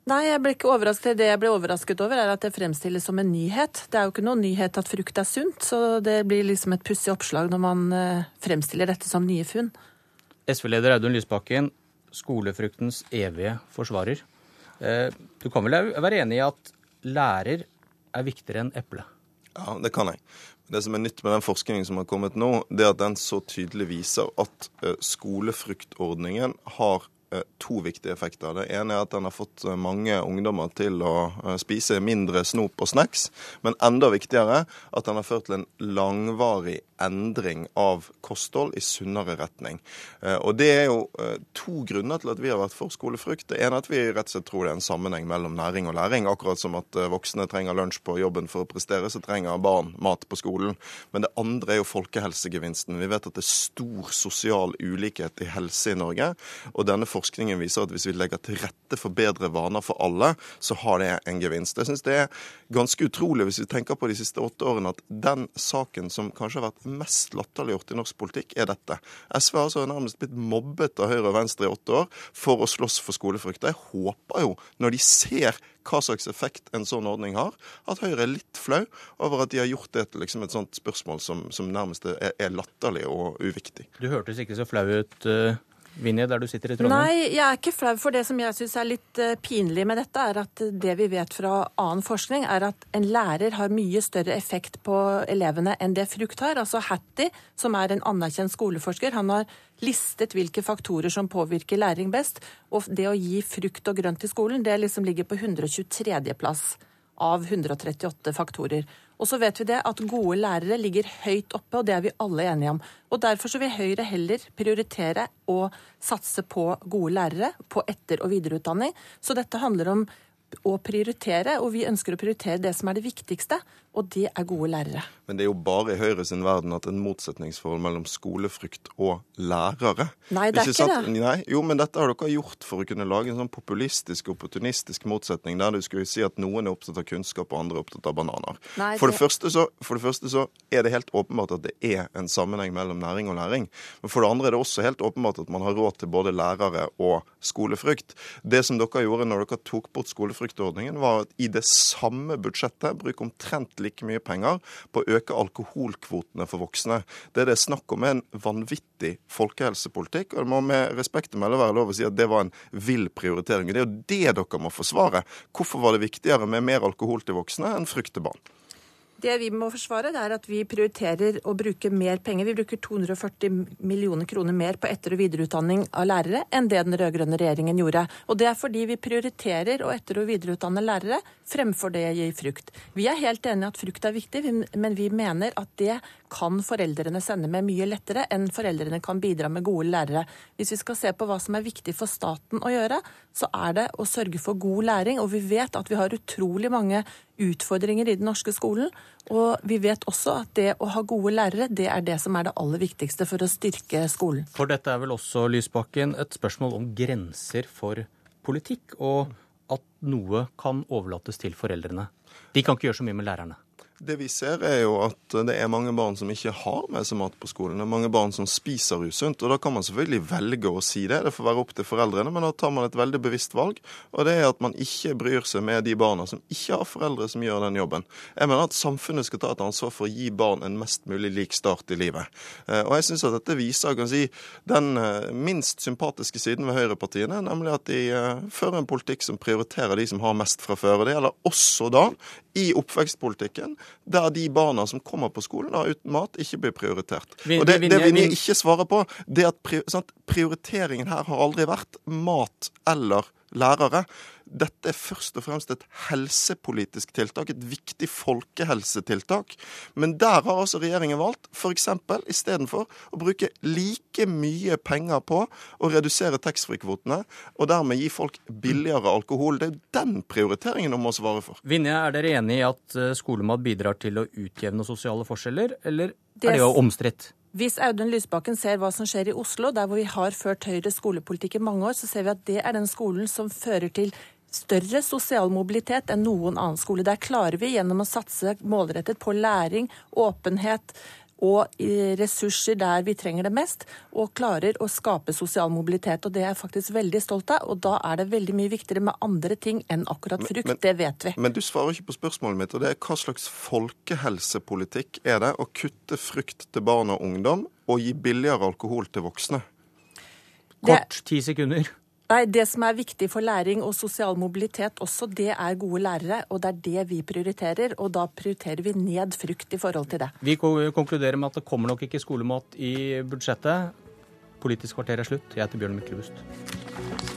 Nei, 0.06 0.20
jeg 0.28 0.38
ble 0.38 0.52
ikke 0.54 0.68
overrasket. 0.70 1.16
Det 1.18 1.26
jeg 1.26 1.38
ble 1.42 1.50
overrasket 1.50 2.02
over, 2.04 2.20
er 2.22 2.30
at 2.30 2.44
det 2.44 2.52
fremstilles 2.54 3.02
som 3.08 3.18
en 3.18 3.26
nyhet. 3.26 3.80
Det 3.90 3.98
er 3.98 4.06
jo 4.06 4.12
ikke 4.12 4.22
noen 4.22 4.44
nyhet 4.44 4.78
at 4.78 4.86
frukt 4.86 5.18
er 5.18 5.26
sunt, 5.26 5.58
så 5.66 5.98
det 5.98 6.20
blir 6.30 6.46
liksom 6.46 6.76
et 6.76 6.84
pussig 6.86 7.10
oppslag 7.10 7.50
når 7.50 7.62
man 7.64 7.82
eh, 7.90 8.28
fremstiller 8.44 8.86
dette 8.92 9.10
som 9.10 9.26
nye 9.26 9.42
funn. 9.48 9.72
SV-leder 10.46 10.94
Audun 10.94 11.16
Lysbakken, 11.16 11.72
skolefruktens 12.14 13.00
evige 13.10 13.56
forsvarer. 13.74 14.22
Eh, 14.78 15.08
du 15.42 15.48
kan 15.50 15.66
vel 15.66 15.90
være 15.98 16.22
enig 16.22 16.38
i 16.38 16.44
at 16.46 16.70
lærer 17.02 17.66
er 17.66 18.28
viktigere 18.30 18.62
enn 18.62 18.72
eple? 18.78 19.02
Ja, 19.56 19.74
det 19.82 19.90
kan 19.90 20.12
jeg. 20.12 20.22
Det 20.70 20.84
som 20.86 20.94
er 20.94 21.02
nytt 21.02 21.18
med 21.26 21.34
den 21.34 21.46
forskningen 21.48 21.90
som 21.90 21.98
har 21.98 22.06
kommet 22.06 22.38
nå, 22.38 22.60
det 22.70 22.86
er 22.86 22.94
at 22.94 23.02
den 23.02 23.18
så 23.18 23.40
tydelig 23.42 23.90
viser 23.90 24.30
at 24.38 24.70
eh, 24.86 24.94
skolefruktordningen 25.02 26.54
har 26.78 27.10
to 27.58 27.80
viktige 27.80 28.12
effekter. 28.12 28.54
Det 28.54 28.66
ene 28.70 28.94
er 28.94 29.04
at 29.04 29.14
den 29.14 29.26
har 29.26 29.34
fått 29.34 29.64
eh, 29.66 29.76
mange 29.78 30.14
ungdommer 30.22 30.70
til 30.78 31.00
å 31.02 31.14
eh, 31.42 31.56
spise 31.60 31.98
mindre 32.04 32.44
snop 32.46 32.78
og 32.82 32.90
snacks. 32.92 33.30
Men 33.66 33.78
enda 33.84 34.12
viktigere 34.14 34.64
at 34.66 35.08
den 35.08 35.18
har 35.18 35.26
ført 35.26 35.48
til 35.48 35.60
en 35.60 35.66
langvarig 35.82 36.80
endring 37.02 37.66
av 37.76 38.06
kosthold 38.24 38.72
i 38.78 38.80
sunnere 38.80 39.34
retning. 39.36 39.82
Og 40.24 40.54
Det 40.56 40.68
er 40.72 40.86
jo 40.86 41.10
to 41.52 41.82
grunner 41.84 42.22
til 42.22 42.30
at 42.32 42.38
vi 42.40 42.48
har 42.48 42.56
vært 42.56 42.72
for 42.72 42.88
skolefrukt. 42.88 43.50
Det 43.50 43.58
ene 43.60 43.76
er 43.76 43.84
at 43.84 43.90
vi 43.90 44.00
rett 44.06 44.30
og 44.30 44.32
slett 44.32 44.46
tror 44.48 44.64
det 44.64 44.70
er 44.70 44.78
en 44.78 44.86
sammenheng 44.86 45.26
mellom 45.28 45.58
næring 45.58 45.90
og 45.90 45.98
læring. 45.98 46.24
Akkurat 46.24 46.56
som 46.56 46.78
at 46.80 46.96
voksne 47.12 47.44
trenger 47.52 47.76
lunsj 47.76 48.00
på 48.00 48.16
jobben 48.16 48.48
for 48.48 48.64
å 48.64 48.70
prestere, 48.70 49.10
så 49.12 49.20
trenger 49.20 49.60
barn 49.60 49.92
mat 50.00 50.24
på 50.24 50.40
skolen. 50.40 50.72
Men 51.12 51.26
det 51.26 51.34
andre 51.36 51.76
er 51.76 51.82
jo 51.82 51.90
folkehelsegevinsten. 51.90 52.96
Vi 52.96 53.10
vet 53.12 53.28
at 53.28 53.36
det 53.36 53.44
er 53.44 53.50
stor 53.50 54.16
sosial 54.16 54.72
ulikhet 54.80 55.44
i 55.44 55.50
helse 55.52 55.92
i 55.92 56.00
Norge. 56.00 56.32
og 56.72 56.88
denne 56.88 57.04
forskningen 57.16 57.60
viser 57.60 57.86
at 57.86 57.92
hvis 57.94 58.06
vi 58.08 58.14
legger 58.16 58.40
til 58.44 58.58
rette 58.60 58.98
for 59.00 59.14
bedre 59.16 59.50
vaner 59.52 59.84
for 59.84 59.98
alle, 60.04 60.34
så 60.60 60.76
har 60.82 61.02
det 61.02 61.10
en 61.26 61.40
gevinst. 61.42 61.78
Jeg 61.80 61.90
syns 61.90 62.04
det 62.06 62.16
er 62.22 62.42
ganske 62.72 63.08
utrolig, 63.08 63.48
hvis 63.48 63.62
vi 63.64 63.68
tenker 63.70 63.98
på 63.98 64.10
de 64.10 64.18
siste 64.18 64.42
åtte 64.42 64.66
årene, 64.68 64.92
at 64.94 65.02
den 65.08 65.46
saken 65.58 66.10
som 66.12 66.32
kanskje 66.34 66.60
har 66.60 66.70
vært 66.70 66.88
mest 67.02 67.36
latterliggjort 67.36 67.94
i 67.94 68.00
norsk 68.00 68.18
politikk, 68.20 68.56
er 68.56 68.70
dette. 68.70 68.98
SV 69.34 69.60
har 69.60 69.68
altså 69.68 69.86
nærmest 69.88 70.20
blitt 70.20 70.36
mobbet 70.36 71.00
av 71.02 71.12
Høyre 71.12 71.30
og 71.30 71.38
Venstre 71.38 71.68
i 71.68 71.72
åtte 71.72 72.02
år 72.02 72.10
for 72.36 72.62
å 72.62 72.70
slåss 72.70 73.00
for 73.04 73.16
skolefrukt. 73.16 73.66
Jeg 73.66 73.80
håper 73.90 74.44
jo, 74.46 74.54
når 74.82 74.96
de 74.96 75.02
ser 75.02 75.58
hva 75.86 76.00
slags 76.02 76.26
effekt 76.30 76.70
en 76.74 76.86
sånn 76.88 77.06
ordning 77.08 77.36
har, 77.38 77.54
at 77.90 78.02
Høyre 78.02 78.24
er 78.24 78.32
litt 78.32 78.60
flau 78.60 78.82
over 79.22 79.44
at 79.44 79.52
de 79.52 79.62
har 79.62 79.70
gjort 79.70 79.92
det 79.96 80.08
til 80.10 80.24
liksom 80.24 80.44
et 80.46 80.54
sånt 80.54 80.78
spørsmål 80.78 81.22
som, 81.22 81.46
som 81.54 81.70
nærmest 81.72 82.08
er, 82.10 82.32
er, 82.34 82.52
latterlig 82.56 83.06
og 83.10 83.38
uviktig. 83.42 83.88
Du 84.00 84.08
hørtes 84.12 84.40
ikke 84.42 84.58
så 84.58 84.66
flau 84.68 84.86
ut, 84.90 85.16
uh, 85.28 85.58
Vinje, 86.02 86.26
der 86.28 86.40
du 86.42 86.46
sitter 86.48 86.74
i 86.74 86.76
Trondheim? 86.76 86.92
Nei, 86.92 87.28
jeg 87.32 87.40
er 87.40 87.56
ikke 87.56 87.72
flau. 87.72 87.94
For 88.00 88.12
det 88.12 88.22
som 88.28 88.40
jeg 88.40 88.56
syns 88.58 88.74
er 88.76 88.88
litt 88.88 89.20
eh, 89.22 89.36
pinlig 89.40 89.86
med 89.88 89.96
dette, 90.00 90.24
er 90.28 90.40
at 90.42 90.62
det 90.84 90.96
vi 90.98 91.06
vet 91.12 91.36
fra 91.38 91.62
annen 91.80 92.04
forskning, 92.04 92.44
er 92.44 92.68
at 92.68 92.84
en 92.96 93.06
lærer 93.14 93.56
har 93.56 93.72
mye 93.72 94.02
større 94.04 94.36
effekt 94.36 94.76
på 94.86 94.96
elevene 95.24 95.76
enn 95.80 95.96
det 95.96 96.08
frukt 96.12 96.42
har. 96.44 96.60
Altså 96.60 96.82
Hattie, 96.84 97.32
som 97.56 97.78
er 97.80 97.94
en 97.94 98.04
anerkjent 98.12 98.52
skoleforsker, 98.52 99.16
han 99.16 99.32
har 99.32 99.48
listet 99.84 100.36
hvilke 100.36 100.64
faktorer 100.64 101.12
som 101.12 101.30
påvirker 101.32 101.80
læring 101.80 102.12
best. 102.12 102.42
Og 102.76 102.90
det 102.92 103.08
å 103.08 103.16
gi 103.16 103.40
frukt 103.46 103.88
og 103.88 103.96
grønt 104.02 104.24
i 104.24 104.32
skolen, 104.32 104.66
det 104.66 104.76
liksom 104.82 105.08
ligger 105.08 105.28
på 105.28 105.40
123. 105.40 106.20
plass 106.36 106.74
av 107.16 107.46
138 107.48 108.36
faktorer. 108.36 108.84
Og 109.16 109.28
så 109.30 109.38
vet 109.40 109.60
vi 109.60 109.68
det 109.70 109.80
at 109.88 110.02
gode 110.10 110.36
lærere 110.42 110.78
ligger 110.80 111.08
høyt 111.24 111.54
oppe, 111.56 111.80
og 111.80 111.86
det 111.88 111.94
er 111.96 112.04
vi 112.04 112.14
alle 112.22 112.46
enige 112.50 112.74
om. 112.74 112.82
Og 113.10 113.22
Derfor 113.22 113.52
så 113.52 113.60
vil 113.62 113.72
Høyre 113.72 114.04
heller 114.04 114.42
prioritere 114.58 115.28
å 115.48 115.70
satse 116.02 116.44
på 116.44 116.68
gode 116.84 117.14
lærere, 117.16 117.52
på 117.72 117.84
etter- 117.88 118.22
og 118.22 118.32
videreutdanning. 118.34 118.92
Så 119.20 119.36
dette 119.36 119.60
handler 119.62 119.92
om 119.92 120.06
å 120.68 120.76
prioritere, 120.78 121.58
og 121.62 121.72
vi 121.74 121.86
ønsker 121.88 122.14
å 122.14 122.20
prioritere 122.20 122.62
det 122.62 122.74
som 122.76 122.88
er 122.88 122.98
det 122.98 123.06
viktigste, 123.06 123.58
og 123.96 124.10
det 124.12 124.26
er 124.28 124.44
gode 124.44 124.68
lærere. 124.74 125.02
Men 125.26 125.38
det 125.38 125.46
er 125.46 125.48
jo 125.48 125.56
bare 125.66 125.94
i 125.94 125.98
Høyre 125.98 126.24
sin 126.28 126.44
verden 126.44 126.74
at 126.76 126.86
en 126.86 126.98
motsetningsforhold 127.02 127.80
mellom 127.82 128.04
skolefrykt 128.06 128.92
og 128.94 129.24
lærere 129.40 130.10
Nei, 130.36 130.50
det 130.54 130.62
er 130.62 130.70
ikke, 130.70 130.84
ikke 130.84 130.98
det. 131.06 131.14
Nei, 131.16 131.36
jo, 131.50 131.62
men 131.66 131.80
dette 131.80 131.98
har 131.98 132.12
dere 132.12 132.30
gjort 132.30 132.66
for 132.66 132.82
å 132.82 132.86
kunne 132.88 133.06
lage 133.08 133.32
en 133.32 133.40
sånn 133.40 133.50
populistisk, 133.52 134.28
opportunistisk 134.34 135.06
motsetning 135.08 135.58
der 135.58 135.74
du 135.74 135.80
skulle 135.84 136.06
si 136.08 136.22
at 136.26 136.36
noen 136.42 136.68
er 136.68 136.76
opptatt 136.76 137.00
av 137.00 137.06
kunnskap 137.08 137.50
og 137.50 137.62
andre 137.62 137.78
er 137.78 137.86
opptatt 137.86 138.10
av 138.10 138.18
bananer. 138.20 138.60
Nei, 138.76 138.92
for, 139.00 139.10
det... 139.10 139.52
så, 139.54 139.66
for 139.80 139.98
det 139.98 140.04
første 140.04 140.32
så 140.32 140.46
er 140.70 140.84
det 140.84 140.92
helt 140.94 141.10
åpenbart 141.16 141.56
at 141.56 141.64
det 141.64 141.74
er 141.80 142.12
en 142.18 142.30
sammenheng 142.30 142.74
mellom 142.76 143.00
næring 143.02 143.32
og 143.32 143.40
læring. 143.40 143.66
Men 144.04 144.12
for 144.12 144.22
det 144.22 144.30
andre 144.34 144.50
er 144.50 144.56
det 144.56 144.60
også 144.60 144.84
helt 144.86 145.04
åpenbart 145.04 145.40
at 145.42 145.52
man 145.52 145.64
har 145.64 145.76
råd 145.78 146.02
til 146.02 146.12
både 146.12 146.34
lærere 146.36 146.86
og 147.00 147.24
skolefrykt. 147.40 148.14
Det 148.44 148.62
som 148.66 148.78
dere 148.80 149.06
gjorde 149.06 149.28
når 149.30 149.46
dere 149.46 149.62
tok 149.64 149.88
bort 149.96 150.12
skolefryktordningen, 150.12 151.00
var 151.00 151.24
at 151.24 151.34
i 151.40 151.48
det 151.52 151.64
samme 151.66 152.36
budsjettet 152.42 153.00
bruke 153.00 153.24
omtrent 153.24 153.80
like 153.86 154.06
mye 154.06 154.22
penger 154.22 154.60
på 154.92 155.02
å 155.02 155.16
øke 155.18 155.36
alkoholkvotene 155.36 156.48
for 156.50 156.66
voksne. 156.66 157.00
Det 157.32 157.44
er 157.44 157.52
det 157.52 157.58
snakk 157.62 157.96
om 157.96 158.04
er 158.04 158.16
en 158.16 158.24
vanvittig 158.44 159.16
folkehelsepolitikk, 159.32 160.34
og 160.34 160.44
det 160.44 160.52
må 160.52 160.60
med 160.66 160.96
respekt 160.98 161.36
å 161.36 161.42
melde 161.42 161.60
være 161.60 161.76
lov 161.78 161.94
å 161.94 161.96
si 161.96 162.06
at 162.06 162.16
det 162.18 162.28
var 162.30 162.46
en 162.46 162.54
vill 162.72 163.08
prioritering. 163.08 163.72
Det 163.72 163.82
er 163.82 163.86
jo 163.86 164.04
det 164.10 164.36
dere 164.40 164.62
må 164.62 164.72
forsvare. 164.74 165.24
Hvorfor 165.56 165.84
var 165.84 165.96
det 165.96 166.04
viktigere 166.06 166.48
med 166.50 166.66
mer 166.66 166.86
alkohol 166.86 167.24
til 167.24 167.38
voksne 167.38 167.76
enn 167.76 167.88
frukt 167.88 168.14
til 168.16 168.26
barn? 168.26 168.40
Det 169.16 169.32
vi 169.40 169.46
må 169.48 169.70
forsvare, 169.72 170.10
det 170.12 170.20
er 170.20 170.32
at 170.36 170.46
vi 170.48 170.58
prioriterer 170.68 171.38
å 171.48 171.54
bruke 171.56 171.88
mer 171.88 172.18
penger. 172.20 172.44
Vi 172.50 172.54
bruker 172.58 172.80
240 172.84 173.78
millioner 173.88 174.28
kroner 174.28 174.52
mer 174.52 174.76
på 174.76 174.90
etter- 174.90 175.14
og 175.16 175.22
videreutdanning 175.22 175.86
av 175.96 176.04
lærere 176.10 176.42
enn 176.52 176.68
det 176.68 176.82
den 176.84 176.98
rød-grønne 177.00 177.38
regjeringen 177.40 177.80
gjorde. 177.80 178.04
Og 178.28 178.36
det 178.36 178.50
er 178.50 178.58
fordi 178.60 178.84
vi 178.90 178.98
prioriterer 179.00 179.80
å 179.86 179.92
etter- 179.94 180.20
og 180.20 180.28
videreutdanne 180.28 180.84
lærere 180.84 181.22
fremfor 181.48 181.94
det 181.96 182.04
å 182.10 182.14
gi 182.18 182.28
frukt. 182.36 182.70
Vi 182.92 183.08
er 183.08 183.16
helt 183.22 183.48
enig 183.48 183.64
i 183.64 183.70
at 183.72 183.80
frukt 183.80 184.04
er 184.04 184.16
viktig, 184.18 184.44
men 184.76 184.98
vi 184.98 185.08
mener 185.08 185.56
at 185.56 185.72
det 185.80 185.96
kan 186.28 186.60
foreldrene 186.60 187.22
sende 187.22 187.48
med 187.48 187.64
mye 187.64 187.86
lettere 187.88 188.26
enn 188.34 188.50
foreldrene 188.52 189.00
kan 189.00 189.20
bidra 189.22 189.48
med 189.48 189.64
gode 189.64 189.88
lærere. 189.94 190.26
Hvis 190.58 190.74
vi 190.74 190.80
skal 190.82 190.98
se 190.98 191.12
på 191.16 191.28
hva 191.28 191.38
som 191.40 191.56
er 191.56 191.64
viktig 191.64 191.94
for 191.96 192.10
staten 192.10 192.60
å 192.60 192.72
gjøre, 192.72 193.00
så 193.36 193.48
er 193.64 193.76
det 193.78 193.86
å 193.96 194.04
sørge 194.08 194.40
for 194.42 194.58
god 194.60 194.90
læring. 194.90 195.20
Og 195.22 195.30
vi 195.32 195.40
vet 195.40 195.76
at 195.76 195.88
vi 195.88 195.96
har 195.96 196.12
utrolig 196.12 196.72
mange 196.72 197.04
utfordringer 197.42 198.08
i 198.08 198.16
den 198.18 198.28
norske 198.28 198.52
skolen. 198.54 198.90
Og 199.32 199.62
vi 199.66 199.78
vet 199.82 200.06
også 200.08 200.36
at 200.42 200.52
det 200.58 200.68
å 200.80 200.88
ha 200.94 201.02
gode 201.02 201.34
lærere, 201.34 201.68
det 201.68 201.88
er 201.90 202.04
det 202.06 202.18
som 202.22 202.36
er 202.38 202.48
det 202.48 202.54
aller 202.60 202.82
viktigste 202.82 203.26
for 203.28 203.42
å 203.42 203.50
styrke 203.50 204.04
skolen. 204.12 204.46
For 204.54 204.70
dette 204.70 204.92
er 204.92 205.02
vel 205.02 205.14
også, 205.16 205.46
Lysbakken, 205.50 206.14
et 206.20 206.38
spørsmål 206.38 206.78
om 206.78 206.88
grenser 206.96 207.68
for 207.70 208.06
politikk, 208.46 208.98
og 209.02 209.34
at 209.72 209.82
noe 210.06 210.46
kan 210.60 210.84
overlates 210.86 211.42
til 211.42 211.56
foreldrene. 211.58 212.08
De 212.54 212.62
kan 212.62 212.76
ikke 212.76 212.90
gjøre 212.90 213.00
så 213.00 213.06
mye 213.08 213.18
med 213.18 213.26
lærerne. 213.26 213.58
Det 213.98 214.18
vi 214.20 214.26
ser 214.28 214.60
er 214.60 214.82
jo 214.82 214.98
at 215.06 215.34
det 215.48 215.54
er 215.56 215.70
mange 215.72 215.92
barn 215.96 216.18
som 216.20 216.28
ikke 216.28 216.52
har 216.52 216.84
med 216.92 217.06
seg 217.08 217.16
mat 217.16 217.36
på 217.40 217.48
skolen. 217.48 217.78
Det 217.80 217.86
er 217.86 217.88
mange 217.88 218.10
barn 218.12 218.34
som 218.34 218.44
spiser 218.44 219.00
usunt. 219.00 219.40
Og 219.40 219.52
da 219.52 219.56
kan 219.62 219.72
man 219.72 219.86
selvfølgelig 219.86 220.18
velge 220.28 220.68
å 220.68 220.82
si 220.84 221.06
det, 221.08 221.22
det 221.24 221.32
får 221.32 221.46
være 221.48 221.62
opp 221.62 221.72
til 221.72 221.86
foreldrene, 221.88 222.32
men 222.34 222.44
da 222.44 222.50
tar 222.52 222.74
man 222.76 222.84
et 222.84 222.98
veldig 222.98 223.22
bevisst 223.24 223.56
valg. 223.56 223.80
Og 224.12 224.28
det 224.28 224.34
er 224.36 224.50
at 224.50 224.60
man 224.60 224.76
ikke 224.76 225.14
bryr 225.16 225.48
seg 225.48 225.64
med 225.64 225.86
de 225.88 225.94
barna 225.96 226.26
som 226.28 226.42
ikke 226.52 226.82
har 226.82 226.90
foreldre 226.90 227.30
som 227.32 227.46
gjør 227.46 227.64
den 227.64 227.80
jobben. 227.80 228.04
Jeg 228.36 228.52
mener 228.52 228.68
at 228.68 228.76
samfunnet 228.76 229.30
skal 229.30 229.40
ta 229.40 229.54
et 229.56 229.64
ansvar 229.64 229.94
for 229.96 230.04
å 230.04 230.12
gi 230.12 230.28
barn 230.44 230.66
en 230.66 230.76
mest 230.76 231.08
mulig 231.08 231.32
lik 231.32 231.56
start 231.56 231.96
i 231.96 231.98
livet. 231.98 232.28
Eh, 232.68 232.84
og 232.84 232.98
jeg 232.98 233.08
syns 233.08 233.24
at 233.24 233.38
dette 233.38 233.56
viser 233.56 233.96
kan 233.96 234.12
si, 234.12 234.26
den 234.68 234.92
eh, 235.00 235.30
minst 235.32 235.80
sympatiske 235.84 236.42
siden 236.42 236.68
ved 236.68 236.82
høyrepartiene, 236.82 237.40
nemlig 237.48 237.72
at 237.78 237.88
de 237.88 238.02
eh, 238.12 238.44
fører 238.52 238.82
en 238.82 238.92
politikk 238.92 239.24
som 239.24 239.40
prioriterer 239.40 239.96
de 239.96 240.08
som 240.12 240.20
har 240.20 240.36
mest 240.36 240.60
fra 240.60 240.76
før. 240.76 241.00
Og 241.00 241.08
det 241.08 241.16
gjelder 241.16 241.48
også 241.48 241.88
da 241.96 242.10
i 242.56 242.70
oppvekstpolitikken, 242.76 243.76
der 244.04 244.30
de 244.34 244.48
barna 244.50 244.86
som 244.86 245.00
kommer 245.00 245.32
på 245.34 245.44
skolen 245.44 245.74
da, 245.74 245.84
uten 245.86 246.12
mat, 246.14 246.38
ikke 246.40 246.60
blir 246.64 246.76
prioritert. 246.76 247.38
Og 247.44 247.66
Det, 247.66 247.78
det 247.90 248.02
Vinje 248.04 248.28
ikke 248.34 248.56
svarer 248.58 248.88
på, 248.88 249.02
det 249.26 249.46
er 249.46 249.52
at 249.52 250.12
prioriteringen 250.30 251.10
her 251.10 251.26
har 251.26 251.42
aldri 251.48 251.66
vært 251.68 251.98
mat 252.04 252.70
eller 252.88 253.28
lærere. 253.54 254.04
Dette 254.46 254.92
er 254.92 254.94
først 254.94 255.38
og 255.40 255.42
fremst 255.42 255.72
et 255.74 255.82
helsepolitisk 256.06 257.10
tiltak, 257.16 257.50
et 257.50 257.64
viktig 257.66 258.06
folkehelsetiltak. 258.10 259.56
Men 259.98 260.14
der 260.20 260.44
har 260.46 260.60
altså 260.62 260.78
regjeringen 260.82 261.18
valgt 261.18 261.48
f.eks. 261.50 261.88
istedenfor 262.30 262.86
å 262.86 263.20
bruke 263.20 263.50
like 263.66 264.28
mye 264.30 264.78
penger 264.78 265.22
på 265.26 265.42
å 265.46 265.90
redusere 265.90 266.38
taxfree-kvotene, 266.42 267.24
og 267.58 267.70
dermed 267.72 267.98
gi 267.98 268.10
folk 268.12 268.38
billigere 268.46 269.10
alkohol. 269.10 269.58
Det 269.58 269.72
er 269.72 269.80
den 269.98 270.20
prioriteringen 270.22 270.94
hun 270.94 271.06
må 271.08 271.14
svare 271.16 271.42
for. 271.44 271.58
Vinje, 271.66 271.96
er 271.96 272.14
dere 272.14 272.36
enig 272.38 272.60
i 272.60 272.68
at 272.68 272.98
eh, 273.00 273.16
skolemat 273.18 273.64
bidrar 273.66 273.98
til 273.98 274.22
å 274.22 274.28
utjevne 274.30 274.86
sosiale 274.86 275.26
forskjeller, 275.26 275.80
eller 275.86 276.14
er 276.44 276.52
det 276.52 276.60
jo 276.60 276.70
omstridt? 276.78 277.32
Hvis 277.56 277.78
Audun 277.80 278.10
Lysbakken 278.12 278.56
ser 278.58 278.80
hva 278.80 278.90
som 278.92 279.06
skjer 279.08 279.30
i 279.30 279.36
Oslo, 279.36 279.70
der 279.72 279.86
hvor 279.88 280.00
vi 280.00 280.08
har 280.08 280.34
ført 280.36 280.66
Høyre 280.68 280.90
skolepolitikk 280.92 281.56
i 281.56 281.62
mange 281.62 281.86
år, 281.88 281.94
så 281.96 282.08
ser 282.10 282.26
vi 282.26 282.32
at 282.34 282.42
det 282.48 282.58
er 282.62 282.74
den 282.76 282.88
skolen 282.90 283.30
som 283.30 283.50
fører 283.52 283.92
til 283.92 284.12
større 284.52 285.02
sosial 285.04 285.50
mobilitet 285.52 286.10
enn 286.12 286.24
noen 286.26 286.58
annen 286.58 286.80
skole. 286.80 287.04
Der 287.06 287.20
klarer 287.20 287.58
vi 287.60 287.74
gjennom 287.74 288.02
å 288.02 288.08
satse 288.08 288.56
målrettet 288.62 289.20
på 289.22 289.34
læring, 289.36 289.90
åpenhet 290.12 290.94
og 291.44 291.74
ressurser 292.20 292.78
der 292.80 293.02
vi 293.04 293.14
trenger 293.18 293.46
det 293.46 293.52
mest, 293.54 293.84
og 294.16 294.32
klarer 294.38 294.78
å 294.80 294.88
skape 294.88 295.34
sosial 295.36 295.70
mobilitet. 295.72 296.24
Og 296.24 296.32
Det 296.32 296.42
er 296.42 296.48
jeg 296.52 296.60
faktisk 296.62 296.94
veldig 296.96 297.20
stolt 297.22 297.50
av, 297.52 297.66
og 297.68 297.82
da 297.84 297.98
er 298.04 298.22
det 298.22 298.30
veldig 298.32 298.56
mye 298.56 298.72
viktigere 298.72 299.04
med 299.10 299.20
andre 299.20 299.56
ting 299.56 299.82
enn 299.92 300.06
akkurat 300.08 300.40
frukt. 300.40 300.66
Men, 300.66 300.80
det 300.80 300.94
vet 300.96 301.28
vi. 301.28 301.34
Men 301.36 301.52
du 301.52 301.60
svarer 301.60 301.92
ikke 301.92 302.10
på 302.12 302.18
spørsmålet 302.18 302.62
mitt, 302.62 302.74
og 302.74 302.84
det 302.84 302.94
er 302.94 303.00
hva 303.00 303.18
slags 303.20 303.48
folkehelsepolitikk 303.52 305.20
er 305.24 305.42
det 305.44 305.52
å 305.60 305.68
kutte 305.76 306.16
frukt 306.20 306.68
til 306.72 306.86
barn 306.86 307.12
og 307.12 307.20
ungdom 307.20 307.66
og 307.86 308.02
gi 308.02 308.16
billigere 308.16 308.72
alkohol 308.72 309.08
til 309.12 309.28
voksne? 309.28 309.62
Kort, 310.86 311.22
ti 311.26 311.40
sekunder. 311.42 311.88
Nei, 312.26 312.42
Det 312.50 312.64
som 312.66 312.82
er 312.82 312.96
viktig 312.98 313.28
for 313.30 313.44
læring 313.44 313.82
og 313.86 313.94
sosial 313.94 314.34
mobilitet 314.38 314.98
også, 315.04 315.28
det 315.30 315.52
er 315.54 315.78
gode 315.78 316.02
lærere. 316.02 316.42
Og 316.50 316.62
det 316.62 316.72
er 316.72 316.80
det 316.88 317.04
vi 317.10 317.20
prioriterer, 317.22 317.94
og 317.98 318.12
da 318.14 318.26
prioriterer 318.26 318.82
vi 318.82 318.96
ned 318.98 319.38
frukt 319.38 319.72
i 319.72 319.78
forhold 319.78 320.10
til 320.10 320.24
det. 320.24 320.30
Vi 320.42 320.56
konkluderer 320.56 321.36
med 321.36 321.52
at 321.52 321.60
det 321.60 321.64
kommer 321.64 321.88
nok 321.88 322.02
ikke 322.02 322.18
skolemat 322.18 322.74
i 322.74 323.22
budsjettet. 323.22 323.94
Politisk 324.60 324.98
kvarter 324.98 325.20
er 325.22 325.28
slutt. 325.28 325.54
Jeg 325.54 325.62
heter 325.62 325.78
Bjørn 325.78 326.00
Myklebust. 326.00 327.35